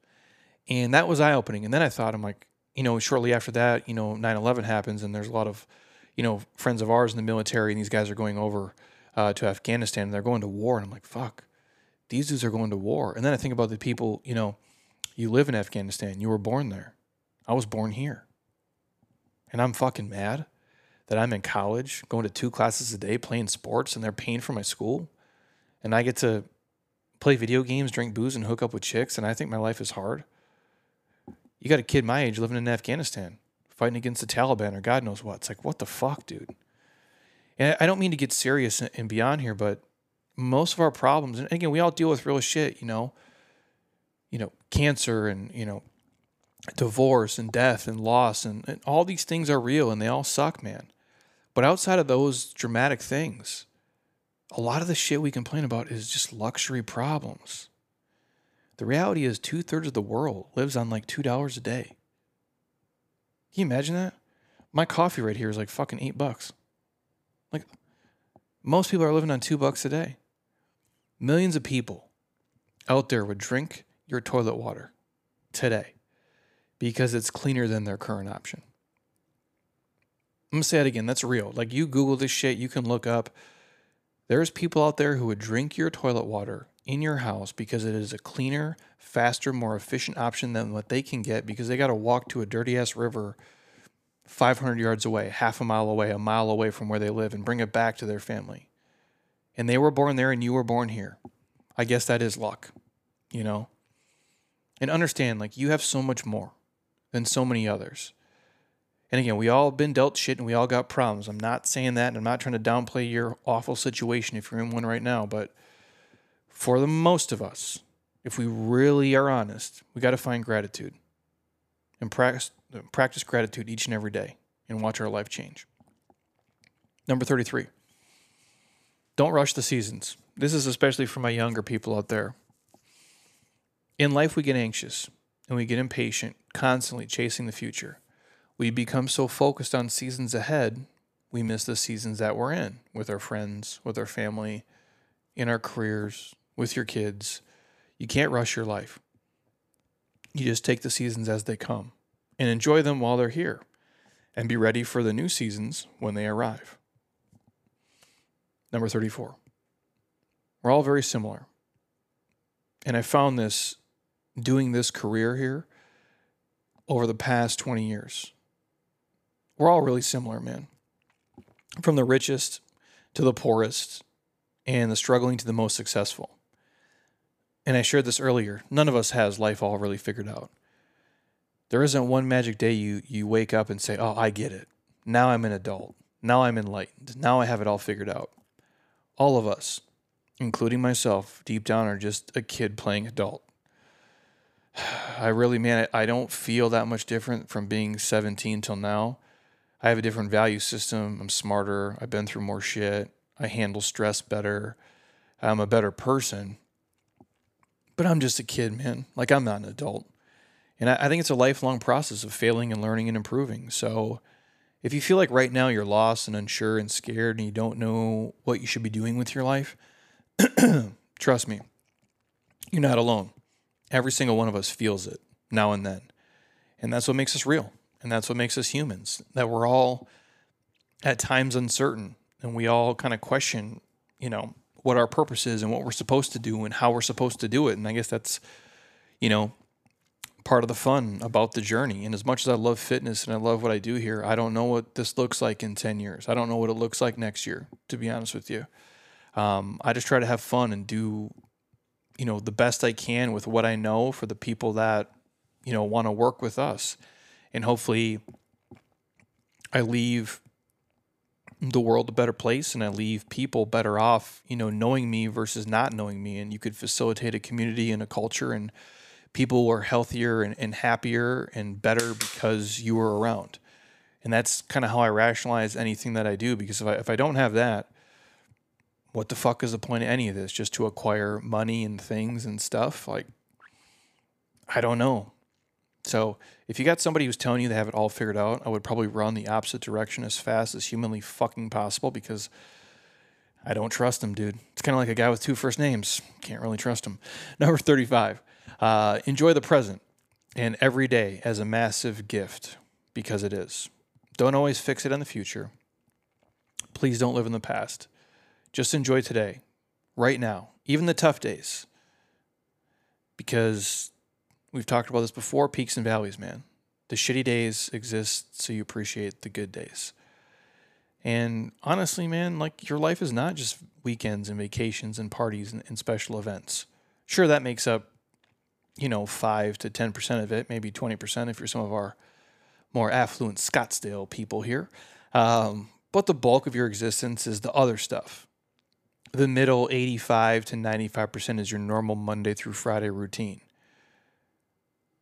And 0.68 0.92
that 0.92 1.08
was 1.08 1.18
eye 1.18 1.32
opening. 1.32 1.64
And 1.64 1.72
then 1.72 1.80
I 1.80 1.88
thought, 1.88 2.14
I'm 2.14 2.22
like, 2.22 2.46
you 2.74 2.82
know, 2.82 2.98
shortly 2.98 3.32
after 3.32 3.50
that, 3.52 3.88
you 3.88 3.94
know, 3.94 4.16
9 4.16 4.36
11 4.36 4.64
happens, 4.64 5.02
and 5.02 5.14
there's 5.14 5.28
a 5.28 5.32
lot 5.32 5.46
of, 5.46 5.66
you 6.14 6.22
know, 6.22 6.42
friends 6.56 6.82
of 6.82 6.90
ours 6.90 7.12
in 7.12 7.16
the 7.16 7.22
military, 7.22 7.72
and 7.72 7.80
these 7.80 7.88
guys 7.88 8.10
are 8.10 8.14
going 8.14 8.36
over 8.36 8.74
uh, 9.16 9.32
to 9.32 9.46
Afghanistan, 9.46 10.04
and 10.04 10.14
they're 10.14 10.20
going 10.20 10.42
to 10.42 10.46
war. 10.46 10.76
And 10.76 10.84
I'm 10.84 10.92
like, 10.92 11.06
fuck, 11.06 11.44
these 12.10 12.28
dudes 12.28 12.44
are 12.44 12.50
going 12.50 12.70
to 12.70 12.76
war. 12.76 13.14
And 13.14 13.24
then 13.24 13.32
I 13.32 13.38
think 13.38 13.52
about 13.52 13.70
the 13.70 13.78
people, 13.78 14.20
you 14.24 14.34
know, 14.34 14.56
you 15.16 15.30
live 15.30 15.48
in 15.48 15.54
Afghanistan, 15.54 16.20
you 16.20 16.28
were 16.28 16.38
born 16.38 16.68
there. 16.68 16.94
I 17.46 17.54
was 17.54 17.64
born 17.64 17.92
here. 17.92 18.26
And 19.50 19.62
I'm 19.62 19.72
fucking 19.72 20.10
mad 20.10 20.44
that 21.08 21.18
I'm 21.18 21.32
in 21.32 21.42
college, 21.42 22.02
going 22.08 22.24
to 22.24 22.30
two 22.30 22.50
classes 22.50 22.92
a 22.92 22.98
day, 22.98 23.18
playing 23.18 23.48
sports, 23.48 23.94
and 23.94 24.04
they're 24.04 24.12
paying 24.12 24.40
for 24.40 24.52
my 24.52 24.62
school. 24.62 25.08
And 25.82 25.94
I 25.94 26.02
get 26.02 26.16
to 26.18 26.44
play 27.20 27.36
video 27.36 27.62
games, 27.62 27.90
drink 27.90 28.14
booze, 28.14 28.36
and 28.36 28.44
hook 28.44 28.62
up 28.62 28.72
with 28.72 28.82
chicks, 28.82 29.18
and 29.18 29.26
I 29.26 29.34
think 29.34 29.50
my 29.50 29.56
life 29.56 29.80
is 29.80 29.92
hard. 29.92 30.24
You 31.60 31.68
got 31.68 31.78
a 31.78 31.84
kid 31.84 32.04
my 32.04 32.22
age 32.22 32.38
living 32.38 32.56
in 32.56 32.68
Afghanistan, 32.68 33.38
fighting 33.70 33.96
against 33.96 34.20
the 34.20 34.26
Taliban 34.26 34.76
or 34.76 34.80
God 34.80 35.02
knows 35.02 35.24
what. 35.24 35.36
It's 35.36 35.48
like, 35.48 35.64
what 35.64 35.78
the 35.78 35.86
fuck, 35.86 36.26
dude? 36.26 36.54
And 37.58 37.76
I 37.80 37.86
don't 37.86 37.98
mean 37.98 38.12
to 38.12 38.16
get 38.16 38.32
serious 38.32 38.80
and 38.80 39.08
beyond 39.08 39.40
here, 39.40 39.54
but 39.54 39.82
most 40.36 40.74
of 40.74 40.80
our 40.80 40.92
problems, 40.92 41.40
and 41.40 41.50
again, 41.50 41.70
we 41.70 41.80
all 41.80 41.90
deal 41.90 42.10
with 42.10 42.26
real 42.26 42.38
shit, 42.38 42.80
you 42.80 42.86
know, 42.86 43.12
you 44.30 44.38
know, 44.38 44.52
cancer 44.70 45.26
and, 45.26 45.50
you 45.52 45.66
know, 45.66 45.82
divorce 46.76 47.38
and 47.38 47.50
death 47.50 47.88
and 47.88 47.98
loss 47.98 48.44
and, 48.44 48.62
and 48.68 48.80
all 48.86 49.04
these 49.04 49.24
things 49.24 49.48
are 49.48 49.60
real 49.60 49.90
and 49.90 50.00
they 50.00 50.06
all 50.06 50.22
suck, 50.22 50.62
man. 50.62 50.86
But 51.58 51.64
outside 51.64 51.98
of 51.98 52.06
those 52.06 52.52
dramatic 52.52 53.02
things, 53.02 53.66
a 54.52 54.60
lot 54.60 54.80
of 54.80 54.86
the 54.86 54.94
shit 54.94 55.20
we 55.20 55.32
complain 55.32 55.64
about 55.64 55.88
is 55.88 56.08
just 56.08 56.32
luxury 56.32 56.84
problems. 56.84 57.68
The 58.76 58.86
reality 58.86 59.24
is, 59.24 59.40
two 59.40 59.62
thirds 59.62 59.88
of 59.88 59.92
the 59.92 60.00
world 60.00 60.46
lives 60.54 60.76
on 60.76 60.88
like 60.88 61.08
$2 61.08 61.56
a 61.56 61.60
day. 61.60 61.96
Can 63.52 63.62
you 63.62 63.66
imagine 63.66 63.96
that? 63.96 64.14
My 64.72 64.84
coffee 64.84 65.20
right 65.20 65.36
here 65.36 65.50
is 65.50 65.56
like 65.56 65.68
fucking 65.68 66.00
eight 66.00 66.16
bucks. 66.16 66.52
Like, 67.52 67.64
most 68.62 68.92
people 68.92 69.04
are 69.04 69.12
living 69.12 69.32
on 69.32 69.40
two 69.40 69.58
bucks 69.58 69.84
a 69.84 69.88
day. 69.88 70.18
Millions 71.18 71.56
of 71.56 71.64
people 71.64 72.10
out 72.88 73.08
there 73.08 73.24
would 73.24 73.38
drink 73.38 73.82
your 74.06 74.20
toilet 74.20 74.54
water 74.54 74.92
today 75.52 75.94
because 76.78 77.14
it's 77.14 77.32
cleaner 77.32 77.66
than 77.66 77.82
their 77.82 77.98
current 77.98 78.28
option. 78.28 78.62
I'm 80.50 80.58
gonna 80.58 80.64
say 80.64 80.80
it 80.80 80.86
again. 80.86 81.06
That's 81.06 81.24
real. 81.24 81.52
Like 81.54 81.72
you 81.72 81.86
Google 81.86 82.16
this 82.16 82.30
shit, 82.30 82.58
you 82.58 82.68
can 82.68 82.86
look 82.86 83.06
up. 83.06 83.30
There's 84.28 84.50
people 84.50 84.84
out 84.84 84.96
there 84.96 85.16
who 85.16 85.26
would 85.26 85.38
drink 85.38 85.76
your 85.76 85.90
toilet 85.90 86.26
water 86.26 86.68
in 86.86 87.02
your 87.02 87.18
house 87.18 87.52
because 87.52 87.84
it 87.84 87.94
is 87.94 88.12
a 88.12 88.18
cleaner, 88.18 88.76
faster, 88.96 89.52
more 89.52 89.76
efficient 89.76 90.16
option 90.18 90.54
than 90.54 90.72
what 90.72 90.88
they 90.88 91.02
can 91.02 91.22
get 91.22 91.46
because 91.46 91.68
they 91.68 91.76
got 91.76 91.88
to 91.88 91.94
walk 91.94 92.28
to 92.28 92.40
a 92.40 92.46
dirty 92.46 92.76
ass 92.78 92.96
river 92.96 93.36
500 94.28 94.78
yards 94.78 95.04
away, 95.04 95.30
half 95.30 95.60
a 95.60 95.64
mile 95.64 95.88
away, 95.88 96.10
a 96.10 96.18
mile 96.18 96.50
away 96.50 96.70
from 96.70 96.88
where 96.88 96.98
they 96.98 97.10
live 97.10 97.32
and 97.32 97.44
bring 97.44 97.60
it 97.60 97.72
back 97.72 97.96
to 97.98 98.06
their 98.06 98.20
family. 98.20 98.68
And 99.56 99.68
they 99.68 99.78
were 99.78 99.90
born 99.90 100.16
there 100.16 100.30
and 100.30 100.44
you 100.44 100.52
were 100.52 100.62
born 100.62 100.90
here. 100.90 101.18
I 101.76 101.84
guess 101.84 102.04
that 102.06 102.22
is 102.22 102.36
luck, 102.36 102.70
you 103.32 103.42
know? 103.42 103.68
And 104.80 104.90
understand, 104.90 105.40
like, 105.40 105.56
you 105.56 105.70
have 105.70 105.82
so 105.82 106.02
much 106.02 106.26
more 106.26 106.52
than 107.10 107.24
so 107.24 107.44
many 107.44 107.66
others. 107.66 108.12
And 109.10 109.20
again, 109.20 109.36
we 109.36 109.48
all 109.48 109.70
been 109.70 109.92
dealt 109.92 110.16
shit 110.16 110.38
and 110.38 110.46
we 110.46 110.54
all 110.54 110.66
got 110.66 110.88
problems. 110.88 111.28
I'm 111.28 111.40
not 111.40 111.66
saying 111.66 111.94
that 111.94 112.08
and 112.08 112.16
I'm 112.16 112.24
not 112.24 112.40
trying 112.40 112.52
to 112.52 112.58
downplay 112.58 113.10
your 113.10 113.38
awful 113.46 113.74
situation 113.74 114.36
if 114.36 114.50
you're 114.50 114.60
in 114.60 114.70
one 114.70 114.84
right 114.84 115.02
now, 115.02 115.24
but 115.24 115.54
for 116.48 116.78
the 116.78 116.86
most 116.86 117.32
of 117.32 117.40
us, 117.40 117.78
if 118.24 118.36
we 118.36 118.46
really 118.46 119.14
are 119.14 119.30
honest, 119.30 119.82
we 119.94 120.00
got 120.00 120.10
to 120.10 120.16
find 120.16 120.44
gratitude 120.44 120.94
and 122.00 122.10
practice 122.10 122.50
practice 122.92 123.24
gratitude 123.24 123.70
each 123.70 123.86
and 123.86 123.94
every 123.94 124.10
day 124.10 124.36
and 124.68 124.82
watch 124.82 125.00
our 125.00 125.08
life 125.08 125.28
change. 125.30 125.66
Number 127.06 127.24
33. 127.24 127.66
Don't 129.16 129.32
rush 129.32 129.54
the 129.54 129.62
seasons. 129.62 130.16
This 130.36 130.52
is 130.52 130.66
especially 130.66 131.06
for 131.06 131.20
my 131.20 131.30
younger 131.30 131.62
people 131.62 131.96
out 131.96 132.08
there. 132.08 132.34
In 133.98 134.12
life, 134.12 134.36
we 134.36 134.42
get 134.42 134.54
anxious 134.54 135.10
and 135.48 135.56
we 135.56 135.64
get 135.64 135.78
impatient, 135.78 136.36
constantly 136.52 137.06
chasing 137.06 137.46
the 137.46 137.52
future. 137.52 137.98
We 138.58 138.70
become 138.70 139.06
so 139.06 139.28
focused 139.28 139.74
on 139.74 139.88
seasons 139.88 140.34
ahead, 140.34 140.84
we 141.30 141.42
miss 141.42 141.64
the 141.64 141.76
seasons 141.76 142.18
that 142.18 142.36
we're 142.36 142.52
in 142.52 142.80
with 142.92 143.08
our 143.08 143.20
friends, 143.20 143.80
with 143.84 143.96
our 143.96 144.06
family, 144.06 144.64
in 145.36 145.48
our 145.48 145.58
careers, 145.58 146.34
with 146.56 146.74
your 146.74 146.84
kids. 146.84 147.40
You 147.98 148.08
can't 148.08 148.32
rush 148.32 148.56
your 148.56 148.64
life. 148.64 148.98
You 150.34 150.44
just 150.44 150.64
take 150.64 150.80
the 150.80 150.90
seasons 150.90 151.28
as 151.28 151.44
they 151.44 151.56
come 151.56 151.92
and 152.38 152.48
enjoy 152.48 152.82
them 152.82 152.98
while 152.98 153.16
they're 153.16 153.28
here 153.28 153.60
and 154.34 154.48
be 154.48 154.56
ready 154.56 154.82
for 154.82 155.02
the 155.02 155.12
new 155.12 155.28
seasons 155.28 155.86
when 155.98 156.14
they 156.14 156.26
arrive. 156.26 156.78
Number 158.72 158.88
34. 158.88 159.36
We're 160.62 160.70
all 160.70 160.82
very 160.82 161.02
similar. 161.02 161.46
And 162.84 162.96
I 162.96 163.02
found 163.02 163.38
this 163.38 163.76
doing 164.38 164.72
this 164.72 164.90
career 164.90 165.36
here 165.36 165.66
over 166.88 167.06
the 167.06 167.14
past 167.14 167.58
20 167.58 167.88
years. 167.88 168.32
We're 169.58 169.68
all 169.68 169.82
really 169.82 170.02
similar, 170.02 170.40
man. 170.40 170.68
From 171.82 171.96
the 171.96 172.04
richest 172.04 172.60
to 173.14 173.22
the 173.22 173.32
poorest 173.32 174.04
and 174.64 174.90
the 174.90 174.96
struggling 174.96 175.36
to 175.36 175.44
the 175.44 175.52
most 175.52 175.74
successful. 175.74 176.38
And 177.66 177.76
I 177.76 177.82
shared 177.82 178.04
this 178.04 178.20
earlier. 178.20 178.62
None 178.70 178.88
of 178.88 178.96
us 178.96 179.10
has 179.10 179.38
life 179.38 179.62
all 179.62 179.76
really 179.76 179.98
figured 179.98 180.28
out. 180.28 180.50
There 181.70 181.82
isn't 181.82 182.08
one 182.08 182.28
magic 182.28 182.56
day 182.56 182.72
you 182.72 183.02
you 183.06 183.26
wake 183.26 183.52
up 183.52 183.68
and 183.68 183.80
say, 183.80 183.96
"Oh, 183.98 184.14
I 184.14 184.30
get 184.30 184.52
it. 184.52 184.68
Now 185.04 185.30
I'm 185.30 185.44
an 185.44 185.52
adult. 185.52 185.94
Now 186.22 186.44
I'm 186.44 186.56
enlightened. 186.56 187.20
Now 187.20 187.40
I 187.40 187.44
have 187.44 187.60
it 187.60 187.66
all 187.66 187.76
figured 187.76 188.08
out." 188.08 188.30
All 189.18 189.36
of 189.36 189.46
us, 189.46 189.82
including 190.38 190.80
myself, 190.80 191.42
deep 191.44 191.64
down 191.64 191.86
are 191.86 191.98
just 191.98 192.34
a 192.34 192.40
kid 192.40 192.78
playing 192.78 193.06
adult. 193.06 193.42
I 195.18 195.28
really, 195.28 195.58
man, 195.58 195.88
I 195.92 196.06
don't 196.06 196.30
feel 196.30 196.70
that 196.70 196.86
much 196.86 197.04
different 197.04 197.50
from 197.50 197.66
being 197.66 197.98
17 197.98 198.62
till 198.62 198.76
now. 198.76 199.18
I 199.82 199.88
have 199.90 199.98
a 199.98 200.02
different 200.02 200.30
value 200.30 200.58
system. 200.58 201.18
I'm 201.20 201.28
smarter. 201.28 201.96
I've 202.00 202.10
been 202.10 202.26
through 202.26 202.42
more 202.42 202.60
shit. 202.60 203.10
I 203.38 203.46
handle 203.46 203.80
stress 203.80 204.20
better. 204.20 204.76
I'm 205.40 205.60
a 205.60 205.66
better 205.66 205.90
person. 205.90 206.58
But 207.96 208.06
I'm 208.06 208.20
just 208.20 208.38
a 208.38 208.44
kid, 208.44 208.76
man. 208.76 209.06
Like, 209.14 209.30
I'm 209.30 209.44
not 209.44 209.60
an 209.60 209.68
adult. 209.68 210.08
And 210.80 210.90
I, 210.90 210.96
I 211.00 211.08
think 211.08 211.20
it's 211.20 211.30
a 211.30 211.34
lifelong 211.34 211.78
process 211.78 212.24
of 212.24 212.32
failing 212.32 212.72
and 212.72 212.82
learning 212.82 213.08
and 213.08 213.16
improving. 213.16 213.70
So, 213.70 214.20
if 214.82 214.94
you 214.94 215.00
feel 215.00 215.16
like 215.16 215.30
right 215.30 215.52
now 215.52 215.68
you're 215.68 215.84
lost 215.84 216.28
and 216.28 216.36
unsure 216.36 216.78
and 216.78 216.90
scared 216.90 217.38
and 217.38 217.46
you 217.46 217.52
don't 217.52 217.78
know 217.78 218.34
what 218.44 218.60
you 218.60 218.66
should 218.66 218.82
be 218.82 218.90
doing 218.90 219.16
with 219.16 219.34
your 219.34 219.42
life, 219.42 219.76
trust 221.18 221.48
me, 221.48 221.60
you're 222.70 222.82
not 222.82 222.98
alone. 222.98 223.30
Every 223.90 224.12
single 224.12 224.36
one 224.36 224.48
of 224.48 224.54
us 224.54 224.70
feels 224.70 225.06
it 225.06 225.20
now 225.50 225.72
and 225.72 225.84
then. 225.84 226.02
And 226.80 226.92
that's 226.92 227.08
what 227.08 227.16
makes 227.16 227.34
us 227.34 227.44
real. 227.44 227.72
And 228.02 228.10
that's 228.12 228.28
what 228.28 228.36
makes 228.36 228.56
us 228.56 228.68
humans. 228.68 229.22
That 229.34 229.48
we're 229.48 229.66
all 229.66 230.08
at 231.02 231.18
times 231.18 231.56
uncertain 231.56 232.16
and 232.42 232.54
we 232.54 232.66
all 232.66 232.94
kind 232.94 233.14
of 233.14 233.20
question, 233.20 233.80
you 234.18 234.30
know, 234.30 234.54
what 234.82 234.96
our 234.96 235.06
purpose 235.06 235.46
is 235.46 235.62
and 235.62 235.72
what 235.72 235.84
we're 235.84 235.90
supposed 235.90 236.32
to 236.32 236.38
do 236.38 236.64
and 236.64 236.74
how 236.74 236.90
we're 236.90 237.00
supposed 237.00 237.40
to 237.40 237.48
do 237.48 237.68
it. 237.68 237.76
And 237.76 237.86
I 237.86 237.92
guess 237.92 238.08
that's, 238.08 238.40
you 239.20 239.28
know, 239.28 239.52
part 240.44 240.64
of 240.64 240.68
the 240.68 240.74
fun 240.74 241.18
about 241.20 241.52
the 241.52 241.60
journey. 241.60 242.04
And 242.04 242.14
as 242.14 242.24
much 242.24 242.46
as 242.46 242.48
I 242.48 242.54
love 242.54 242.78
fitness 242.78 243.24
and 243.24 243.34
I 243.34 243.36
love 243.36 243.62
what 243.62 243.72
I 243.72 243.78
do 243.78 243.96
here, 243.96 244.24
I 244.24 244.34
don't 244.34 244.54
know 244.54 244.64
what 244.64 244.94
this 244.94 245.18
looks 245.18 245.42
like 245.42 245.62
in 245.62 245.74
10 245.74 246.00
years. 246.00 246.28
I 246.28 246.34
don't 246.34 246.48
know 246.48 246.56
what 246.56 246.70
it 246.70 246.74
looks 246.74 247.00
like 247.00 247.18
next 247.18 247.46
year, 247.46 247.68
to 247.88 247.96
be 247.96 248.08
honest 248.08 248.34
with 248.34 248.48
you. 248.48 248.66
Um, 249.34 249.78
I 249.82 249.92
just 249.92 250.06
try 250.06 250.20
to 250.20 250.26
have 250.26 250.40
fun 250.40 250.72
and 250.72 250.86
do 250.86 251.30
you 252.18 252.24
know 252.24 252.40
the 252.40 252.52
best 252.52 252.84
I 252.84 252.92
can 252.92 253.32
with 253.32 253.46
what 253.46 253.64
I 253.64 253.76
know 253.76 254.12
for 254.12 254.26
the 254.26 254.34
people 254.34 254.74
that 254.74 255.10
you 255.64 255.72
know 255.72 255.84
want 255.84 256.06
to 256.06 256.12
work 256.12 256.42
with 256.42 256.58
us, 256.58 256.98
and 257.52 257.64
hopefully, 257.64 258.20
I 259.72 259.80
leave 259.80 260.40
the 261.60 261.80
world 261.80 262.08
a 262.08 262.12
better 262.12 262.32
place 262.32 262.74
and 262.74 262.84
I 262.84 262.88
leave 262.88 263.28
people 263.28 263.66
better 263.66 263.98
off, 263.98 264.42
you 264.46 264.56
know, 264.56 264.70
knowing 264.70 265.10
me 265.10 265.26
versus 265.26 265.66
not 265.66 265.92
knowing 265.92 266.22
me. 266.22 266.38
And 266.38 266.52
you 266.52 266.58
could 266.58 266.76
facilitate 266.76 267.34
a 267.34 267.40
community 267.40 267.90
and 267.90 268.02
a 268.02 268.06
culture 268.06 268.52
and 268.52 268.70
people 269.32 269.68
are 269.68 269.82
healthier 269.82 270.42
and, 270.42 270.54
and 270.58 270.74
happier 270.76 271.50
and 271.54 271.82
better 271.82 272.14
because 272.14 272.80
you 272.80 272.94
were 272.94 273.18
around. 273.18 273.58
And 274.22 274.32
that's 274.32 274.62
kind 274.62 274.84
of 274.84 274.90
how 274.90 275.00
I 275.00 275.08
rationalize 275.08 275.76
anything 275.76 276.12
that 276.14 276.26
I 276.26 276.36
do 276.36 276.56
because 276.56 276.80
if 276.80 276.86
I, 276.86 276.92
if 276.94 277.10
I 277.10 277.16
don't 277.16 277.34
have 277.34 277.54
that, 277.54 277.90
what 279.12 279.28
the 279.28 279.34
fuck 279.34 279.62
is 279.62 279.72
the 279.72 279.78
point 279.78 280.04
of 280.04 280.08
any 280.08 280.28
of 280.28 280.34
this? 280.34 280.52
Just 280.52 280.74
to 280.74 280.86
acquire 280.86 281.40
money 281.40 281.84
and 281.84 282.00
things 282.00 282.46
and 282.46 282.60
stuff? 282.60 283.08
Like, 283.08 283.26
I 284.68 284.80
don't 284.80 284.98
know. 284.98 285.32
So 286.08 286.38
if 286.66 286.78
you 286.78 286.84
got 286.84 287.00
somebody 287.00 287.26
who's 287.26 287.36
telling 287.36 287.60
you 287.60 287.68
they 287.68 287.74
have 287.74 287.88
it 287.88 287.94
all 287.94 288.08
figured 288.08 288.36
out, 288.36 288.62
I 288.64 288.70
would 288.70 288.82
probably 288.82 289.06
run 289.06 289.34
the 289.34 289.46
opposite 289.48 289.82
direction 289.82 290.24
as 290.24 290.38
fast 290.38 290.74
as 290.74 290.86
humanly 290.86 291.20
fucking 291.20 291.70
possible 291.70 292.10
because 292.10 292.48
I 293.64 293.74
don't 293.74 293.90
trust 293.90 294.22
them, 294.22 294.34
dude. 294.34 294.58
It's 294.72 294.82
kind 294.82 294.94
of 294.94 295.00
like 295.00 295.08
a 295.08 295.14
guy 295.14 295.28
with 295.28 295.42
two 295.42 295.54
first 295.54 295.78
names. 295.78 296.22
Can't 296.40 296.62
really 296.62 296.78
trust 296.78 297.06
him. 297.06 297.18
Number 297.60 297.76
35. 297.76 298.40
Uh, 298.80 299.18
enjoy 299.26 299.52
the 299.52 299.60
present 299.60 300.00
and 300.56 300.76
every 300.80 301.08
day 301.08 301.40
as 301.44 301.58
a 301.58 301.64
massive 301.64 302.26
gift 302.26 302.78
because 303.12 303.42
it 303.42 303.52
is. 303.52 303.90
Don't 304.36 304.54
always 304.54 304.80
fix 304.80 305.04
it 305.04 305.12
in 305.12 305.20
the 305.20 305.26
future. 305.26 305.70
Please 306.94 307.18
don't 307.18 307.34
live 307.34 307.46
in 307.46 307.52
the 307.52 307.60
past. 307.60 308.08
Just 308.72 308.94
enjoy 308.94 309.20
today, 309.20 309.60
right 310.16 310.40
now, 310.40 310.70
even 310.86 311.06
the 311.06 311.14
tough 311.14 311.40
days. 311.40 311.86
Because 313.36 314.10
we've 314.72 314.86
talked 314.86 315.10
about 315.10 315.20
this 315.20 315.30
before 315.30 315.68
peaks 315.68 315.96
and 315.96 316.04
valleys, 316.04 316.38
man. 316.38 316.64
The 317.08 317.16
shitty 317.16 317.44
days 317.44 317.90
exist 317.92 318.60
so 318.60 318.72
you 318.72 318.82
appreciate 318.82 319.42
the 319.42 319.48
good 319.48 319.72
days. 319.72 320.12
And 321.24 321.72
honestly, 321.82 322.26
man, 322.26 322.58
like 322.58 322.88
your 322.88 322.98
life 322.98 323.22
is 323.22 323.32
not 323.32 323.54
just 323.54 323.78
weekends 324.04 324.48
and 324.48 324.58
vacations 324.58 325.18
and 325.18 325.30
parties 325.30 325.72
and, 325.72 325.82
and 325.88 325.98
special 325.98 326.38
events. 326.38 326.86
Sure, 327.26 327.46
that 327.46 327.62
makes 327.62 327.86
up, 327.86 328.10
you 328.96 329.08
know, 329.08 329.26
five 329.26 329.78
to 329.78 329.90
10% 329.90 330.42
of 330.42 330.52
it, 330.52 330.68
maybe 330.68 330.90
20% 330.90 331.50
if 331.50 331.58
you're 331.60 331.66
some 331.66 331.80
of 331.80 331.92
our 331.92 332.16
more 332.94 333.10
affluent 333.10 333.58
Scottsdale 333.58 334.28
people 334.28 334.62
here. 334.62 334.88
Um, 335.34 335.90
but 336.12 336.26
the 336.26 336.34
bulk 336.34 336.66
of 336.66 336.74
your 336.74 336.86
existence 336.86 337.46
is 337.46 337.60
the 337.60 337.72
other 337.72 337.96
stuff. 337.96 338.46
The 339.32 339.48
middle 339.48 339.88
85 339.90 340.64
to 340.66 340.76
95% 340.76 341.60
is 341.60 341.70
your 341.70 341.80
normal 341.80 342.16
Monday 342.16 342.54
through 342.54 342.72
Friday 342.72 343.10
routine. 343.10 343.60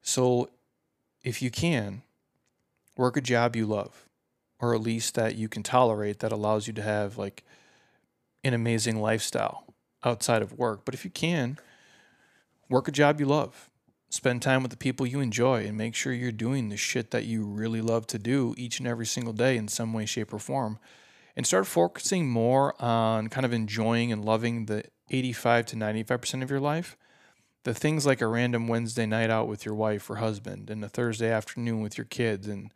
So 0.06 0.50
if 1.24 1.42
you 1.42 1.50
can, 1.50 2.02
work 2.96 3.16
a 3.16 3.20
job 3.20 3.56
you 3.56 3.66
love 3.66 4.06
or 4.60 4.72
at 4.72 4.80
least 4.80 5.16
that 5.16 5.34
you 5.34 5.48
can 5.48 5.64
tolerate 5.64 6.20
that 6.20 6.30
allows 6.30 6.68
you 6.68 6.72
to 6.74 6.82
have 6.82 7.18
like 7.18 7.44
an 8.44 8.54
amazing 8.54 9.00
lifestyle 9.00 9.64
outside 10.04 10.42
of 10.42 10.56
work. 10.56 10.84
But 10.84 10.94
if 10.94 11.04
you 11.04 11.10
can, 11.10 11.58
work 12.70 12.86
a 12.86 12.92
job 12.92 13.18
you 13.18 13.26
love. 13.26 13.68
Spend 14.08 14.42
time 14.42 14.62
with 14.62 14.70
the 14.70 14.76
people 14.76 15.06
you 15.08 15.18
enjoy 15.18 15.66
and 15.66 15.76
make 15.76 15.96
sure 15.96 16.12
you're 16.12 16.30
doing 16.30 16.68
the 16.68 16.76
shit 16.76 17.10
that 17.10 17.24
you 17.24 17.44
really 17.44 17.80
love 17.80 18.06
to 18.06 18.18
do 18.18 18.54
each 18.56 18.78
and 18.78 18.86
every 18.86 19.06
single 19.06 19.32
day 19.32 19.56
in 19.56 19.66
some 19.66 19.92
way, 19.92 20.06
shape, 20.06 20.32
or 20.32 20.38
form. 20.38 20.78
And 21.34 21.44
start 21.44 21.66
focusing 21.66 22.30
more 22.30 22.80
on 22.80 23.26
kind 23.26 23.44
of 23.44 23.52
enjoying 23.52 24.12
and 24.12 24.24
loving 24.24 24.66
the 24.66 24.84
85 25.10 25.66
to 25.66 25.76
95% 25.76 26.44
of 26.44 26.50
your 26.50 26.60
life. 26.60 26.96
The 27.66 27.74
things 27.74 28.06
like 28.06 28.20
a 28.20 28.28
random 28.28 28.68
Wednesday 28.68 29.06
night 29.06 29.28
out 29.28 29.48
with 29.48 29.66
your 29.66 29.74
wife 29.74 30.08
or 30.08 30.16
husband 30.16 30.70
and 30.70 30.84
a 30.84 30.88
Thursday 30.88 31.32
afternoon 31.32 31.80
with 31.80 31.98
your 31.98 32.04
kids 32.04 32.46
and 32.46 32.70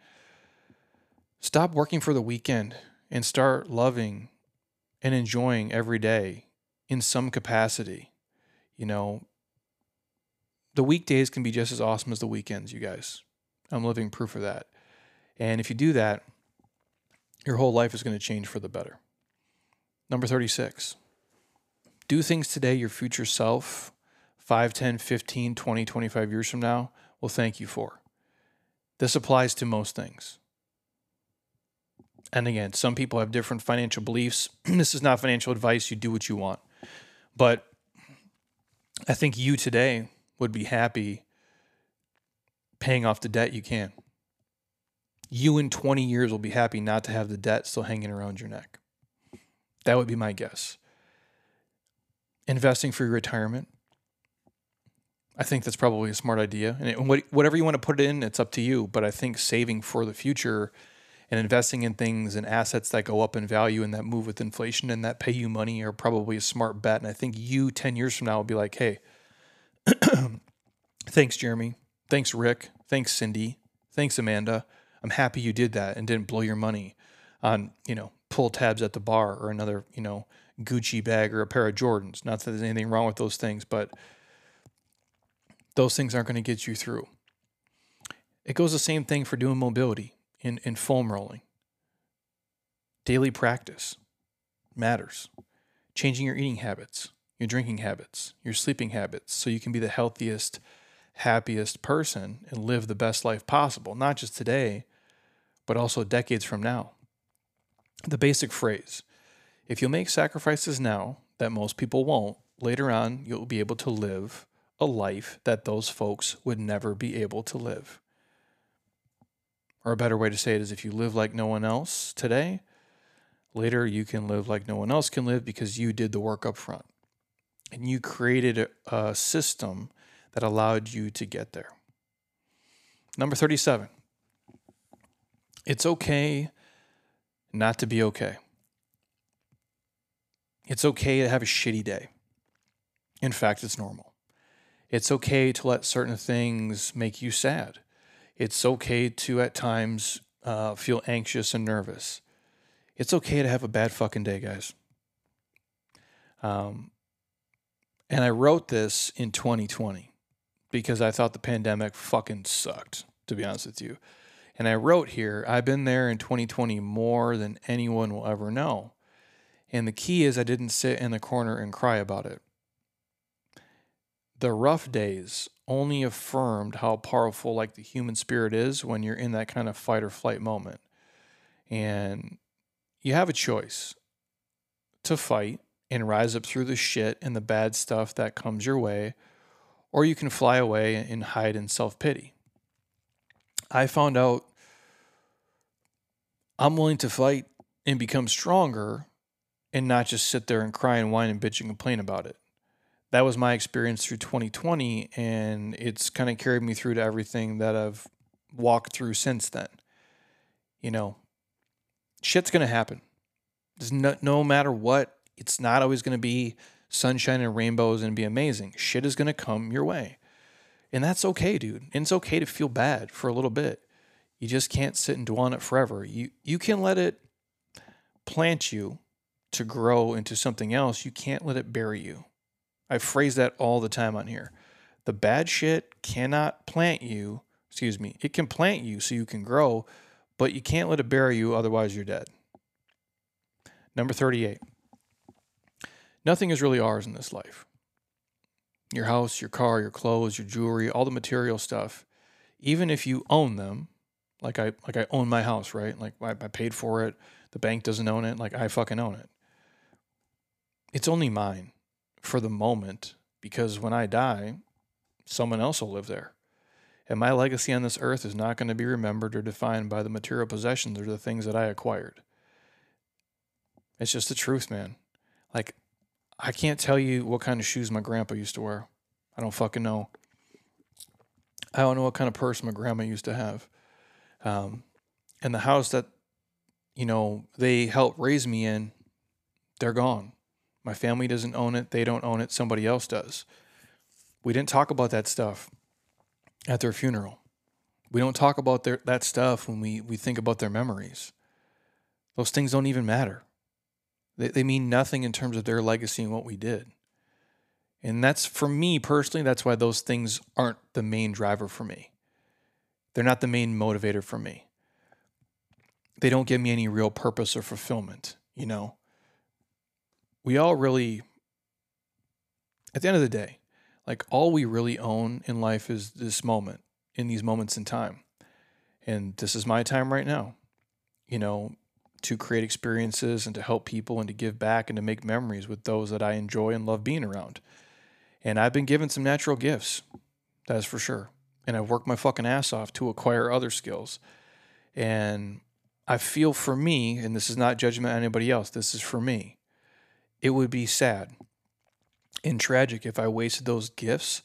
Stop 1.40 1.72
working 1.72 2.00
for 2.00 2.12
the 2.12 2.20
weekend 2.20 2.76
and 3.10 3.24
start 3.24 3.70
loving 3.70 4.28
and 5.02 5.14
enjoying 5.14 5.72
every 5.72 5.98
day 5.98 6.44
in 6.86 7.00
some 7.00 7.30
capacity. 7.30 8.10
You 8.76 8.84
know, 8.84 9.22
the 10.74 10.84
weekdays 10.84 11.30
can 11.30 11.42
be 11.42 11.50
just 11.50 11.72
as 11.72 11.80
awesome 11.80 12.12
as 12.12 12.18
the 12.18 12.26
weekends, 12.26 12.74
you 12.74 12.78
guys. 12.78 13.22
I'm 13.70 13.84
living 13.84 14.10
proof 14.10 14.36
of 14.36 14.42
that. 14.42 14.66
And 15.38 15.60
if 15.60 15.70
you 15.70 15.76
do 15.76 15.94
that, 15.94 16.24
your 17.46 17.56
whole 17.56 17.72
life 17.72 17.94
is 17.94 18.02
going 18.02 18.14
to 18.14 18.24
change 18.24 18.46
for 18.46 18.60
the 18.60 18.68
better. 18.68 18.98
Number 20.10 20.26
36. 20.26 20.96
Do 22.06 22.20
things 22.20 22.48
today 22.48 22.74
your 22.74 22.90
future 22.90 23.24
self, 23.24 23.92
5, 24.50 24.72
10, 24.74 24.98
15, 24.98 25.54
20, 25.54 25.84
25 25.84 26.32
years 26.32 26.50
from 26.50 26.58
now, 26.58 26.90
will 27.20 27.28
thank 27.28 27.60
you 27.60 27.68
for. 27.68 28.00
This 28.98 29.14
applies 29.14 29.54
to 29.54 29.64
most 29.64 29.94
things. 29.94 30.40
And 32.32 32.48
again, 32.48 32.72
some 32.72 32.96
people 32.96 33.20
have 33.20 33.30
different 33.30 33.62
financial 33.62 34.02
beliefs. 34.02 34.48
this 34.64 34.92
is 34.92 35.02
not 35.02 35.20
financial 35.20 35.52
advice. 35.52 35.88
You 35.92 35.96
do 35.96 36.10
what 36.10 36.28
you 36.28 36.34
want. 36.34 36.58
But 37.36 37.64
I 39.06 39.14
think 39.14 39.38
you 39.38 39.56
today 39.56 40.08
would 40.40 40.50
be 40.50 40.64
happy 40.64 41.22
paying 42.80 43.06
off 43.06 43.20
the 43.20 43.28
debt 43.28 43.52
you 43.52 43.62
can. 43.62 43.92
You 45.28 45.58
in 45.58 45.70
20 45.70 46.02
years 46.02 46.32
will 46.32 46.40
be 46.40 46.50
happy 46.50 46.80
not 46.80 47.04
to 47.04 47.12
have 47.12 47.28
the 47.28 47.38
debt 47.38 47.68
still 47.68 47.84
hanging 47.84 48.10
around 48.10 48.40
your 48.40 48.50
neck. 48.50 48.80
That 49.84 49.96
would 49.96 50.08
be 50.08 50.16
my 50.16 50.32
guess. 50.32 50.76
Investing 52.48 52.90
for 52.90 53.04
your 53.04 53.12
retirement. 53.12 53.68
I 55.40 55.42
think 55.42 55.64
that's 55.64 55.76
probably 55.76 56.10
a 56.10 56.14
smart 56.14 56.38
idea. 56.38 56.76
And 56.78 57.08
whatever 57.30 57.56
you 57.56 57.64
want 57.64 57.74
to 57.74 57.78
put 57.78 57.98
it 57.98 58.04
in, 58.04 58.22
it's 58.22 58.38
up 58.38 58.50
to 58.52 58.60
you. 58.60 58.86
But 58.86 59.04
I 59.04 59.10
think 59.10 59.38
saving 59.38 59.80
for 59.80 60.04
the 60.04 60.12
future 60.12 60.70
and 61.30 61.40
investing 61.40 61.82
in 61.82 61.94
things 61.94 62.36
and 62.36 62.46
assets 62.46 62.90
that 62.90 63.06
go 63.06 63.22
up 63.22 63.34
in 63.34 63.46
value 63.46 63.82
and 63.82 63.94
that 63.94 64.04
move 64.04 64.26
with 64.26 64.38
inflation 64.38 64.90
and 64.90 65.02
that 65.02 65.18
pay 65.18 65.32
you 65.32 65.48
money 65.48 65.82
are 65.82 65.92
probably 65.92 66.36
a 66.36 66.42
smart 66.42 66.82
bet. 66.82 67.00
And 67.00 67.08
I 67.08 67.14
think 67.14 67.36
you 67.38 67.70
10 67.70 67.96
years 67.96 68.14
from 68.14 68.26
now 68.26 68.36
will 68.36 68.44
be 68.44 68.54
like, 68.54 68.74
hey, 68.74 68.98
thanks, 71.06 71.38
Jeremy. 71.38 71.74
Thanks, 72.10 72.34
Rick. 72.34 72.68
Thanks, 72.86 73.16
Cindy. 73.16 73.60
Thanks, 73.92 74.18
Amanda. 74.18 74.66
I'm 75.02 75.10
happy 75.10 75.40
you 75.40 75.54
did 75.54 75.72
that 75.72 75.96
and 75.96 76.06
didn't 76.06 76.26
blow 76.26 76.42
your 76.42 76.54
money 76.54 76.96
on, 77.42 77.70
you 77.86 77.94
know, 77.94 78.12
pull 78.28 78.50
tabs 78.50 78.82
at 78.82 78.92
the 78.92 79.00
bar 79.00 79.36
or 79.36 79.50
another, 79.50 79.86
you 79.94 80.02
know, 80.02 80.26
Gucci 80.60 81.02
bag 81.02 81.32
or 81.32 81.40
a 81.40 81.46
pair 81.46 81.66
of 81.66 81.76
Jordans. 81.76 82.26
Not 82.26 82.40
that 82.40 82.50
there's 82.50 82.62
anything 82.62 82.90
wrong 82.90 83.06
with 83.06 83.16
those 83.16 83.38
things, 83.38 83.64
but 83.64 83.90
those 85.80 85.96
things 85.96 86.14
aren't 86.14 86.26
going 86.26 86.34
to 86.34 86.42
get 86.42 86.66
you 86.66 86.74
through. 86.74 87.08
It 88.44 88.52
goes 88.52 88.72
the 88.72 88.78
same 88.78 89.02
thing 89.02 89.24
for 89.24 89.38
doing 89.38 89.56
mobility 89.56 90.12
in, 90.40 90.60
in 90.62 90.76
foam 90.76 91.10
rolling. 91.10 91.40
Daily 93.06 93.30
practice 93.30 93.96
matters. 94.76 95.30
Changing 95.94 96.26
your 96.26 96.36
eating 96.36 96.56
habits, 96.56 97.12
your 97.38 97.46
drinking 97.46 97.78
habits, 97.78 98.34
your 98.44 98.52
sleeping 98.52 98.90
habits, 98.90 99.32
so 99.32 99.48
you 99.48 99.58
can 99.58 99.72
be 99.72 99.78
the 99.78 99.88
healthiest, 99.88 100.60
happiest 101.14 101.80
person 101.80 102.40
and 102.50 102.62
live 102.62 102.86
the 102.86 102.94
best 102.94 103.24
life 103.24 103.46
possible, 103.46 103.94
not 103.94 104.18
just 104.18 104.36
today, 104.36 104.84
but 105.64 105.78
also 105.78 106.04
decades 106.04 106.44
from 106.44 106.62
now. 106.62 106.90
The 108.06 108.18
basic 108.18 108.52
phrase 108.52 109.02
if 109.66 109.80
you'll 109.80 109.90
make 109.90 110.10
sacrifices 110.10 110.78
now 110.78 111.20
that 111.38 111.52
most 111.52 111.78
people 111.78 112.04
won't, 112.04 112.36
later 112.60 112.90
on 112.90 113.22
you'll 113.24 113.46
be 113.46 113.60
able 113.60 113.76
to 113.76 113.88
live 113.88 114.44
a 114.80 114.86
life 114.86 115.38
that 115.44 115.64
those 115.64 115.88
folks 115.88 116.36
would 116.44 116.58
never 116.58 116.94
be 116.94 117.20
able 117.20 117.42
to 117.44 117.58
live. 117.58 118.00
Or 119.84 119.92
a 119.92 119.96
better 119.96 120.16
way 120.16 120.30
to 120.30 120.36
say 120.36 120.54
it 120.54 120.60
is 120.60 120.72
if 120.72 120.84
you 120.84 120.90
live 120.90 121.14
like 121.14 121.34
no 121.34 121.46
one 121.46 121.64
else 121.64 122.12
today, 122.12 122.60
later 123.54 123.86
you 123.86 124.04
can 124.04 124.26
live 124.26 124.48
like 124.48 124.66
no 124.66 124.76
one 124.76 124.90
else 124.90 125.10
can 125.10 125.24
live 125.24 125.44
because 125.44 125.78
you 125.78 125.92
did 125.92 126.12
the 126.12 126.20
work 126.20 126.44
up 126.44 126.56
front. 126.56 126.84
And 127.72 127.88
you 127.88 128.00
created 128.00 128.68
a, 128.86 129.14
system 129.14 129.90
that 130.32 130.42
allowed 130.42 130.92
you 130.92 131.10
to 131.10 131.24
get 131.24 131.52
there. 131.52 131.70
Number 133.16 133.36
37. 133.36 133.88
It's 135.66 135.86
okay 135.86 136.50
not 137.52 137.78
to 137.78 137.86
be 137.86 138.02
okay. 138.02 138.36
It's 140.66 140.84
okay 140.84 141.22
to 141.22 141.28
have 141.28 141.42
a 141.42 141.46
shitty 141.46 141.82
day. 141.82 142.10
In 143.20 143.32
fact, 143.32 143.62
it's 143.64 143.76
normal. 143.76 144.09
It's 144.90 145.12
okay 145.12 145.52
to 145.52 145.68
let 145.68 145.84
certain 145.84 146.16
things 146.16 146.94
make 146.94 147.22
you 147.22 147.30
sad. 147.30 147.78
It's 148.36 148.64
okay 148.64 149.08
to 149.08 149.40
at 149.40 149.54
times 149.54 150.20
uh, 150.42 150.74
feel 150.74 151.02
anxious 151.06 151.54
and 151.54 151.64
nervous. 151.64 152.20
It's 152.96 153.14
okay 153.14 153.42
to 153.42 153.48
have 153.48 153.62
a 153.62 153.68
bad 153.68 153.92
fucking 153.92 154.24
day, 154.24 154.40
guys. 154.40 154.74
Um, 156.42 156.90
and 158.08 158.24
I 158.24 158.30
wrote 158.30 158.68
this 158.68 159.12
in 159.14 159.30
2020 159.30 160.12
because 160.70 161.00
I 161.00 161.10
thought 161.10 161.32
the 161.32 161.38
pandemic 161.38 161.94
fucking 161.94 162.46
sucked, 162.46 163.04
to 163.26 163.36
be 163.36 163.44
honest 163.44 163.66
with 163.66 163.80
you. 163.80 163.96
And 164.58 164.66
I 164.66 164.74
wrote 164.74 165.10
here, 165.10 165.44
I've 165.46 165.64
been 165.64 165.84
there 165.84 166.10
in 166.10 166.18
2020 166.18 166.80
more 166.80 167.36
than 167.36 167.58
anyone 167.68 168.12
will 168.12 168.26
ever 168.26 168.50
know. 168.50 168.92
And 169.72 169.86
the 169.86 169.92
key 169.92 170.24
is 170.24 170.36
I 170.36 170.42
didn't 170.42 170.70
sit 170.70 170.98
in 170.98 171.12
the 171.12 171.20
corner 171.20 171.56
and 171.56 171.72
cry 171.72 171.96
about 171.96 172.26
it. 172.26 172.42
The 174.40 174.52
rough 174.52 174.90
days 174.90 175.50
only 175.68 176.02
affirmed 176.02 176.76
how 176.76 176.96
powerful 176.96 177.54
like 177.54 177.74
the 177.74 177.82
human 177.82 178.14
spirit 178.14 178.54
is 178.54 178.82
when 178.82 179.02
you're 179.02 179.14
in 179.14 179.32
that 179.32 179.48
kind 179.48 179.68
of 179.68 179.76
fight 179.76 180.02
or 180.02 180.08
flight 180.08 180.40
moment. 180.40 180.80
And 181.68 182.38
you 183.02 183.12
have 183.12 183.28
a 183.28 183.34
choice 183.34 183.94
to 185.02 185.18
fight 185.18 185.60
and 185.90 186.08
rise 186.08 186.34
up 186.34 186.46
through 186.46 186.64
the 186.64 186.76
shit 186.76 187.18
and 187.20 187.36
the 187.36 187.42
bad 187.42 187.74
stuff 187.74 188.14
that 188.14 188.34
comes 188.34 188.64
your 188.64 188.78
way, 188.78 189.12
or 189.92 190.06
you 190.06 190.14
can 190.14 190.30
fly 190.30 190.56
away 190.56 190.94
and 190.96 191.22
hide 191.22 191.54
in 191.54 191.68
self 191.68 191.98
pity. 191.98 192.32
I 193.70 193.86
found 193.86 194.16
out 194.16 194.46
I'm 196.58 196.78
willing 196.78 196.98
to 196.98 197.10
fight 197.10 197.44
and 197.84 197.98
become 197.98 198.26
stronger 198.26 199.06
and 199.70 199.86
not 199.86 200.06
just 200.06 200.26
sit 200.26 200.46
there 200.46 200.62
and 200.62 200.72
cry 200.72 200.96
and 200.96 201.12
whine 201.12 201.28
and 201.28 201.40
bitch 201.40 201.60
and 201.60 201.68
complain 201.68 202.00
about 202.00 202.24
it 202.24 202.36
that 203.10 203.22
was 203.22 203.36
my 203.36 203.54
experience 203.54 204.04
through 204.04 204.18
2020 204.18 205.10
and 205.16 205.74
it's 205.76 206.10
kind 206.10 206.30
of 206.30 206.38
carried 206.38 206.62
me 206.62 206.74
through 206.74 206.94
to 206.94 207.02
everything 207.02 207.58
that 207.58 207.74
I've 207.74 208.06
walked 208.54 208.92
through 208.92 209.14
since 209.14 209.48
then. 209.48 209.68
You 210.80 210.90
know, 210.90 211.16
shit's 212.22 212.50
going 212.50 212.60
to 212.60 212.66
happen. 212.66 213.02
no, 213.90 214.16
no 214.22 214.44
matter 214.44 214.72
what 214.72 215.18
It's 215.36 215.60
not 215.60 215.82
always 215.82 216.02
going 216.02 216.16
to 216.16 216.20
be 216.20 216.56
sunshine 216.88 217.40
and 217.40 217.54
rainbows 217.54 218.02
and 218.02 218.16
be 218.16 218.24
amazing. 218.24 218.74
Shit 218.76 219.06
is 219.06 219.16
going 219.16 219.26
to 219.26 219.32
come 219.32 219.72
your 219.72 219.84
way. 219.84 220.18
And 220.92 221.02
that's 221.04 221.24
okay, 221.24 221.58
dude. 221.58 221.82
And 221.92 222.02
it's 222.02 222.12
okay 222.12 222.40
to 222.40 222.46
feel 222.46 222.68
bad 222.68 223.10
for 223.10 223.28
a 223.28 223.32
little 223.32 223.50
bit. 223.50 223.80
You 224.38 224.48
just 224.48 224.70
can't 224.70 224.96
sit 224.96 225.16
and 225.16 225.26
dwell 225.26 225.44
on 225.44 225.52
it 225.52 225.62
forever. 225.62 226.04
You 226.04 226.30
you 226.42 226.58
can 226.58 226.80
let 226.80 226.98
it 226.98 227.20
plant 228.24 228.72
you 228.72 228.98
to 229.52 229.64
grow 229.64 230.14
into 230.14 230.34
something 230.34 230.72
else. 230.72 231.04
You 231.04 231.10
can't 231.10 231.44
let 231.44 231.56
it 231.56 231.72
bury 231.72 232.00
you. 232.00 232.24
I 232.90 232.98
phrase 232.98 233.36
that 233.36 233.54
all 233.58 233.80
the 233.80 233.88
time 233.88 234.16
on 234.16 234.26
here. 234.26 234.50
The 235.04 235.12
bad 235.12 235.48
shit 235.48 236.02
cannot 236.02 236.66
plant 236.66 237.02
you, 237.02 237.42
excuse 237.70 238.00
me. 238.00 238.16
It 238.20 238.32
can 238.32 238.48
plant 238.48 238.82
you 238.82 238.98
so 238.98 239.14
you 239.14 239.24
can 239.24 239.44
grow, 239.44 239.86
but 240.36 240.52
you 240.52 240.60
can't 240.60 240.90
let 240.90 241.00
it 241.00 241.08
bury 241.08 241.36
you 241.36 241.54
otherwise 241.54 241.94
you're 241.94 242.04
dead. 242.04 242.24
Number 243.94 244.12
38. 244.12 244.58
Nothing 246.24 246.50
is 246.50 246.60
really 246.60 246.80
ours 246.80 247.06
in 247.06 247.14
this 247.14 247.32
life. 247.32 247.64
Your 248.92 249.06
house, 249.06 249.40
your 249.40 249.48
car, 249.48 249.80
your 249.80 249.90
clothes, 249.90 250.36
your 250.36 250.46
jewelry, 250.46 250.90
all 250.90 251.04
the 251.04 251.10
material 251.10 251.58
stuff, 251.58 252.04
even 252.58 252.90
if 252.90 253.06
you 253.06 253.24
own 253.30 253.56
them, 253.56 253.88
like 254.42 254.58
I 254.58 254.72
like 254.86 254.96
I 254.96 255.06
own 255.10 255.28
my 255.28 255.42
house, 255.42 255.74
right? 255.74 255.98
Like 255.98 256.14
I, 256.20 256.30
I 256.30 256.48
paid 256.48 256.74
for 256.74 257.04
it. 257.04 257.14
The 257.52 257.58
bank 257.58 257.84
doesn't 257.84 258.08
own 258.08 258.24
it. 258.24 258.38
Like 258.38 258.54
I 258.54 258.68
fucking 258.68 258.98
own 258.98 259.14
it. 259.14 259.28
It's 260.92 261.08
only 261.08 261.28
mine 261.28 261.72
for 262.20 262.40
the 262.40 262.50
moment 262.50 263.14
because 263.40 263.78
when 263.78 263.92
I 263.92 264.06
die, 264.06 264.56
someone 265.24 265.60
else 265.60 265.80
will 265.80 265.90
live 265.90 266.06
there. 266.06 266.32
And 267.08 267.18
my 267.18 267.32
legacy 267.32 267.72
on 267.72 267.82
this 267.82 267.98
earth 268.00 268.24
is 268.24 268.34
not 268.34 268.56
going 268.56 268.68
to 268.68 268.74
be 268.74 268.84
remembered 268.84 269.34
or 269.34 269.42
defined 269.42 269.90
by 269.90 270.02
the 270.02 270.08
material 270.08 270.46
possessions 270.46 270.98
or 270.98 271.04
the 271.04 271.18
things 271.18 271.44
that 271.44 271.56
I 271.56 271.64
acquired. 271.64 272.20
It's 273.98 274.12
just 274.12 274.28
the 274.28 274.34
truth, 274.34 274.70
man. 274.70 274.94
Like, 275.52 275.74
I 276.38 276.52
can't 276.52 276.78
tell 276.78 276.98
you 276.98 277.24
what 277.24 277.40
kind 277.40 277.58
of 277.58 277.66
shoes 277.66 277.90
my 277.90 278.00
grandpa 278.00 278.34
used 278.34 278.54
to 278.54 278.60
wear. 278.60 278.86
I 279.36 279.42
don't 279.42 279.50
fucking 279.50 279.82
know. 279.82 280.08
I 281.74 281.80
don't 281.80 281.96
know 281.96 282.04
what 282.04 282.14
kind 282.14 282.28
of 282.28 282.34
purse 282.34 282.62
my 282.62 282.72
grandma 282.72 283.02
used 283.02 283.24
to 283.26 283.34
have. 283.34 283.68
Um, 284.44 284.84
and 285.42 285.54
the 285.54 285.60
house 285.60 285.90
that, 285.90 286.06
you 286.94 287.06
know, 287.06 287.44
they 287.58 287.86
helped 287.86 288.18
raise 288.18 288.46
me 288.46 288.64
in, 288.64 288.92
they're 289.80 289.92
gone. 289.92 290.32
My 290.90 290.94
family 290.94 291.28
doesn't 291.28 291.54
own 291.54 291.76
it. 291.76 291.92
They 291.92 292.02
don't 292.02 292.24
own 292.24 292.40
it. 292.40 292.50
Somebody 292.50 292.84
else 292.84 293.06
does. 293.06 293.44
We 294.42 294.52
didn't 294.52 294.70
talk 294.70 294.90
about 294.90 295.10
that 295.10 295.28
stuff 295.28 295.70
at 296.66 296.80
their 296.80 296.92
funeral. 296.92 297.38
We 298.10 298.20
don't 298.20 298.34
talk 298.34 298.58
about 298.58 298.82
their, 298.82 299.00
that 299.04 299.22
stuff 299.22 299.68
when 299.68 299.78
we, 299.78 300.00
we 300.00 300.16
think 300.16 300.36
about 300.36 300.58
their 300.58 300.68
memories. 300.68 301.30
Those 302.34 302.50
things 302.50 302.72
don't 302.72 302.86
even 302.86 303.06
matter. 303.06 303.44
They, 304.36 304.48
they 304.48 304.64
mean 304.64 304.88
nothing 304.88 305.22
in 305.22 305.30
terms 305.30 305.56
of 305.56 305.62
their 305.62 305.80
legacy 305.80 306.24
and 306.24 306.32
what 306.32 306.44
we 306.44 306.56
did. 306.56 306.90
And 308.02 308.24
that's 308.24 308.44
for 308.44 308.66
me 308.68 308.98
personally, 308.98 309.44
that's 309.44 309.64
why 309.64 309.76
those 309.76 310.00
things 310.00 310.40
aren't 310.56 310.78
the 310.94 311.04
main 311.04 311.30
driver 311.30 311.68
for 311.68 311.84
me. 311.84 312.10
They're 313.14 313.22
not 313.22 313.40
the 313.40 313.46
main 313.46 313.78
motivator 313.78 314.24
for 314.24 314.40
me. 314.40 314.66
They 316.20 316.30
don't 316.30 316.48
give 316.48 316.60
me 316.60 316.72
any 316.72 316.88
real 316.88 317.12
purpose 317.12 317.54
or 317.54 317.62
fulfillment, 317.62 318.36
you 318.56 318.66
know? 318.66 318.96
We 320.50 320.58
all 320.58 320.74
really, 320.74 321.22
at 322.92 323.02
the 323.02 323.06
end 323.06 323.14
of 323.14 323.22
the 323.22 323.28
day, 323.28 323.58
like 324.04 324.24
all 324.30 324.50
we 324.50 324.64
really 324.64 324.98
own 324.98 325.42
in 325.44 325.60
life 325.60 325.88
is 325.88 326.10
this 326.10 326.42
moment, 326.42 326.80
in 327.14 327.28
these 327.28 327.44
moments 327.44 327.76
in 327.76 327.84
time. 327.84 328.24
And 329.06 329.36
this 329.36 329.54
is 329.54 329.64
my 329.64 329.84
time 329.84 330.12
right 330.12 330.26
now, 330.26 330.56
you 331.28 331.38
know, 331.38 331.76
to 332.22 332.36
create 332.36 332.64
experiences 332.64 333.46
and 333.46 333.54
to 333.54 333.62
help 333.62 333.84
people 333.84 334.18
and 334.18 334.26
to 334.26 334.34
give 334.34 334.58
back 334.58 334.90
and 334.90 334.96
to 334.96 335.02
make 335.02 335.22
memories 335.22 335.68
with 335.68 335.84
those 335.84 336.10
that 336.10 336.20
I 336.20 336.32
enjoy 336.32 336.70
and 336.70 336.84
love 336.84 337.04
being 337.04 337.22
around. 337.22 337.60
And 338.42 338.58
I've 338.58 338.72
been 338.72 338.86
given 338.86 339.08
some 339.08 339.22
natural 339.22 339.54
gifts, 339.54 340.02
that 340.66 340.78
is 340.78 340.84
for 340.84 340.98
sure. 340.98 341.30
And 341.64 341.76
I've 341.76 341.88
worked 341.88 342.08
my 342.08 342.16
fucking 342.16 342.44
ass 342.44 342.72
off 342.72 342.92
to 342.94 343.08
acquire 343.08 343.52
other 343.52 343.70
skills. 343.70 344.18
And 344.96 345.60
I 346.08 346.18
feel 346.18 346.52
for 346.52 346.74
me, 346.74 347.18
and 347.18 347.36
this 347.36 347.50
is 347.50 347.56
not 347.56 347.78
judgment 347.78 348.10
on 348.10 348.18
anybody 348.18 348.50
else, 348.50 348.70
this 348.70 348.96
is 348.96 349.00
for 349.00 349.20
me. 349.20 349.58
It 350.42 350.50
would 350.50 350.70
be 350.70 350.86
sad 350.86 351.30
and 352.42 352.58
tragic 352.58 353.04
if 353.04 353.18
I 353.18 353.28
wasted 353.28 353.66
those 353.66 353.90
gifts 353.90 354.42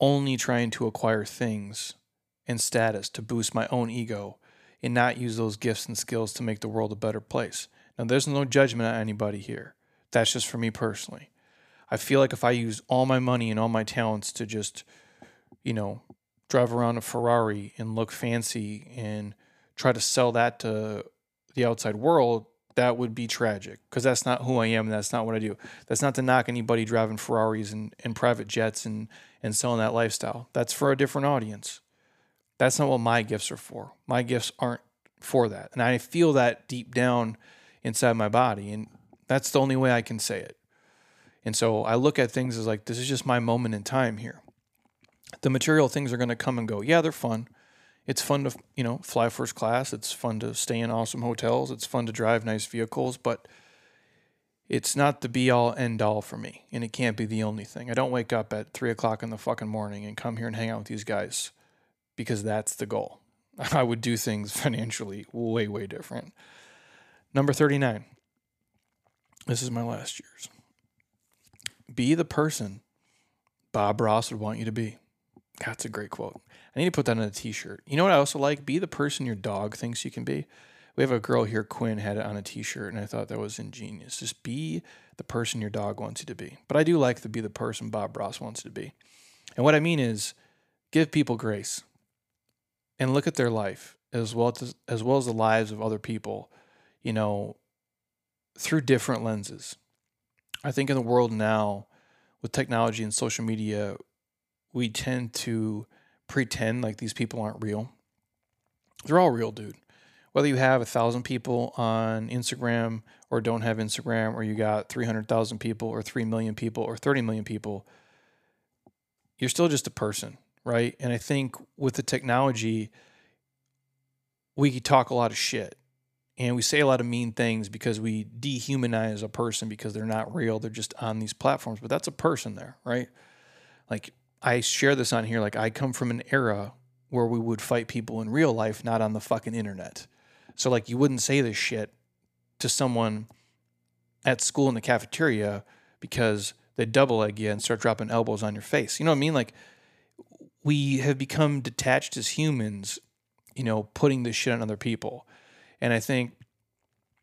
only 0.00 0.36
trying 0.36 0.70
to 0.70 0.86
acquire 0.86 1.24
things 1.24 1.94
and 2.46 2.60
status 2.60 3.08
to 3.10 3.22
boost 3.22 3.54
my 3.54 3.66
own 3.70 3.90
ego 3.90 4.38
and 4.82 4.94
not 4.94 5.18
use 5.18 5.36
those 5.36 5.56
gifts 5.56 5.86
and 5.86 5.96
skills 5.96 6.32
to 6.34 6.42
make 6.42 6.60
the 6.60 6.68
world 6.68 6.92
a 6.92 6.96
better 6.96 7.20
place. 7.20 7.68
Now, 7.98 8.04
there's 8.04 8.26
no 8.26 8.44
judgment 8.44 8.88
on 8.88 9.00
anybody 9.00 9.38
here. 9.38 9.74
That's 10.10 10.32
just 10.32 10.46
for 10.46 10.58
me 10.58 10.70
personally. 10.70 11.30
I 11.90 11.96
feel 11.96 12.20
like 12.20 12.32
if 12.32 12.44
I 12.44 12.50
use 12.50 12.82
all 12.88 13.06
my 13.06 13.18
money 13.18 13.50
and 13.50 13.58
all 13.58 13.68
my 13.68 13.84
talents 13.84 14.32
to 14.32 14.46
just, 14.46 14.84
you 15.62 15.72
know, 15.72 16.02
drive 16.48 16.72
around 16.72 16.98
a 16.98 17.00
Ferrari 17.00 17.74
and 17.78 17.94
look 17.94 18.12
fancy 18.12 18.92
and 18.96 19.34
try 19.76 19.92
to 19.92 20.00
sell 20.00 20.32
that 20.32 20.58
to 20.60 21.04
the 21.54 21.64
outside 21.64 21.96
world, 21.96 22.46
that 22.76 22.96
would 22.96 23.14
be 23.14 23.26
tragic 23.26 23.80
because 23.90 24.04
that's 24.04 24.24
not 24.24 24.42
who 24.42 24.58
I 24.58 24.66
am 24.66 24.86
and 24.86 24.92
that's 24.92 25.12
not 25.12 25.26
what 25.26 25.34
I 25.34 25.38
do. 25.38 25.56
That's 25.86 26.02
not 26.02 26.14
to 26.14 26.22
knock 26.22 26.48
anybody 26.48 26.84
driving 26.84 27.16
Ferraris 27.16 27.72
and, 27.72 27.94
and 28.04 28.14
private 28.14 28.46
jets 28.46 28.86
and, 28.86 29.08
and 29.42 29.56
selling 29.56 29.78
that 29.78 29.94
lifestyle. 29.94 30.48
That's 30.52 30.72
for 30.72 30.92
a 30.92 30.96
different 30.96 31.26
audience. 31.26 31.80
That's 32.58 32.78
not 32.78 32.88
what 32.88 32.98
my 32.98 33.22
gifts 33.22 33.50
are 33.50 33.56
for. 33.56 33.92
My 34.06 34.22
gifts 34.22 34.52
aren't 34.58 34.82
for 35.20 35.48
that. 35.48 35.70
And 35.72 35.82
I 35.82 35.98
feel 35.98 36.32
that 36.34 36.68
deep 36.68 36.94
down 36.94 37.36
inside 37.82 38.12
my 38.14 38.28
body. 38.28 38.72
And 38.72 38.88
that's 39.26 39.50
the 39.50 39.60
only 39.60 39.76
way 39.76 39.90
I 39.90 40.02
can 40.02 40.18
say 40.18 40.40
it. 40.40 40.56
And 41.44 41.56
so 41.56 41.84
I 41.84 41.94
look 41.94 42.18
at 42.18 42.30
things 42.30 42.58
as 42.58 42.66
like, 42.66 42.84
this 42.84 42.98
is 42.98 43.08
just 43.08 43.24
my 43.24 43.38
moment 43.38 43.74
in 43.74 43.82
time 43.82 44.18
here. 44.18 44.42
The 45.40 45.50
material 45.50 45.88
things 45.88 46.12
are 46.12 46.16
going 46.16 46.28
to 46.28 46.36
come 46.36 46.58
and 46.58 46.68
go. 46.68 46.82
Yeah, 46.82 47.00
they're 47.00 47.12
fun. 47.12 47.48
It's 48.06 48.22
fun 48.22 48.44
to, 48.44 48.56
you 48.74 48.84
know, 48.84 48.98
fly 48.98 49.28
first 49.28 49.54
class. 49.54 49.92
It's 49.92 50.12
fun 50.12 50.40
to 50.40 50.54
stay 50.54 50.78
in 50.78 50.90
awesome 50.90 51.22
hotels. 51.22 51.70
It's 51.70 51.86
fun 51.86 52.06
to 52.06 52.12
drive 52.12 52.44
nice 52.44 52.66
vehicles, 52.66 53.16
but 53.16 53.48
it's 54.68 54.94
not 54.94 55.20
the 55.20 55.28
be 55.28 55.50
all 55.50 55.74
end 55.74 56.00
all 56.00 56.22
for 56.22 56.36
me. 56.36 56.66
And 56.70 56.84
it 56.84 56.92
can't 56.92 57.16
be 57.16 57.26
the 57.26 57.42
only 57.42 57.64
thing. 57.64 57.90
I 57.90 57.94
don't 57.94 58.12
wake 58.12 58.32
up 58.32 58.52
at 58.52 58.72
three 58.72 58.90
o'clock 58.90 59.22
in 59.22 59.30
the 59.30 59.38
fucking 59.38 59.68
morning 59.68 60.04
and 60.04 60.16
come 60.16 60.36
here 60.36 60.46
and 60.46 60.56
hang 60.56 60.70
out 60.70 60.78
with 60.78 60.88
these 60.88 61.04
guys 61.04 61.50
because 62.14 62.42
that's 62.42 62.74
the 62.76 62.86
goal. 62.86 63.20
I 63.72 63.82
would 63.82 64.00
do 64.00 64.16
things 64.16 64.52
financially 64.56 65.26
way, 65.32 65.66
way 65.66 65.86
different. 65.86 66.32
Number 67.34 67.52
39. 67.52 68.04
This 69.46 69.62
is 69.62 69.70
my 69.70 69.82
last 69.82 70.20
year's. 70.20 70.48
Be 71.92 72.14
the 72.14 72.24
person 72.24 72.80
Bob 73.72 74.00
Ross 74.00 74.30
would 74.30 74.40
want 74.40 74.58
you 74.58 74.64
to 74.64 74.72
be. 74.72 74.96
That's 75.64 75.84
a 75.84 75.88
great 75.88 76.10
quote. 76.10 76.40
I 76.74 76.78
need 76.78 76.86
to 76.86 76.90
put 76.90 77.06
that 77.06 77.16
on 77.16 77.22
a 77.22 77.30
t 77.30 77.52
shirt. 77.52 77.82
You 77.86 77.96
know 77.96 78.04
what 78.04 78.12
I 78.12 78.16
also 78.16 78.38
like? 78.38 78.66
Be 78.66 78.78
the 78.78 78.86
person 78.86 79.26
your 79.26 79.34
dog 79.34 79.74
thinks 79.74 80.04
you 80.04 80.10
can 80.10 80.24
be. 80.24 80.46
We 80.96 81.02
have 81.02 81.12
a 81.12 81.20
girl 81.20 81.44
here, 81.44 81.64
Quinn, 81.64 81.98
had 81.98 82.16
it 82.16 82.24
on 82.24 82.36
a 82.36 82.42
t 82.42 82.62
shirt, 82.62 82.92
and 82.92 83.02
I 83.02 83.06
thought 83.06 83.28
that 83.28 83.38
was 83.38 83.58
ingenious. 83.58 84.18
Just 84.18 84.42
be 84.42 84.82
the 85.16 85.24
person 85.24 85.60
your 85.60 85.70
dog 85.70 86.00
wants 86.00 86.20
you 86.20 86.26
to 86.26 86.34
be. 86.34 86.58
But 86.68 86.76
I 86.76 86.84
do 86.84 86.98
like 86.98 87.20
to 87.22 87.28
be 87.28 87.40
the 87.40 87.50
person 87.50 87.90
Bob 87.90 88.16
Ross 88.16 88.40
wants 88.40 88.64
you 88.64 88.70
to 88.70 88.74
be. 88.74 88.92
And 89.56 89.64
what 89.64 89.74
I 89.74 89.80
mean 89.80 89.98
is 89.98 90.34
give 90.90 91.10
people 91.10 91.36
grace 91.36 91.82
and 92.98 93.14
look 93.14 93.26
at 93.26 93.34
their 93.34 93.50
life 93.50 93.96
as 94.12 94.34
well 94.34 94.52
as, 94.60 94.74
as 94.88 95.02
well 95.02 95.18
as 95.18 95.26
the 95.26 95.32
lives 95.32 95.70
of 95.70 95.82
other 95.82 95.98
people, 95.98 96.50
you 97.02 97.12
know, 97.12 97.56
through 98.58 98.80
different 98.82 99.22
lenses. 99.22 99.76
I 100.64 100.72
think 100.72 100.90
in 100.90 100.96
the 100.96 101.02
world 101.02 101.32
now, 101.32 101.86
with 102.42 102.52
technology 102.52 103.02
and 103.02 103.12
social 103.12 103.44
media, 103.44 103.96
we 104.76 104.88
tend 104.88 105.32
to 105.32 105.86
pretend 106.28 106.82
like 106.82 106.98
these 106.98 107.12
people 107.12 107.40
aren't 107.40 107.62
real. 107.62 107.90
They're 109.04 109.18
all 109.18 109.30
real, 109.30 109.52
dude. 109.52 109.76
Whether 110.32 110.48
you 110.48 110.56
have 110.56 110.80
a 110.80 110.86
thousand 110.86 111.22
people 111.22 111.72
on 111.76 112.28
Instagram 112.28 113.02
or 113.30 113.40
don't 113.40 113.62
have 113.62 113.78
Instagram, 113.78 114.34
or 114.34 114.42
you 114.42 114.54
got 114.54 114.88
300,000 114.88 115.58
people 115.58 115.88
or 115.88 116.02
3 116.02 116.24
million 116.24 116.54
people 116.54 116.84
or 116.84 116.96
30 116.96 117.22
million 117.22 117.44
people, 117.44 117.86
you're 119.38 119.50
still 119.50 119.68
just 119.68 119.86
a 119.86 119.90
person 119.90 120.38
right? 120.66 120.96
And 120.98 121.12
I 121.12 121.16
think 121.16 121.54
with 121.78 121.94
the 121.94 122.02
technology, 122.02 122.90
we 124.56 124.80
talk 124.80 125.10
a 125.10 125.14
lot 125.14 125.30
of 125.30 125.38
shit 125.38 125.78
and 126.36 126.56
we 126.56 126.60
say 126.60 126.80
a 126.80 126.86
lot 126.86 127.00
of 127.00 127.06
mean 127.06 127.32
things 127.32 127.68
because 127.68 128.00
we 128.00 128.24
dehumanize 128.24 129.22
a 129.22 129.28
person 129.28 129.68
because 129.68 129.94
they're 129.94 130.04
not 130.04 130.34
real. 130.34 130.58
They're 130.58 130.70
just 130.70 130.92
on 131.00 131.20
these 131.20 131.32
platforms, 131.32 131.78
but 131.80 131.88
that's 131.88 132.08
a 132.08 132.12
person 132.12 132.56
there, 132.56 132.76
right? 132.84 133.08
Like 133.88 134.12
I 134.42 134.60
share 134.60 134.94
this 134.94 135.12
on 135.12 135.24
here. 135.24 135.40
Like 135.40 135.56
I 135.56 135.70
come 135.70 135.92
from 135.92 136.10
an 136.10 136.22
era 136.30 136.72
where 137.08 137.26
we 137.26 137.38
would 137.38 137.60
fight 137.60 137.88
people 137.88 138.20
in 138.20 138.30
real 138.30 138.52
life, 138.52 138.84
not 138.84 139.00
on 139.00 139.12
the 139.12 139.20
fucking 139.20 139.54
internet. 139.54 140.06
So 140.54 140.70
like 140.70 140.88
you 140.88 140.98
wouldn't 140.98 141.22
say 141.22 141.40
this 141.40 141.56
shit 141.56 141.92
to 142.58 142.68
someone 142.68 143.28
at 144.24 144.40
school 144.40 144.68
in 144.68 144.74
the 144.74 144.80
cafeteria 144.80 145.64
because 146.00 146.54
they 146.76 146.84
double 146.84 147.18
leg 147.18 147.38
you 147.38 147.50
and 147.50 147.62
start 147.62 147.80
dropping 147.80 148.10
elbows 148.10 148.42
on 148.42 148.54
your 148.54 148.62
face. 148.62 148.98
You 148.98 149.04
know 149.04 149.12
what 149.12 149.16
I 149.16 149.20
mean? 149.20 149.34
Like 149.34 149.52
we 150.62 150.98
have 150.98 151.16
become 151.16 151.60
detached 151.60 152.16
as 152.16 152.28
humans, 152.28 152.98
you 153.54 153.64
know, 153.64 153.84
putting 153.94 154.24
this 154.24 154.36
shit 154.36 154.52
on 154.52 154.62
other 154.62 154.76
people. 154.76 155.26
And 155.80 155.92
I 155.92 156.00
think 156.00 156.32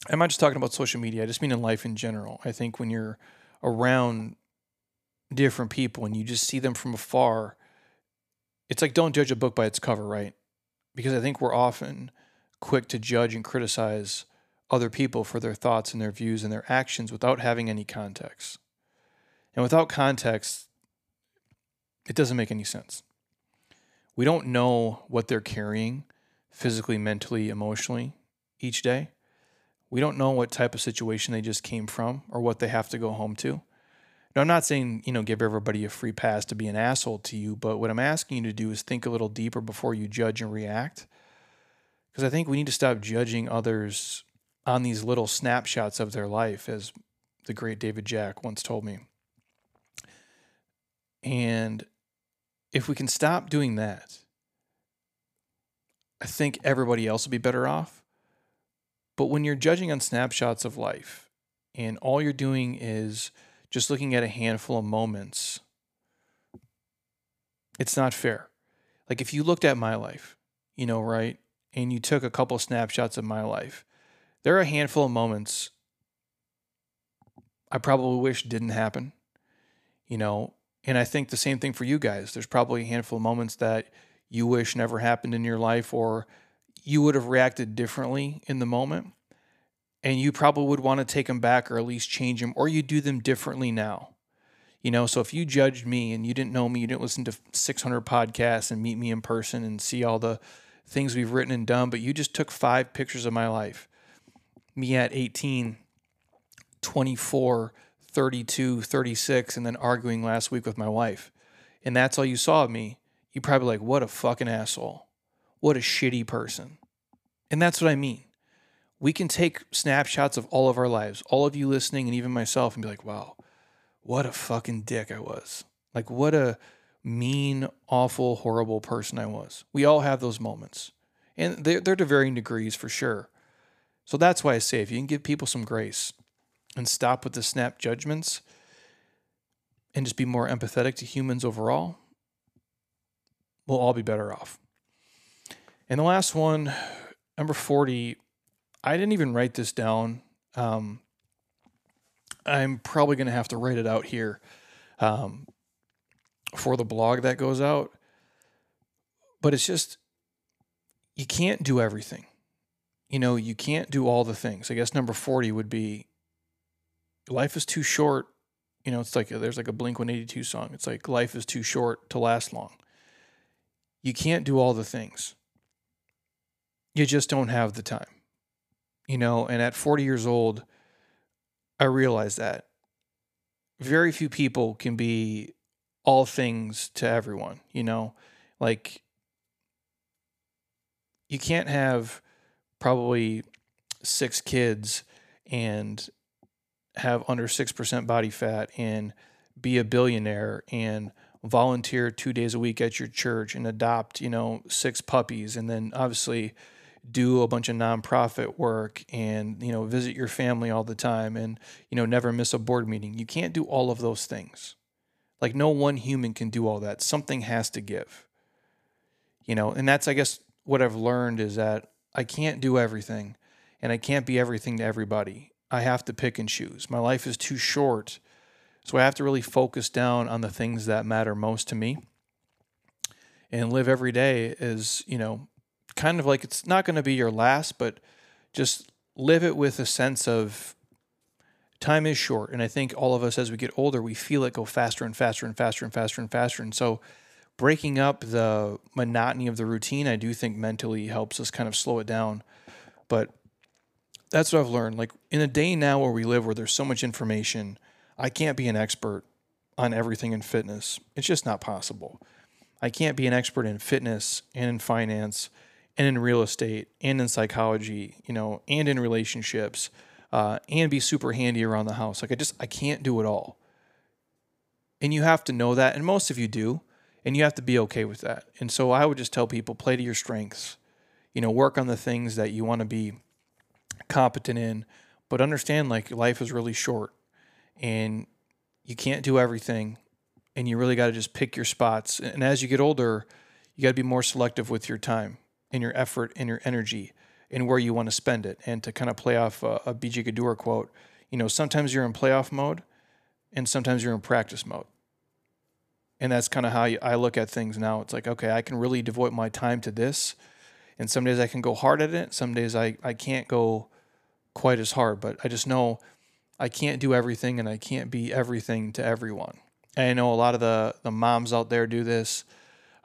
I'm 0.09 0.19
not 0.19 0.29
just 0.29 0.39
talking 0.39 0.57
about 0.57 0.73
social 0.73 0.99
media, 0.99 1.23
I 1.23 1.25
just 1.25 1.41
mean 1.41 1.51
in 1.51 1.61
life 1.61 1.85
in 1.85 1.95
general. 1.95 2.41
I 2.43 2.51
think 2.51 2.79
when 2.79 2.89
you're 2.89 3.17
around 3.63 4.35
different 5.35 5.71
people 5.71 6.05
and 6.05 6.15
you 6.15 6.23
just 6.23 6.47
see 6.47 6.59
them 6.59 6.73
from 6.73 6.93
afar, 6.93 7.57
it's 8.69 8.81
like 8.81 8.93
don't 8.93 9.15
judge 9.15 9.31
a 9.31 9.35
book 9.35 9.55
by 9.55 9.65
its 9.65 9.79
cover, 9.79 10.05
right? 10.07 10.33
Because 10.95 11.13
I 11.13 11.19
think 11.19 11.41
we're 11.41 11.53
often 11.53 12.11
quick 12.59 12.87
to 12.89 12.99
judge 12.99 13.35
and 13.35 13.43
criticize 13.43 14.25
other 14.71 14.89
people 14.89 15.23
for 15.23 15.39
their 15.39 15.53
thoughts 15.53 15.93
and 15.93 16.01
their 16.01 16.11
views 16.11 16.43
and 16.43 16.51
their 16.51 16.65
actions 16.67 17.11
without 17.11 17.39
having 17.39 17.69
any 17.69 17.83
context. 17.83 18.57
And 19.55 19.61
without 19.61 19.89
context, 19.89 20.67
it 22.07 22.15
doesn't 22.15 22.37
make 22.37 22.51
any 22.51 22.63
sense. 22.63 23.03
We 24.15 24.25
don't 24.25 24.47
know 24.47 25.03
what 25.07 25.27
they're 25.27 25.41
carrying 25.41 26.05
physically, 26.51 26.97
mentally, 26.97 27.49
emotionally 27.49 28.13
each 28.59 28.81
day. 28.81 29.09
We 29.89 29.99
don't 29.99 30.17
know 30.17 30.31
what 30.31 30.51
type 30.51 30.73
of 30.73 30.81
situation 30.81 31.33
they 31.33 31.41
just 31.41 31.63
came 31.63 31.85
from 31.85 32.23
or 32.29 32.41
what 32.41 32.59
they 32.59 32.67
have 32.67 32.89
to 32.89 32.97
go 32.97 33.11
home 33.11 33.35
to. 33.37 33.61
Now, 34.35 34.41
I'm 34.41 34.47
not 34.47 34.65
saying, 34.65 35.03
you 35.05 35.13
know, 35.13 35.21
give 35.21 35.41
everybody 35.41 35.85
a 35.85 35.89
free 35.89 36.11
pass 36.11 36.43
to 36.45 36.55
be 36.55 36.67
an 36.67 36.75
asshole 36.75 37.19
to 37.19 37.37
you, 37.37 37.55
but 37.55 37.77
what 37.77 37.91
I'm 37.91 37.99
asking 37.99 38.37
you 38.37 38.43
to 38.43 38.53
do 38.53 38.71
is 38.71 38.81
think 38.81 39.05
a 39.05 39.11
little 39.11 39.29
deeper 39.29 39.61
before 39.61 39.93
you 39.93 40.07
judge 40.07 40.41
and 40.41 40.51
react. 40.51 41.05
Because 42.11 42.23
I 42.23 42.29
think 42.29 42.47
we 42.47 42.57
need 42.57 42.65
to 42.65 42.71
stop 42.71 42.99
judging 42.99 43.47
others 43.47 44.23
on 44.65 44.81
these 44.81 45.03
little 45.03 45.27
snapshots 45.27 45.99
of 45.99 46.13
their 46.13 46.27
life, 46.27 46.67
as 46.67 46.93
the 47.45 47.53
great 47.53 47.79
David 47.79 48.05
Jack 48.05 48.43
once 48.43 48.63
told 48.63 48.83
me. 48.83 48.99
And 51.21 51.85
if 52.71 52.87
we 52.87 52.95
can 52.95 53.07
stop 53.07 53.49
doing 53.49 53.75
that, 53.75 54.19
I 56.21 56.25
think 56.25 56.57
everybody 56.63 57.05
else 57.05 57.25
will 57.25 57.31
be 57.31 57.37
better 57.37 57.67
off. 57.67 58.01
But 59.15 59.25
when 59.25 59.43
you're 59.43 59.55
judging 59.55 59.91
on 59.91 59.99
snapshots 59.99 60.65
of 60.65 60.77
life 60.77 61.29
and 61.75 61.97
all 61.99 62.21
you're 62.21 62.33
doing 62.33 62.75
is 62.75 63.31
just 63.73 63.89
looking 63.89 64.13
at 64.13 64.21
a 64.21 64.27
handful 64.27 64.77
of 64.77 64.85
moments, 64.85 65.59
it's 67.79 67.97
not 67.97 68.13
fair. 68.13 68.49
Like 69.09 69.19
if 69.19 69.33
you 69.33 69.41
looked 69.41 69.65
at 69.65 69.77
my 69.77 69.95
life, 69.95 70.37
you 70.75 70.85
know, 70.85 71.01
right, 71.01 71.39
and 71.73 71.91
you 71.91 71.99
took 71.99 72.21
a 72.21 72.29
couple 72.29 72.59
snapshots 72.59 73.17
of 73.17 73.25
my 73.25 73.41
life, 73.41 73.83
there 74.43 74.55
are 74.55 74.59
a 74.59 74.65
handful 74.65 75.05
of 75.05 75.11
moments 75.11 75.71
I 77.71 77.79
probably 77.79 78.19
wish 78.19 78.43
didn't 78.43 78.69
happen, 78.69 79.11
you 80.05 80.19
know, 80.19 80.53
and 80.83 80.95
I 80.95 81.03
think 81.03 81.29
the 81.29 81.37
same 81.37 81.57
thing 81.57 81.73
for 81.73 81.83
you 81.85 81.97
guys. 81.97 82.31
There's 82.31 82.45
probably 82.45 82.83
a 82.83 82.85
handful 82.85 83.17
of 83.17 83.23
moments 83.23 83.55
that 83.55 83.87
you 84.29 84.45
wish 84.45 84.75
never 84.75 84.99
happened 84.99 85.33
in 85.33 85.43
your 85.43 85.57
life 85.57 85.95
or 85.95 86.27
you 86.83 87.01
would 87.01 87.15
have 87.15 87.25
reacted 87.25 87.73
differently 87.75 88.43
in 88.45 88.59
the 88.59 88.67
moment. 88.67 89.13
And 90.03 90.19
you 90.19 90.31
probably 90.31 90.65
would 90.65 90.81
want 90.81 90.99
to 90.99 91.05
take 91.05 91.27
them 91.27 91.39
back 91.39 91.71
or 91.71 91.77
at 91.77 91.85
least 91.85 92.09
change 92.09 92.41
them 92.41 92.53
or 92.55 92.67
you 92.67 92.81
do 92.81 92.99
them 92.99 93.19
differently 93.19 93.71
now. 93.71 94.09
You 94.81 94.91
know, 94.91 95.05
so 95.05 95.21
if 95.21 95.33
you 95.33 95.45
judged 95.45 95.85
me 95.87 96.11
and 96.11 96.27
you 96.27 96.33
didn't 96.33 96.51
know 96.51 96.67
me, 96.67 96.81
you 96.81 96.87
didn't 96.87 97.01
listen 97.01 97.23
to 97.23 97.37
600 97.53 98.01
podcasts 98.01 98.69
and 98.69 98.83
meet 98.83 98.97
me 98.97 99.11
in 99.11 99.21
person 99.21 99.63
and 99.63 99.81
see 99.81 100.03
all 100.03 100.19
the 100.19 100.41
things 100.85 101.15
we've 101.15 101.31
written 101.31 101.53
and 101.53 101.65
done, 101.65 101.89
but 101.89 102.01
you 102.01 102.13
just 102.13 102.33
took 102.33 102.51
five 102.51 102.93
pictures 102.93 103.25
of 103.25 103.31
my 103.31 103.47
life. 103.47 103.87
Me 104.75 104.95
at 104.97 105.13
18, 105.13 105.77
24, 106.81 107.73
32, 108.11 108.81
36, 108.81 109.57
and 109.57 109.65
then 109.65 109.75
arguing 109.77 110.21
last 110.21 110.51
week 110.51 110.65
with 110.65 110.77
my 110.77 110.89
wife. 110.89 111.31
And 111.85 111.95
that's 111.95 112.17
all 112.17 112.25
you 112.25 112.37
saw 112.37 112.65
of 112.65 112.69
me. 112.69 112.97
You 113.31 113.41
probably 113.41 113.67
like, 113.67 113.81
what 113.81 114.03
a 114.03 114.07
fucking 114.07 114.49
asshole. 114.49 115.07
What 115.61 115.77
a 115.77 115.81
shitty 115.81 116.27
person. 116.27 116.77
And 117.49 117.61
that's 117.61 117.81
what 117.81 117.89
I 117.89 117.95
mean. 117.95 118.23
We 119.03 119.11
can 119.11 119.27
take 119.27 119.63
snapshots 119.73 120.37
of 120.37 120.45
all 120.45 120.69
of 120.69 120.77
our 120.77 120.87
lives, 120.87 121.23
all 121.29 121.45
of 121.45 121.57
you 121.57 121.67
listening, 121.67 122.07
and 122.07 122.15
even 122.15 122.31
myself, 122.31 122.75
and 122.75 122.81
be 122.81 122.87
like, 122.87 123.03
wow, 123.03 123.35
what 124.01 124.25
a 124.25 124.31
fucking 124.31 124.83
dick 124.83 125.11
I 125.11 125.19
was. 125.19 125.65
Like, 125.93 126.09
what 126.09 126.33
a 126.33 126.57
mean, 127.03 127.67
awful, 127.89 128.37
horrible 128.37 128.79
person 128.79 129.19
I 129.19 129.25
was. 129.25 129.65
We 129.73 129.83
all 129.83 129.99
have 129.99 130.21
those 130.21 130.39
moments. 130.39 130.93
And 131.35 131.65
they're, 131.65 131.81
they're 131.81 131.97
to 131.97 132.05
varying 132.05 132.33
degrees 132.33 132.75
for 132.75 132.87
sure. 132.87 133.27
So 134.05 134.15
that's 134.15 134.41
why 134.41 134.53
I 134.53 134.59
say 134.59 134.81
if 134.81 134.89
you 134.89 134.99
can 134.99 135.05
give 135.07 135.21
people 135.21 135.47
some 135.47 135.65
grace 135.65 136.13
and 136.77 136.87
stop 136.87 137.25
with 137.25 137.33
the 137.33 137.43
snap 137.43 137.79
judgments 137.79 138.39
and 139.93 140.05
just 140.05 140.15
be 140.15 140.23
more 140.23 140.47
empathetic 140.47 140.95
to 140.95 141.05
humans 141.05 141.43
overall, 141.43 141.97
we'll 143.67 143.79
all 143.79 143.93
be 143.93 144.01
better 144.01 144.31
off. 144.31 144.59
And 145.89 145.99
the 145.99 146.03
last 146.03 146.35
one, 146.35 146.71
number 147.37 147.53
40, 147.53 148.15
I 148.83 148.97
didn't 148.97 149.13
even 149.13 149.33
write 149.33 149.53
this 149.53 149.71
down. 149.71 150.21
Um, 150.55 150.99
I'm 152.45 152.79
probably 152.79 153.15
going 153.15 153.27
to 153.27 153.33
have 153.33 153.47
to 153.49 153.57
write 153.57 153.77
it 153.77 153.87
out 153.87 154.05
here 154.05 154.41
um, 154.99 155.47
for 156.55 156.75
the 156.75 156.83
blog 156.83 157.21
that 157.21 157.37
goes 157.37 157.61
out. 157.61 157.91
But 159.41 159.53
it's 159.53 159.65
just, 159.65 159.97
you 161.15 161.25
can't 161.25 161.63
do 161.63 161.79
everything. 161.79 162.25
You 163.09 163.19
know, 163.19 163.35
you 163.35 163.55
can't 163.55 163.89
do 163.89 164.07
all 164.07 164.23
the 164.23 164.35
things. 164.35 164.71
I 164.71 164.73
guess 164.73 164.93
number 164.93 165.13
40 165.13 165.51
would 165.51 165.69
be 165.69 166.07
life 167.29 167.55
is 167.55 167.65
too 167.65 167.83
short. 167.83 168.27
You 168.83 168.91
know, 168.91 168.99
it's 168.99 169.15
like 169.15 169.31
a, 169.31 169.37
there's 169.37 169.57
like 169.57 169.67
a 169.67 169.73
Blink 169.73 169.99
182 169.99 170.43
song. 170.43 170.71
It's 170.73 170.87
like 170.87 171.07
life 171.07 171.35
is 171.35 171.45
too 171.45 171.63
short 171.63 172.09
to 172.09 172.19
last 172.19 172.51
long. 172.51 172.71
You 174.01 174.13
can't 174.13 174.43
do 174.43 174.59
all 174.59 174.73
the 174.73 174.83
things 174.83 175.35
you 176.95 177.05
just 177.05 177.29
don't 177.29 177.47
have 177.47 177.73
the 177.73 177.83
time. 177.83 178.05
You 179.07 179.17
know, 179.17 179.45
and 179.47 179.61
at 179.61 179.75
40 179.75 180.03
years 180.03 180.25
old, 180.25 180.63
I 181.79 181.85
realized 181.85 182.37
that 182.37 182.67
very 183.79 184.11
few 184.11 184.29
people 184.29 184.75
can 184.75 184.95
be 184.95 185.53
all 186.03 186.25
things 186.25 186.89
to 186.95 187.07
everyone, 187.07 187.59
you 187.71 187.83
know? 187.83 188.13
Like 188.59 189.03
you 191.27 191.39
can't 191.39 191.67
have 191.67 192.21
probably 192.79 193.43
six 194.03 194.41
kids 194.41 195.03
and 195.47 196.09
have 196.95 197.23
under 197.27 197.47
6% 197.47 198.07
body 198.07 198.29
fat 198.29 198.69
and 198.77 199.13
be 199.59 199.77
a 199.77 199.83
billionaire 199.83 200.63
and 200.71 201.11
volunteer 201.43 202.11
2 202.11 202.33
days 202.33 202.53
a 202.53 202.59
week 202.59 202.79
at 202.79 202.99
your 202.99 203.07
church 203.07 203.55
and 203.55 203.65
adopt, 203.67 204.21
you 204.21 204.29
know, 204.29 204.61
six 204.69 205.01
puppies 205.01 205.57
and 205.57 205.69
then 205.69 205.91
obviously 205.95 206.53
do 207.09 207.41
a 207.41 207.47
bunch 207.47 207.69
of 207.69 207.75
nonprofit 207.75 208.57
work 208.57 209.03
and 209.11 209.61
you 209.61 209.71
know 209.71 209.83
visit 209.83 210.15
your 210.15 210.27
family 210.27 210.69
all 210.69 210.83
the 210.83 210.95
time 210.95 211.35
and 211.35 211.59
you 211.89 211.95
know 211.95 212.05
never 212.05 212.31
miss 212.31 212.53
a 212.53 212.59
board 212.59 212.87
meeting. 212.87 213.17
You 213.17 213.25
can't 213.25 213.53
do 213.53 213.63
all 213.63 213.91
of 213.91 213.99
those 213.99 214.25
things. 214.25 214.75
Like 215.41 215.55
no 215.55 215.69
one 215.69 215.97
human 215.97 216.33
can 216.33 216.49
do 216.49 216.67
all 216.67 216.79
that. 216.79 217.01
Something 217.01 217.41
has 217.41 217.69
to 217.71 217.81
give. 217.81 218.25
You 219.45 219.55
know 219.55 219.71
and 219.71 219.87
that's 219.87 220.07
i 220.07 220.13
guess 220.13 220.39
what 220.63 220.81
i've 220.81 220.95
learned 220.95 221.41
is 221.41 221.57
that 221.57 221.91
i 222.15 222.23
can't 222.23 222.61
do 222.61 222.79
everything 222.79 223.35
and 223.81 223.91
i 223.91 223.97
can't 223.97 224.25
be 224.25 224.39
everything 224.39 224.77
to 224.77 224.83
everybody. 224.83 225.51
I 225.69 225.81
have 225.81 226.05
to 226.05 226.13
pick 226.13 226.37
and 226.37 226.47
choose. 226.47 226.89
My 226.89 226.99
life 226.99 227.27
is 227.27 227.35
too 227.35 227.57
short 227.57 228.19
so 228.85 228.97
i 228.97 229.01
have 229.01 229.15
to 229.15 229.23
really 229.23 229.41
focus 229.41 229.89
down 229.89 230.29
on 230.29 230.41
the 230.41 230.49
things 230.49 230.85
that 230.85 231.05
matter 231.05 231.35
most 231.35 231.67
to 231.69 231.75
me 231.75 231.97
and 233.51 233.71
live 233.71 233.87
every 233.87 234.11
day 234.11 234.55
as 234.59 235.03
you 235.05 235.17
know 235.17 235.47
kind 235.95 236.19
of 236.19 236.25
like 236.25 236.43
it's 236.43 236.65
not 236.65 236.85
going 236.85 236.95
to 236.95 237.03
be 237.03 237.13
your 237.13 237.31
last, 237.31 237.77
but 237.77 237.99
just 238.53 238.91
live 239.15 239.43
it 239.43 239.55
with 239.55 239.79
a 239.79 239.85
sense 239.85 240.27
of 240.27 240.75
time 241.79 242.05
is 242.05 242.17
short. 242.17 242.51
And 242.51 242.61
I 242.61 242.67
think 242.67 242.93
all 242.95 243.13
of 243.15 243.23
us, 243.23 243.37
as 243.37 243.51
we 243.51 243.57
get 243.57 243.71
older, 243.77 244.01
we 244.01 244.13
feel 244.13 244.43
it 244.43 244.53
go 244.53 244.65
faster 244.65 245.05
and 245.05 245.15
faster 245.15 245.45
and 245.45 245.55
faster 245.55 245.85
and 245.85 245.93
faster 245.93 246.21
and 246.21 246.31
faster. 246.31 246.63
And 246.63 246.73
so 246.73 247.01
breaking 247.57 247.99
up 247.99 248.21
the 248.21 248.79
monotony 248.95 249.47
of 249.47 249.57
the 249.57 249.65
routine, 249.65 250.07
I 250.07 250.15
do 250.15 250.33
think 250.33 250.57
mentally 250.57 251.07
helps 251.07 251.39
us 251.39 251.51
kind 251.51 251.67
of 251.67 251.75
slow 251.75 251.99
it 251.99 252.07
down. 252.07 252.43
But 253.07 253.29
that's 254.31 254.51
what 254.53 254.61
I've 254.61 254.69
learned. 254.69 254.97
Like 254.97 255.11
in 255.29 255.41
a 255.41 255.47
day 255.47 255.75
now 255.75 255.99
where 255.99 256.11
we 256.11 256.23
live, 256.23 256.45
where 256.45 256.55
there's 256.55 256.71
so 256.71 256.85
much 256.85 257.03
information, 257.03 257.77
I 258.17 258.29
can't 258.29 258.57
be 258.57 258.67
an 258.67 258.75
expert 258.75 259.23
on 259.77 259.93
everything 259.93 260.31
in 260.31 260.41
fitness. 260.41 260.99
It's 261.15 261.27
just 261.27 261.45
not 261.45 261.61
possible. 261.61 262.19
I 262.81 262.89
can't 262.89 263.17
be 263.17 263.27
an 263.27 263.33
expert 263.33 263.65
in 263.65 263.79
fitness 263.79 264.41
and 264.53 264.69
in 264.69 264.79
finance 264.79 265.49
and 265.97 266.07
in 266.07 266.17
real 266.17 266.41
estate 266.41 266.87
and 267.01 267.21
in 267.21 267.27
psychology, 267.27 268.17
you 268.25 268.33
know, 268.33 268.61
and 268.67 268.87
in 268.87 268.99
relationships, 268.99 269.89
uh, 270.31 270.59
and 270.67 270.89
be 270.89 270.99
super 270.99 271.33
handy 271.33 271.63
around 271.63 271.85
the 271.85 271.93
house. 271.93 272.21
Like 272.21 272.31
I 272.31 272.35
just 272.35 272.55
I 272.59 272.65
can't 272.65 273.03
do 273.03 273.19
it 273.19 273.25
all. 273.25 273.59
And 275.01 275.13
you 275.13 275.21
have 275.21 275.43
to 275.45 275.53
know 275.53 275.75
that, 275.75 275.95
and 275.95 276.05
most 276.05 276.31
of 276.31 276.37
you 276.37 276.47
do, 276.47 276.81
and 277.25 277.37
you 277.37 277.43
have 277.43 277.55
to 277.55 277.61
be 277.61 277.77
okay 277.79 278.05
with 278.05 278.21
that. 278.21 278.45
And 278.59 278.71
so 278.71 278.91
I 278.91 279.05
would 279.05 279.17
just 279.17 279.33
tell 279.33 279.47
people 279.47 279.75
play 279.75 279.95
to 279.95 280.03
your 280.03 280.15
strengths. 280.15 280.77
You 281.33 281.41
know, 281.41 281.51
work 281.51 281.77
on 281.77 281.87
the 281.87 281.97
things 281.97 282.35
that 282.35 282.51
you 282.51 282.63
want 282.63 282.79
to 282.79 282.85
be 282.85 283.13
competent 284.07 284.59
in, 284.59 284.85
but 285.29 285.41
understand 285.41 285.89
like 285.89 286.11
life 286.11 286.41
is 286.41 286.51
really 286.51 286.73
short 286.73 287.11
and 287.81 288.27
you 288.83 288.95
can't 288.95 289.23
do 289.23 289.39
everything 289.39 289.97
and 290.55 290.67
you 290.67 290.77
really 290.77 290.95
got 290.95 291.07
to 291.07 291.11
just 291.11 291.33
pick 291.33 291.55
your 291.55 291.65
spots. 291.65 292.19
And 292.19 292.43
as 292.43 292.61
you 292.61 292.67
get 292.67 292.79
older, 292.79 293.25
you 293.75 293.81
got 293.81 293.89
to 293.89 293.95
be 293.95 294.03
more 294.03 294.21
selective 294.21 294.69
with 294.69 294.87
your 294.87 294.99
time 294.99 295.39
and 295.73 295.81
your 295.81 295.91
effort 295.97 296.31
and 296.37 296.47
your 296.47 296.61
energy 296.63 297.11
and 297.51 297.67
where 297.67 297.79
you 297.79 297.93
want 297.93 298.07
to 298.07 298.11
spend 298.11 298.45
it. 298.45 298.59
And 298.65 298.81
to 298.83 298.91
kind 298.91 299.09
of 299.09 299.17
play 299.17 299.35
off 299.35 299.63
a, 299.63 299.81
a 299.85 299.93
BJ 299.93 300.23
Gaddour 300.23 300.55
quote, 300.55 300.91
you 301.29 301.37
know, 301.37 301.47
sometimes 301.47 301.93
you're 301.93 302.05
in 302.05 302.13
playoff 302.13 302.51
mode 302.51 302.83
and 303.51 303.67
sometimes 303.67 304.03
you're 304.03 304.13
in 304.13 304.21
practice 304.21 304.65
mode. 304.65 304.85
And 306.19 306.31
that's 306.31 306.47
kind 306.47 306.65
of 306.65 306.71
how 306.71 306.83
I 306.83 307.15
look 307.15 307.37
at 307.37 307.49
things 307.49 307.77
now. 307.77 308.01
It's 308.01 308.13
like, 308.13 308.27
okay, 308.27 308.51
I 308.51 308.61
can 308.61 308.77
really 308.77 309.01
devote 309.01 309.33
my 309.33 309.49
time 309.49 309.81
to 309.81 309.91
this. 309.91 310.35
And 310.97 311.09
some 311.09 311.25
days 311.25 311.39
I 311.39 311.47
can 311.47 311.59
go 311.59 311.73
hard 311.73 312.01
at 312.01 312.13
it. 312.13 312.33
Some 312.33 312.53
days 312.53 312.75
I, 312.75 312.95
I 313.03 313.13
can't 313.13 313.47
go 313.47 313.87
quite 314.53 314.79
as 314.79 314.93
hard, 314.93 315.19
but 315.19 315.37
I 315.43 315.47
just 315.47 315.67
know 315.67 315.99
I 316.59 316.69
can't 316.69 317.01
do 317.01 317.13
everything 317.13 317.59
and 317.59 317.67
I 317.67 317.77
can't 317.77 318.11
be 318.11 318.31
everything 318.31 318.93
to 318.93 319.03
everyone. 319.03 319.57
And 319.97 320.11
I 320.11 320.13
know 320.13 320.31
a 320.31 320.35
lot 320.35 320.53
of 320.53 320.59
the, 320.59 320.95
the 321.03 321.11
moms 321.11 321.51
out 321.51 321.69
there 321.69 321.87
do 321.87 322.03
this. 322.03 322.45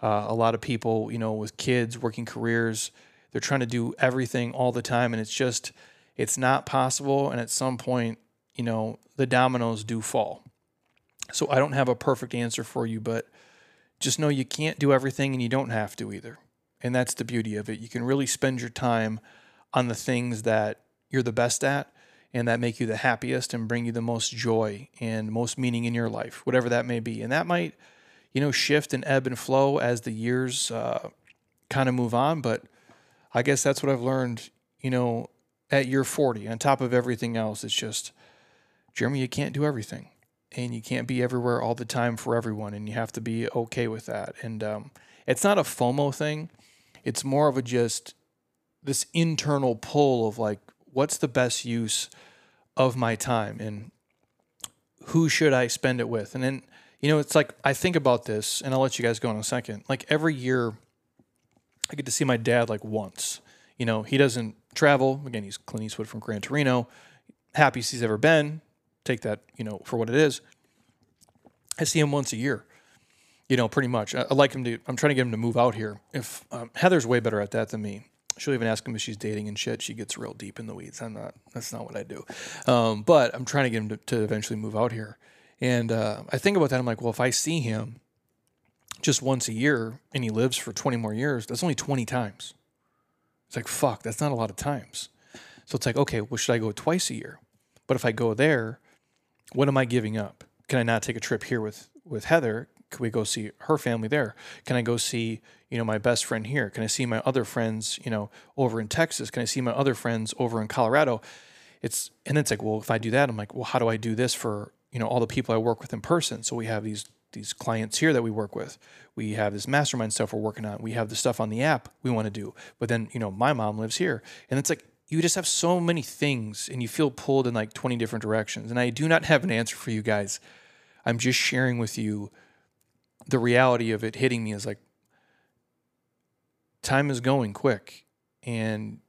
Uh, 0.03 0.26
a 0.28 0.34
lot 0.34 0.55
of 0.55 0.61
people, 0.61 1.11
you 1.11 1.18
know, 1.18 1.32
with 1.32 1.57
kids, 1.57 1.99
working 1.99 2.24
careers, 2.24 2.90
they're 3.32 3.40
trying 3.40 3.61
to 3.61 3.66
do 3.66 3.94
everything 3.99 4.53
all 4.53 4.72
the 4.72 4.82
time. 4.82 5.12
And 5.12 5.20
it's 5.20 5.34
just, 5.34 5.72
it's 6.16 6.38
not 6.38 6.66
possible. 6.66 7.30
And 7.30 7.40
at 7.40 7.51
some 7.51 7.76
point, 7.76 8.18
you 8.55 8.64
know, 8.64 8.99
the 9.16 9.26
dominoes 9.26 9.84
do 9.84 10.01
fall. 10.01 10.44
So 11.32 11.51
I 11.51 11.57
don't 11.57 11.72
have 11.72 11.88
a 11.88 11.94
perfect 11.94 12.34
answer 12.34 12.64
for 12.64 12.86
you, 12.86 13.01
but 13.01 13.28
just 14.01 14.18
know 14.18 14.28
you 14.28 14.44
can't 14.44 14.78
do 14.78 14.92
everything 14.92 15.32
and 15.32 15.42
you 15.42 15.49
don't 15.49 15.70
have 15.70 15.96
to 15.96 16.12
either. 16.12 16.38
And 16.80 16.94
that's 16.94 17.14
the 17.14 17.24
beauty 17.24 17.57
of 17.57 17.68
it. 17.68 17.80
You 17.80 17.88
can 17.88 18.05
really 18.05 18.26
spend 18.26 18.61
your 18.61 18.70
time 18.70 19.20
on 19.74 19.88
the 19.88 19.94
things 19.94 20.42
that 20.42 20.80
you're 21.11 21.22
the 21.22 21.32
best 21.32 21.64
at 21.64 21.92
and 22.32 22.46
that 22.46 22.61
make 22.61 22.78
you 22.78 22.86
the 22.86 22.96
happiest 22.96 23.53
and 23.53 23.68
bring 23.68 23.86
you 23.86 23.92
the 23.92 24.01
most 24.01 24.34
joy 24.34 24.88
and 25.01 25.32
most 25.32 25.59
meaning 25.59 25.84
in 25.84 25.94
your 25.94 26.09
life, 26.09 26.46
whatever 26.46 26.68
that 26.68 26.86
may 26.86 27.01
be. 27.01 27.22
And 27.22 27.32
that 27.32 27.46
might, 27.46 27.74
you 28.33 28.41
know, 28.41 28.51
shift 28.51 28.93
and 28.93 29.05
ebb 29.07 29.26
and 29.26 29.39
flow 29.39 29.79
as 29.79 30.03
the 30.03 30.12
years 30.12 30.70
uh, 30.70 31.11
kind 31.70 31.89
of 31.89 31.95
move 31.95 32.14
on. 32.14 32.41
But 32.41 32.62
I 33.35 33.43
guess 33.43 33.62
that's 33.62 33.83
what 33.83 33.93
I've 33.93 34.01
learned, 34.01 34.51
you 34.81 34.91
know, 34.91 35.31
at 35.70 35.87
year 35.87 36.05
40. 36.05 36.49
On 36.49 36.59
top 36.59 36.81
of 36.81 36.95
everything 36.95 37.37
else, 37.37 37.64
it's 37.64 37.74
just, 37.74 38.12
Jeremy, 38.95 39.20
you 39.20 39.29
can't 39.29 39.53
do 39.53 39.64
everything 39.64 40.11
and 40.57 40.74
you 40.74 40.81
can't 40.81 41.07
be 41.07 41.22
everywhere 41.22 41.61
all 41.61 41.74
the 41.74 41.85
time 41.85 42.16
for 42.16 42.35
everyone, 42.35 42.74
and 42.74 42.89
you 42.89 42.95
have 42.95 43.12
to 43.12 43.20
be 43.20 43.49
okay 43.51 43.87
with 43.89 44.07
that. 44.07 44.35
And 44.43 44.64
um, 44.64 44.91
it's 45.26 45.45
not 45.45 45.59
a 45.59 45.62
FOMO 45.62 46.14
thing; 46.14 46.51
it's 47.05 47.24
more 47.24 47.49
of 47.49 47.57
a 47.57 47.62
just 47.62 48.14
this 48.83 49.07
internal 49.12 49.74
pull 49.76 50.26
of 50.26 50.39
like, 50.39 50.61
what's 50.93 51.18
the 51.18 51.29
best 51.29 51.64
use 51.64 52.09
of 52.76 52.97
my 52.97 53.14
time, 53.14 53.59
and 53.61 53.91
who 55.07 55.29
should 55.29 55.53
I 55.53 55.66
spend 55.66 56.01
it 56.01 56.09
with? 56.09 56.35
And 56.35 56.43
then 56.43 56.62
you 57.01 57.09
know, 57.09 57.18
it's 57.18 57.34
like 57.34 57.55
I 57.64 57.72
think 57.72 57.96
about 57.96 58.24
this, 58.24 58.61
and 58.61 58.74
I'll 58.74 58.80
let 58.80 58.99
you 58.99 59.03
guys 59.05 59.18
go 59.18 59.30
in 59.30 59.36
a 59.36 59.44
second. 59.44 59.84
Like 59.88 60.05
every 60.09 60.34
year, 60.34 60.74
I 61.90 61.94
get 61.94 62.07
to 62.07 62.12
see 62.12 62.24
my 62.24 62.36
dad 62.36 62.68
like 62.68 62.84
once. 62.84 63.40
You 63.76 63.86
know, 63.86 64.03
he 64.03 64.16
doesn't 64.16 64.57
travel. 64.74 65.22
Again, 65.26 65.44
he's 65.44 65.57
Clint 65.57 65.84
Eastwood 65.84 66.09
from 66.09 66.20
Gran 66.20 66.40
Torino. 66.40 66.88
Happiest 67.55 67.92
he's 67.92 68.03
ever 68.03 68.18
been 68.18 68.61
take 69.09 69.22
that, 69.22 69.40
you 69.57 69.64
know, 69.64 69.80
for 69.84 69.96
what 69.96 70.09
it 70.09 70.14
is. 70.14 70.40
I 71.80 71.84
see 71.84 71.99
him 71.99 72.12
once 72.12 72.32
a 72.32 72.36
year, 72.36 72.64
you 73.49 73.57
know, 73.57 73.68
pretty 73.68 73.88
much. 73.88 74.14
I, 74.14 74.26
I 74.30 74.34
like 74.34 74.53
him 74.53 74.64
to, 74.64 74.78
I'm 74.86 74.96
trying 74.96 75.11
to 75.11 75.14
get 75.14 75.22
him 75.22 75.30
to 75.32 75.36
move 75.36 75.57
out 75.57 75.74
here. 75.74 76.01
If 76.12 76.44
um, 76.53 76.70
Heather's 76.76 77.07
way 77.07 77.18
better 77.20 77.40
at 77.40 77.51
that 77.53 77.70
than 77.70 77.82
me. 77.82 78.05
She'll 78.36 78.55
even 78.55 78.68
ask 78.68 78.86
him 78.86 78.94
if 78.94 79.03
she's 79.03 79.16
dating 79.16 79.49
and 79.49 79.59
shit. 79.59 79.82
She 79.82 79.94
gets 79.94 80.16
real 80.16 80.32
deep 80.32 80.61
in 80.61 80.68
the 80.68 80.74
weeds. 80.74 81.03
I'm 81.03 81.14
not, 81.14 81.34
that's 81.53 81.72
not 81.72 81.84
what 81.84 81.96
I 81.96 82.05
do. 82.05 82.24
Um, 82.72 83.03
but 83.03 83.34
I'm 83.34 83.44
trying 83.44 83.64
to 83.64 83.70
get 83.70 83.78
him 83.78 83.88
to, 83.88 83.96
to 83.96 84.22
eventually 84.22 84.57
move 84.57 84.76
out 84.76 84.92
here. 84.92 85.18
And 85.61 85.90
uh, 85.90 86.22
I 86.30 86.38
think 86.38 86.56
about 86.56 86.70
that. 86.70 86.78
I'm 86.78 86.86
like, 86.86 87.00
well, 87.00 87.11
if 87.11 87.20
I 87.20 87.30
see 87.30 87.61
him 87.61 88.00
just 89.02 89.22
once 89.22 89.48
a 89.48 89.52
year 89.52 90.00
and 90.12 90.22
he 90.24 90.30
lives 90.30 90.56
for 90.56 90.72
20 90.72 90.96
more 90.96 91.14
years, 91.14 91.46
that's 91.46 91.62
only 91.62 91.74
20 91.74 92.04
times. 92.04 92.54
It's 93.48 93.56
like, 93.56 93.68
fuck, 93.68 94.02
that's 94.02 94.20
not 94.20 94.32
a 94.32 94.36
lot 94.36 94.50
of 94.50 94.56
times. 94.56 95.09
So 95.64 95.76
it's 95.76 95.86
like, 95.86 95.96
okay, 95.96 96.20
well, 96.20 96.36
should 96.36 96.52
I 96.52 96.59
go 96.59 96.72
twice 96.72 97.11
a 97.11 97.14
year? 97.14 97.40
But 97.86 97.96
if 97.96 98.04
I 98.04 98.12
go 98.12 98.34
there, 98.34 98.78
what 99.52 99.68
am 99.68 99.76
I 99.76 99.84
giving 99.84 100.16
up? 100.16 100.44
Can 100.68 100.78
I 100.78 100.82
not 100.82 101.02
take 101.02 101.16
a 101.16 101.20
trip 101.20 101.44
here 101.44 101.61
with 101.61 101.88
with 102.04 102.26
Heather? 102.26 102.68
Can 102.90 103.02
we 103.02 103.11
go 103.11 103.24
see 103.24 103.50
her 103.62 103.76
family 103.76 104.09
there? 104.09 104.34
Can 104.64 104.76
I 104.76 104.82
go 104.82 104.96
see, 104.96 105.40
you 105.68 105.76
know, 105.76 105.84
my 105.84 105.98
best 105.98 106.24
friend 106.24 106.46
here? 106.46 106.70
Can 106.70 106.82
I 106.82 106.86
see 106.86 107.04
my 107.04 107.20
other 107.24 107.44
friends, 107.44 107.98
you 108.02 108.11
know, 108.11 108.30
over 108.56 108.80
in 108.80 108.88
Texas? 108.88 109.30
Can 109.30 109.42
I 109.42 109.44
see 109.44 109.61
my 109.61 109.72
other 109.72 109.94
friends 109.94 110.32
over 110.38 110.61
in 110.62 110.68
Colorado? 110.68 111.20
It's 111.82 112.11
and 112.26 112.38
it's 112.38 112.50
like, 112.50 112.62
well, 112.62 112.78
if 112.78 112.90
I 112.90 112.98
do 112.98 113.11
that, 113.11 113.28
I'm 113.28 113.36
like, 113.36 113.54
well, 113.54 113.64
how 113.64 113.78
do 113.78 113.88
I 113.88 113.96
do 113.96 114.14
this 114.14 114.34
for, 114.34 114.72
you 114.93 114.99
know, 114.99 115.07
all 115.07 115.20
the 115.20 115.26
people 115.26 115.55
I 115.55 115.59
work 115.59 115.80
with 115.80 115.93
in 115.93 116.01
person? 116.01 116.43
So 116.43 116.57
we 116.57 116.66
have 116.66 116.84
these 116.84 117.07
these 117.32 117.53
clients 117.53 117.99
here 117.99 118.12
that 118.12 118.22
we 118.22 118.30
work 118.30 118.57
with. 118.57 118.78
We 119.14 119.32
have 119.32 119.53
this 119.53 119.68
mastermind 119.68 120.12
stuff 120.12 120.32
we're 120.32 120.41
working 120.41 120.64
on. 120.64 120.78
We 120.80 120.93
have 120.93 121.11
the 121.11 121.16
stuff 121.16 121.41
on 121.41 121.51
the 121.51 121.62
app 121.62 121.91
we 122.03 122.11
want 122.11 122.26
to 122.26 122.30
do. 122.30 122.55
But 122.78 122.89
then, 122.89 123.09
you 123.12 123.20
know, 123.20 123.30
my 123.30 123.53
mom 123.53 123.78
lives 123.78 123.99
here. 123.99 124.22
And 124.51 124.59
it's 124.59 124.70
like 124.70 124.84
you 125.09 125.20
just 125.20 125.34
have 125.34 125.47
so 125.47 125.80
many 125.80 126.03
things 126.03 126.68
and 126.70 126.82
you 126.82 126.89
feel 126.89 127.11
pulled 127.11 127.47
in 127.47 127.55
like 127.55 127.72
20 127.72 127.97
different 127.97 128.22
directions. 128.22 128.70
And 128.70 128.80
I 128.80 128.91
do 128.91 129.09
not 129.09 129.24
have 129.26 129.45
an 129.45 129.51
answer 129.51 129.76
for 129.76 129.91
you 129.91 130.03
guys. 130.03 130.41
I'm 131.05 131.18
just 131.18 131.39
sharing 131.39 131.78
with 131.78 131.99
you 131.99 132.30
the 133.26 133.39
reality 133.39 133.91
of 133.91 134.05
it 134.05 134.16
hitting 134.16 134.45
me 134.45 134.53
is 134.53 134.64
like 134.64 134.78
time 136.82 137.11
is 137.11 137.20
going 137.20 137.53
quick 137.53 138.07
and 138.43 139.01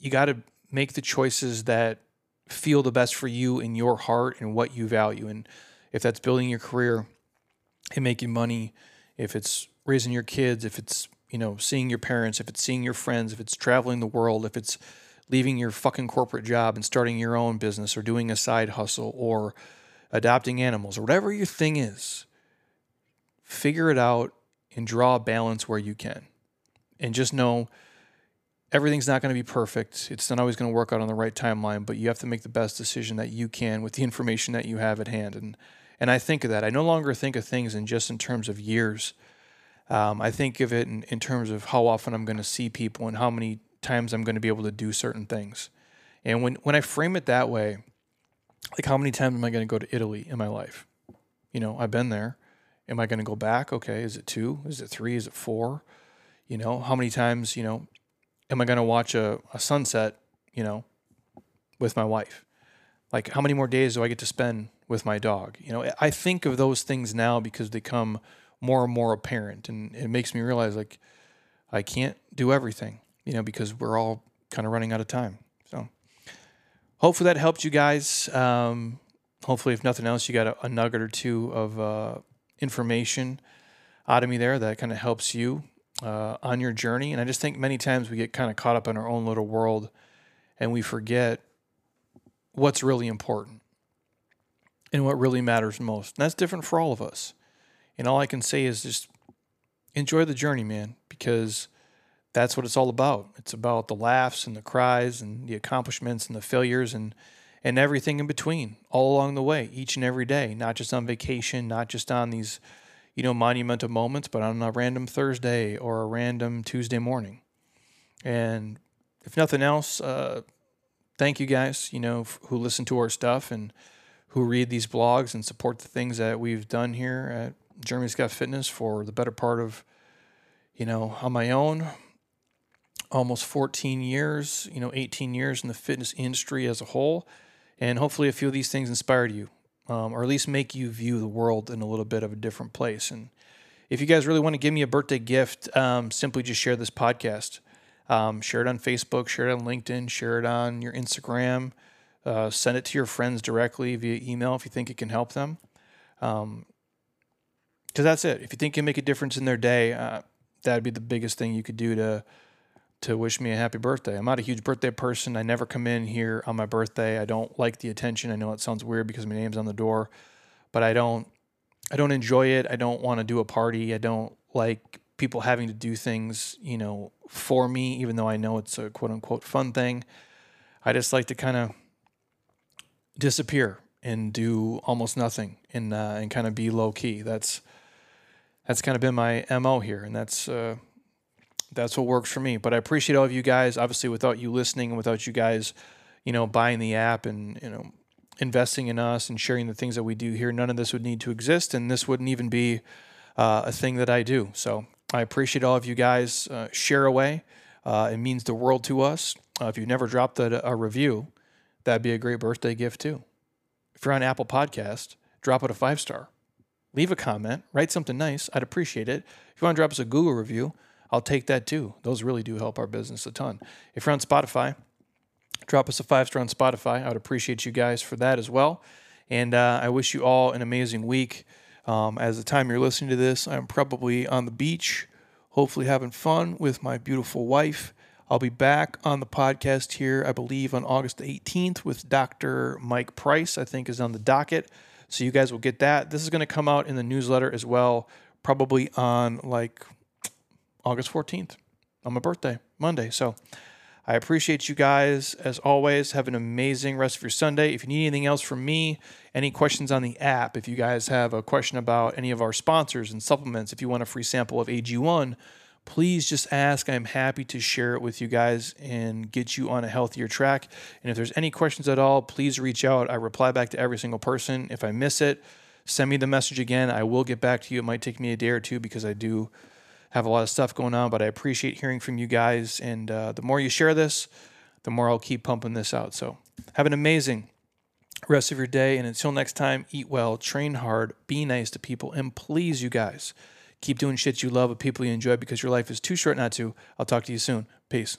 you 0.00 0.10
got 0.10 0.24
to 0.24 0.38
make 0.72 0.94
the 0.94 1.00
choices 1.00 1.64
that 1.64 2.00
feel 2.48 2.82
the 2.82 2.92
best 2.92 3.14
for 3.14 3.28
you 3.28 3.60
in 3.60 3.74
your 3.74 3.96
heart 3.96 4.40
and 4.40 4.54
what 4.54 4.76
you 4.76 4.86
value. 4.86 5.28
And 5.28 5.48
if 5.92 6.02
that's 6.02 6.20
building 6.20 6.48
your 6.48 6.58
career 6.58 7.06
and 7.94 8.04
making 8.04 8.32
money, 8.32 8.74
if 9.16 9.34
it's 9.34 9.68
raising 9.86 10.12
your 10.12 10.22
kids, 10.22 10.64
if 10.64 10.78
it's 10.78 11.08
you 11.30 11.38
know, 11.38 11.56
seeing 11.58 11.90
your 11.90 11.98
parents, 11.98 12.40
if 12.40 12.48
it's 12.48 12.62
seeing 12.62 12.82
your 12.82 12.94
friends, 12.94 13.32
if 13.32 13.40
it's 13.40 13.54
traveling 13.54 14.00
the 14.00 14.06
world, 14.06 14.46
if 14.46 14.56
it's 14.56 14.78
leaving 15.28 15.58
your 15.58 15.70
fucking 15.70 16.08
corporate 16.08 16.44
job 16.44 16.74
and 16.74 16.84
starting 16.84 17.18
your 17.18 17.36
own 17.36 17.58
business 17.58 17.96
or 17.96 18.02
doing 18.02 18.30
a 18.30 18.36
side 18.36 18.70
hustle 18.70 19.12
or 19.14 19.54
adopting 20.10 20.62
animals 20.62 20.96
or 20.96 21.02
whatever 21.02 21.32
your 21.32 21.46
thing 21.46 21.76
is, 21.76 22.24
figure 23.42 23.90
it 23.90 23.98
out 23.98 24.32
and 24.74 24.86
draw 24.86 25.16
a 25.16 25.20
balance 25.20 25.68
where 25.68 25.78
you 25.78 25.94
can. 25.94 26.26
And 26.98 27.14
just 27.14 27.32
know 27.32 27.68
everything's 28.72 29.08
not 29.08 29.22
going 29.22 29.34
to 29.34 29.38
be 29.38 29.42
perfect. 29.42 30.08
It's 30.10 30.30
not 30.30 30.38
always 30.38 30.56
going 30.56 30.70
to 30.70 30.74
work 30.74 30.92
out 30.92 31.00
on 31.00 31.08
the 31.08 31.14
right 31.14 31.34
timeline, 31.34 31.86
but 31.86 31.96
you 31.96 32.08
have 32.08 32.18
to 32.20 32.26
make 32.26 32.42
the 32.42 32.48
best 32.48 32.76
decision 32.76 33.16
that 33.16 33.30
you 33.30 33.48
can 33.48 33.82
with 33.82 33.94
the 33.94 34.02
information 34.04 34.52
that 34.54 34.66
you 34.66 34.78
have 34.78 35.00
at 35.00 35.08
hand. 35.08 35.34
And 35.34 35.56
and 36.00 36.12
I 36.12 36.18
think 36.20 36.44
of 36.44 36.50
that. 36.50 36.62
I 36.62 36.70
no 36.70 36.84
longer 36.84 37.12
think 37.12 37.34
of 37.34 37.44
things 37.44 37.74
in 37.74 37.84
just 37.84 38.08
in 38.08 38.18
terms 38.18 38.48
of 38.48 38.60
years 38.60 39.14
um, 39.90 40.20
I 40.20 40.30
think 40.30 40.60
of 40.60 40.72
it 40.72 40.86
in, 40.86 41.04
in 41.08 41.20
terms 41.20 41.50
of 41.50 41.66
how 41.66 41.86
often 41.86 42.12
I'm 42.12 42.24
going 42.24 42.36
to 42.36 42.44
see 42.44 42.68
people 42.68 43.08
and 43.08 43.16
how 43.16 43.30
many 43.30 43.60
times 43.80 44.12
I'm 44.12 44.22
going 44.22 44.34
to 44.34 44.40
be 44.40 44.48
able 44.48 44.64
to 44.64 44.72
do 44.72 44.92
certain 44.92 45.26
things. 45.26 45.70
And 46.24 46.42
when, 46.42 46.56
when 46.56 46.74
I 46.74 46.80
frame 46.80 47.16
it 47.16 47.26
that 47.26 47.48
way, 47.48 47.78
like 48.72 48.84
how 48.84 48.98
many 48.98 49.10
times 49.10 49.34
am 49.36 49.44
I 49.44 49.50
going 49.50 49.66
to 49.66 49.70
go 49.70 49.78
to 49.78 49.94
Italy 49.94 50.26
in 50.28 50.36
my 50.36 50.48
life? 50.48 50.86
You 51.52 51.60
know, 51.60 51.78
I've 51.78 51.90
been 51.90 52.10
there. 52.10 52.36
Am 52.88 53.00
I 53.00 53.06
going 53.06 53.18
to 53.18 53.24
go 53.24 53.36
back? 53.36 53.72
Okay, 53.72 54.02
is 54.02 54.16
it 54.16 54.26
two? 54.26 54.60
Is 54.66 54.80
it 54.80 54.88
three? 54.88 55.16
Is 55.16 55.26
it 55.26 55.32
four? 55.32 55.84
You 56.46 56.58
know, 56.58 56.80
how 56.80 56.94
many 56.94 57.10
times, 57.10 57.56
you 57.56 57.62
know, 57.62 57.86
am 58.50 58.60
I 58.60 58.64
going 58.64 58.76
to 58.76 58.82
watch 58.82 59.14
a, 59.14 59.40
a 59.52 59.58
sunset, 59.58 60.16
you 60.52 60.64
know, 60.64 60.84
with 61.78 61.96
my 61.96 62.04
wife? 62.04 62.44
Like, 63.12 63.28
how 63.28 63.40
many 63.40 63.54
more 63.54 63.66
days 63.66 63.94
do 63.94 64.04
I 64.04 64.08
get 64.08 64.18
to 64.18 64.26
spend 64.26 64.68
with 64.86 65.06
my 65.06 65.18
dog? 65.18 65.56
You 65.60 65.72
know, 65.72 65.90
I 66.00 66.10
think 66.10 66.44
of 66.44 66.56
those 66.56 66.82
things 66.82 67.14
now 67.14 67.40
because 67.40 67.70
they 67.70 67.80
come 67.80 68.20
more 68.60 68.84
and 68.84 68.92
more 68.92 69.12
apparent, 69.12 69.68
and 69.68 69.94
it 69.94 70.08
makes 70.08 70.34
me 70.34 70.40
realize 70.40 70.76
like 70.76 70.98
I 71.72 71.82
can't 71.82 72.16
do 72.34 72.52
everything, 72.52 73.00
you 73.24 73.32
know, 73.32 73.42
because 73.42 73.72
we're 73.72 73.98
all 73.98 74.22
kind 74.50 74.66
of 74.66 74.72
running 74.72 74.92
out 74.92 75.00
of 75.00 75.06
time. 75.06 75.38
So 75.70 75.88
hopefully 76.98 77.26
that 77.26 77.36
helped 77.36 77.64
you 77.64 77.70
guys. 77.70 78.28
Um, 78.34 78.98
hopefully, 79.44 79.74
if 79.74 79.84
nothing 79.84 80.06
else, 80.06 80.28
you 80.28 80.34
got 80.34 80.46
a, 80.46 80.66
a 80.66 80.68
nugget 80.68 81.00
or 81.00 81.08
two 81.08 81.52
of 81.52 81.80
uh, 81.80 82.14
information 82.60 83.40
out 84.06 84.24
of 84.24 84.30
me 84.30 84.36
there 84.38 84.58
that 84.58 84.78
kind 84.78 84.92
of 84.92 84.98
helps 84.98 85.34
you 85.34 85.62
uh, 86.02 86.36
on 86.42 86.60
your 86.60 86.72
journey. 86.72 87.12
And 87.12 87.20
I 87.20 87.24
just 87.24 87.40
think 87.40 87.58
many 87.58 87.78
times 87.78 88.10
we 88.10 88.16
get 88.16 88.32
kind 88.32 88.50
of 88.50 88.56
caught 88.56 88.76
up 88.76 88.88
in 88.88 88.96
our 88.96 89.08
own 89.08 89.26
little 89.26 89.46
world 89.46 89.90
and 90.58 90.72
we 90.72 90.82
forget 90.82 91.40
what's 92.52 92.82
really 92.82 93.06
important 93.06 93.62
and 94.92 95.04
what 95.04 95.18
really 95.18 95.40
matters 95.40 95.80
most. 95.80 96.16
And 96.16 96.24
that's 96.24 96.34
different 96.34 96.64
for 96.64 96.80
all 96.80 96.92
of 96.92 97.02
us. 97.02 97.34
And 97.96 98.06
all 98.06 98.20
I 98.20 98.26
can 98.26 98.42
say 98.42 98.64
is 98.64 98.82
just 98.82 99.08
enjoy 99.94 100.24
the 100.24 100.34
journey, 100.34 100.64
man, 100.64 100.94
because 101.08 101.68
that's 102.32 102.56
what 102.56 102.64
it's 102.64 102.76
all 102.76 102.88
about. 102.88 103.30
It's 103.36 103.52
about 103.52 103.88
the 103.88 103.94
laughs 103.94 104.46
and 104.46 104.56
the 104.56 104.62
cries 104.62 105.20
and 105.20 105.48
the 105.48 105.54
accomplishments 105.54 106.26
and 106.26 106.36
the 106.36 106.42
failures 106.42 106.94
and 106.94 107.14
and 107.64 107.76
everything 107.76 108.20
in 108.20 108.26
between 108.26 108.76
all 108.88 109.14
along 109.16 109.34
the 109.34 109.42
way, 109.42 109.68
each 109.72 109.96
and 109.96 110.04
every 110.04 110.24
day, 110.24 110.54
not 110.54 110.76
just 110.76 110.94
on 110.94 111.04
vacation, 111.04 111.66
not 111.66 111.88
just 111.88 112.10
on 112.10 112.30
these, 112.30 112.60
you 113.18 113.24
know, 113.24 113.34
monumental 113.34 113.88
moments, 113.88 114.28
but 114.28 114.42
on 114.42 114.62
a 114.62 114.70
random 114.70 115.04
Thursday 115.04 115.76
or 115.76 116.02
a 116.02 116.06
random 116.06 116.62
Tuesday 116.62 117.00
morning. 117.00 117.40
And 118.24 118.78
if 119.24 119.36
nothing 119.36 119.60
else, 119.60 120.00
uh, 120.00 120.42
thank 121.18 121.40
you 121.40 121.46
guys, 121.46 121.92
you 121.92 121.98
know, 121.98 122.24
who 122.42 122.56
listen 122.56 122.84
to 122.84 122.98
our 122.98 123.08
stuff 123.08 123.50
and 123.50 123.72
who 124.28 124.44
read 124.44 124.70
these 124.70 124.86
blogs 124.86 125.34
and 125.34 125.44
support 125.44 125.80
the 125.80 125.88
things 125.88 126.18
that 126.18 126.38
we've 126.38 126.68
done 126.68 126.94
here 126.94 127.28
at 127.34 127.84
Jeremy 127.84 128.06
Scott 128.06 128.30
Fitness 128.30 128.68
for 128.68 129.04
the 129.04 129.10
better 129.10 129.32
part 129.32 129.58
of, 129.58 129.82
you 130.76 130.86
know, 130.86 131.16
on 131.20 131.32
my 131.32 131.50
own, 131.50 131.88
almost 133.10 133.44
14 133.46 134.00
years, 134.00 134.68
you 134.72 134.78
know, 134.78 134.92
18 134.94 135.34
years 135.34 135.64
in 135.64 135.66
the 135.66 135.74
fitness 135.74 136.14
industry 136.16 136.68
as 136.68 136.80
a 136.80 136.84
whole. 136.84 137.26
And 137.80 137.98
hopefully, 137.98 138.28
a 138.28 138.32
few 138.32 138.46
of 138.46 138.54
these 138.54 138.70
things 138.70 138.88
inspired 138.88 139.32
you, 139.32 139.48
um, 139.88 140.12
or 140.12 140.22
at 140.22 140.28
least 140.28 140.48
make 140.48 140.74
you 140.74 140.90
view 140.90 141.18
the 141.18 141.28
world 141.28 141.70
in 141.70 141.80
a 141.80 141.86
little 141.86 142.04
bit 142.04 142.22
of 142.22 142.32
a 142.32 142.36
different 142.36 142.72
place. 142.72 143.10
And 143.10 143.30
if 143.90 144.00
you 144.00 144.06
guys 144.06 144.26
really 144.26 144.40
want 144.40 144.54
to 144.54 144.58
give 144.58 144.74
me 144.74 144.82
a 144.82 144.86
birthday 144.86 145.18
gift, 145.18 145.74
um, 145.76 146.10
simply 146.10 146.42
just 146.42 146.60
share 146.60 146.76
this 146.76 146.90
podcast. 146.90 147.60
Um, 148.08 148.40
share 148.40 148.62
it 148.62 148.66
on 148.66 148.78
Facebook, 148.78 149.28
share 149.28 149.48
it 149.48 149.52
on 149.52 149.62
LinkedIn, 149.62 150.08
share 150.08 150.38
it 150.38 150.46
on 150.46 150.80
your 150.80 150.92
Instagram, 150.92 151.72
uh, 152.24 152.48
send 152.48 152.78
it 152.78 152.86
to 152.86 152.98
your 152.98 153.04
friends 153.04 153.42
directly 153.42 153.96
via 153.96 154.18
email 154.22 154.54
if 154.54 154.64
you 154.64 154.70
think 154.70 154.88
it 154.88 154.96
can 154.96 155.10
help 155.10 155.34
them. 155.34 155.58
Because 156.18 156.42
um, 156.42 156.64
that's 157.94 158.24
it. 158.24 158.42
If 158.42 158.52
you 158.52 158.56
think 158.56 158.74
it 158.74 158.76
can 158.76 158.86
make 158.86 158.96
a 158.96 159.02
difference 159.02 159.36
in 159.36 159.44
their 159.44 159.58
day, 159.58 159.92
uh, 159.92 160.22
that'd 160.62 160.82
be 160.82 160.90
the 160.90 161.00
biggest 161.00 161.36
thing 161.36 161.52
you 161.52 161.62
could 161.62 161.76
do 161.76 161.94
to 161.96 162.24
to 163.02 163.16
wish 163.16 163.40
me 163.40 163.52
a 163.52 163.56
happy 163.56 163.78
birthday. 163.78 164.18
I'm 164.18 164.24
not 164.24 164.38
a 164.38 164.42
huge 164.42 164.64
birthday 164.64 164.90
person. 164.90 165.36
I 165.36 165.42
never 165.42 165.66
come 165.66 165.86
in 165.86 166.06
here 166.06 166.42
on 166.46 166.56
my 166.56 166.66
birthday. 166.66 167.18
I 167.18 167.24
don't 167.24 167.56
like 167.58 167.78
the 167.78 167.88
attention. 167.88 168.30
I 168.30 168.36
know 168.36 168.52
it 168.52 168.60
sounds 168.60 168.84
weird 168.84 169.06
because 169.06 169.26
my 169.26 169.34
name's 169.34 169.56
on 169.56 169.66
the 169.66 169.72
door, 169.72 170.10
but 170.72 170.82
I 170.82 170.92
don't 170.92 171.28
I 171.90 171.96
don't 171.96 172.12
enjoy 172.12 172.48
it. 172.48 172.66
I 172.68 172.76
don't 172.76 173.00
want 173.00 173.18
to 173.18 173.24
do 173.24 173.38
a 173.38 173.44
party. 173.44 173.94
I 173.94 173.98
don't 173.98 174.36
like 174.52 175.00
people 175.16 175.42
having 175.42 175.68
to 175.68 175.74
do 175.74 175.96
things, 175.96 176.56
you 176.60 176.76
know, 176.76 177.12
for 177.28 177.68
me 177.68 177.96
even 178.00 178.16
though 178.16 178.28
I 178.28 178.36
know 178.36 178.58
it's 178.58 178.78
a 178.78 178.90
quote 178.90 179.10
unquote 179.10 179.44
fun 179.44 179.72
thing. 179.72 180.04
I 180.84 180.92
just 180.92 181.12
like 181.12 181.26
to 181.26 181.34
kind 181.34 181.56
of 181.56 181.70
disappear 183.18 183.78
and 184.02 184.32
do 184.32 184.78
almost 184.84 185.16
nothing 185.16 185.56
and 185.72 185.92
uh, 185.92 186.16
and 186.16 186.30
kind 186.30 186.46
of 186.46 186.54
be 186.54 186.70
low 186.70 186.92
key. 186.92 187.22
That's 187.22 187.60
that's 188.66 188.82
kind 188.82 188.94
of 188.94 189.00
been 189.00 189.14
my 189.14 189.44
mo 189.50 189.80
here, 189.80 190.04
and 190.04 190.14
that's 190.14 190.48
uh, 190.48 190.76
that's 191.72 191.96
what 191.96 192.06
works 192.06 192.30
for 192.30 192.40
me. 192.40 192.56
But 192.56 192.74
I 192.74 192.76
appreciate 192.76 193.16
all 193.16 193.24
of 193.24 193.32
you 193.32 193.42
guys. 193.42 193.76
Obviously, 193.76 194.08
without 194.08 194.38
you 194.38 194.52
listening 194.52 194.90
and 194.90 194.96
without 194.96 195.26
you 195.26 195.32
guys, 195.32 195.74
you 196.24 196.32
know, 196.32 196.46
buying 196.46 196.78
the 196.78 196.94
app 196.94 197.26
and 197.26 197.58
you 197.62 197.70
know, 197.70 197.92
investing 198.38 198.88
in 198.88 198.98
us 198.98 199.28
and 199.28 199.40
sharing 199.40 199.66
the 199.66 199.74
things 199.74 199.94
that 199.94 200.04
we 200.04 200.14
do 200.14 200.32
here, 200.32 200.52
none 200.52 200.70
of 200.70 200.76
this 200.76 200.92
would 200.92 201.02
need 201.02 201.20
to 201.20 201.30
exist, 201.30 201.74
and 201.74 201.90
this 201.90 202.08
wouldn't 202.08 202.28
even 202.28 202.48
be 202.48 202.80
uh, 203.36 203.62
a 203.66 203.72
thing 203.72 203.96
that 203.96 204.10
I 204.10 204.22
do. 204.22 204.50
So 204.52 204.86
I 205.12 205.20
appreciate 205.20 205.64
all 205.64 205.76
of 205.76 205.86
you 205.86 205.94
guys. 205.94 206.48
Uh, 206.48 206.68
share 206.72 207.04
away. 207.04 207.44
Uh, 207.84 208.10
it 208.12 208.18
means 208.18 208.44
the 208.44 208.54
world 208.54 208.84
to 208.84 209.00
us. 209.00 209.34
Uh, 209.60 209.66
if 209.66 209.78
you've 209.78 209.88
never 209.88 210.06
dropped 210.06 210.38
a, 210.38 210.66
a 210.66 210.74
review, 210.76 211.28
that'd 211.84 212.02
be 212.02 212.12
a 212.12 212.18
great 212.18 212.40
birthday 212.40 212.74
gift 212.74 213.00
too. 213.00 213.22
If 213.94 214.04
you're 214.04 214.14
on 214.14 214.22
Apple 214.22 214.44
Podcast, 214.44 215.16
drop 215.40 215.62
it 215.62 215.70
a 215.70 215.74
five 215.74 216.00
star. 216.00 216.28
Leave 216.94 217.12
a 217.12 217.16
comment, 217.16 217.64
write 217.72 217.92
something 217.92 218.16
nice. 218.16 218.48
I'd 218.52 218.62
appreciate 218.62 219.08
it. 219.08 219.24
If 219.54 219.60
you 219.60 219.66
want 219.66 219.76
to 219.76 219.80
drop 219.80 219.90
us 219.92 219.98
a 219.98 220.04
Google 220.04 220.32
review, 220.32 220.72
I'll 221.10 221.20
take 221.20 221.46
that 221.46 221.66
too. 221.66 221.94
Those 222.02 222.22
really 222.22 222.42
do 222.42 222.56
help 222.56 222.78
our 222.78 222.86
business 222.86 223.26
a 223.26 223.32
ton. 223.32 223.60
If 223.94 224.06
you're 224.06 224.12
on 224.12 224.20
Spotify, 224.20 224.76
drop 225.66 225.88
us 225.88 226.00
a 226.00 226.04
five 226.04 226.26
star 226.26 226.40
on 226.40 226.48
Spotify. 226.48 227.02
I 227.04 227.08
would 227.08 227.16
appreciate 227.16 227.64
you 227.64 227.72
guys 227.72 228.02
for 228.02 228.16
that 228.16 228.38
as 228.38 228.50
well. 228.50 228.82
And 229.30 229.54
uh, 229.54 229.80
I 229.82 229.88
wish 229.88 230.14
you 230.14 230.24
all 230.24 230.52
an 230.52 230.62
amazing 230.62 231.06
week. 231.06 231.44
Um, 231.86 232.18
as 232.18 232.36
the 232.36 232.44
time 232.44 232.68
you're 232.68 232.78
listening 232.78 233.10
to 233.10 233.16
this, 233.16 233.48
I'm 233.48 233.66
probably 233.66 234.26
on 234.26 234.44
the 234.44 234.50
beach, 234.50 235.08
hopefully 235.50 235.86
having 235.86 236.10
fun 236.10 236.56
with 236.58 236.82
my 236.82 236.98
beautiful 236.98 237.46
wife. 237.46 237.94
I'll 238.30 238.38
be 238.38 238.50
back 238.50 238.98
on 239.04 239.20
the 239.20 239.26
podcast 239.26 239.92
here, 239.92 240.22
I 240.26 240.32
believe, 240.32 240.74
on 240.74 240.84
August 240.84 241.18
18th 241.18 241.86
with 241.86 242.06
Dr. 242.08 242.78
Mike 242.82 243.16
Price, 243.16 243.56
I 243.56 243.64
think 243.64 243.88
is 243.88 244.02
on 244.02 244.12
the 244.12 244.18
docket. 244.18 244.70
So 245.08 245.24
you 245.24 245.30
guys 245.30 245.50
will 245.50 245.58
get 245.58 245.78
that. 245.78 246.10
This 246.10 246.22
is 246.22 246.28
going 246.28 246.40
to 246.40 246.46
come 246.46 246.68
out 246.68 246.86
in 246.86 246.96
the 246.96 247.02
newsletter 247.02 247.50
as 247.50 247.64
well, 247.64 248.06
probably 248.42 248.90
on 248.96 249.40
like 249.42 249.82
August 250.88 251.12
14th 251.12 251.56
on 252.02 252.14
my 252.14 252.20
birthday, 252.20 252.58
Monday. 252.78 253.10
So 253.10 253.34
I 254.06 254.14
appreciate 254.14 254.70
you 254.70 254.74
guys 254.74 255.34
as 255.34 255.58
always. 255.58 256.12
Have 256.12 256.28
an 256.28 256.34
amazing 256.34 256.96
rest 256.96 257.16
of 257.16 257.22
your 257.22 257.28
Sunday. 257.28 257.74
If 257.74 257.82
you 257.82 257.88
need 257.88 258.06
anything 258.06 258.24
else 258.24 258.40
from 258.40 258.64
me, 258.64 258.98
any 259.34 259.50
questions 259.50 259.92
on 259.92 260.00
the 260.00 260.18
app, 260.18 260.56
if 260.56 260.66
you 260.66 260.76
guys 260.76 261.08
have 261.08 261.34
a 261.34 261.42
question 261.42 261.76
about 261.76 262.16
any 262.16 262.30
of 262.30 262.40
our 262.40 262.54
sponsors 262.54 263.12
and 263.12 263.22
supplements, 263.22 263.70
if 263.70 263.82
you 263.82 263.88
want 263.90 264.02
a 264.02 264.06
free 264.06 264.22
sample 264.22 264.62
of 264.62 264.68
AG1, 264.68 265.36
please 265.84 266.26
just 266.26 266.50
ask. 266.50 266.88
I'm 266.88 267.04
happy 267.04 267.44
to 267.44 267.60
share 267.60 267.94
it 267.94 268.00
with 268.00 268.22
you 268.22 268.28
guys 268.28 268.74
and 268.80 269.30
get 269.30 269.58
you 269.58 269.68
on 269.68 269.84
a 269.84 269.88
healthier 269.88 270.26
track. 270.26 270.68
And 271.02 271.10
if 271.10 271.16
there's 271.18 271.34
any 271.36 271.50
questions 271.50 271.86
at 271.86 271.98
all, 271.98 272.22
please 272.22 272.58
reach 272.58 272.82
out. 272.82 273.10
I 273.10 273.16
reply 273.16 273.52
back 273.52 273.68
to 273.70 273.78
every 273.78 273.98
single 273.98 274.18
person. 274.18 274.68
If 274.70 274.82
I 274.82 274.92
miss 274.92 275.20
it, 275.20 275.44
send 275.84 276.08
me 276.08 276.16
the 276.16 276.26
message 276.26 276.58
again. 276.58 276.90
I 276.90 277.02
will 277.02 277.24
get 277.24 277.42
back 277.42 277.60
to 277.64 277.74
you. 277.74 277.80
It 277.80 277.84
might 277.84 278.00
take 278.00 278.18
me 278.18 278.32
a 278.32 278.38
day 278.38 278.48
or 278.48 278.60
two 278.60 278.80
because 278.80 279.04
I 279.04 279.12
do 279.12 279.50
have 280.10 280.26
a 280.26 280.28
lot 280.28 280.42
of 280.42 280.50
stuff 280.50 280.74
going 280.74 280.94
on, 280.94 281.10
but 281.10 281.22
I 281.22 281.26
appreciate 281.26 281.80
hearing 281.80 282.00
from 282.00 282.18
you 282.18 282.26
guys. 282.26 282.80
And 282.80 283.10
uh, 283.10 283.32
the 283.32 283.42
more 283.42 283.60
you 283.60 283.68
share 283.68 283.94
this, 283.94 284.28
the 284.84 284.90
more 284.90 285.08
I'll 285.08 285.18
keep 285.18 285.42
pumping 285.42 285.74
this 285.74 285.92
out. 285.92 286.14
So 286.14 286.38
have 286.74 286.86
an 286.86 286.92
amazing 286.92 287.48
rest 288.28 288.50
of 288.50 288.58
your 288.58 288.66
day. 288.66 288.98
And 288.98 289.06
until 289.06 289.32
next 289.32 289.54
time, 289.54 289.86
eat 289.90 290.08
well, 290.08 290.36
train 290.36 290.74
hard, 290.74 291.12
be 291.26 291.44
nice 291.44 291.70
to 291.70 291.78
people, 291.78 292.12
and 292.12 292.34
please, 292.34 292.82
you 292.82 292.88
guys, 292.88 293.34
keep 293.80 293.98
doing 293.98 294.16
shit 294.16 294.42
you 294.42 294.50
love 294.50 294.70
with 294.70 294.78
people 294.78 295.04
you 295.04 295.12
enjoy 295.12 295.36
because 295.36 295.62
your 295.62 295.70
life 295.70 295.90
is 295.90 296.00
too 296.00 296.16
short 296.16 296.36
not 296.36 296.52
to. 296.52 296.74
I'll 296.98 297.06
talk 297.06 297.24
to 297.24 297.32
you 297.32 297.38
soon. 297.38 297.66
Peace. 297.88 298.18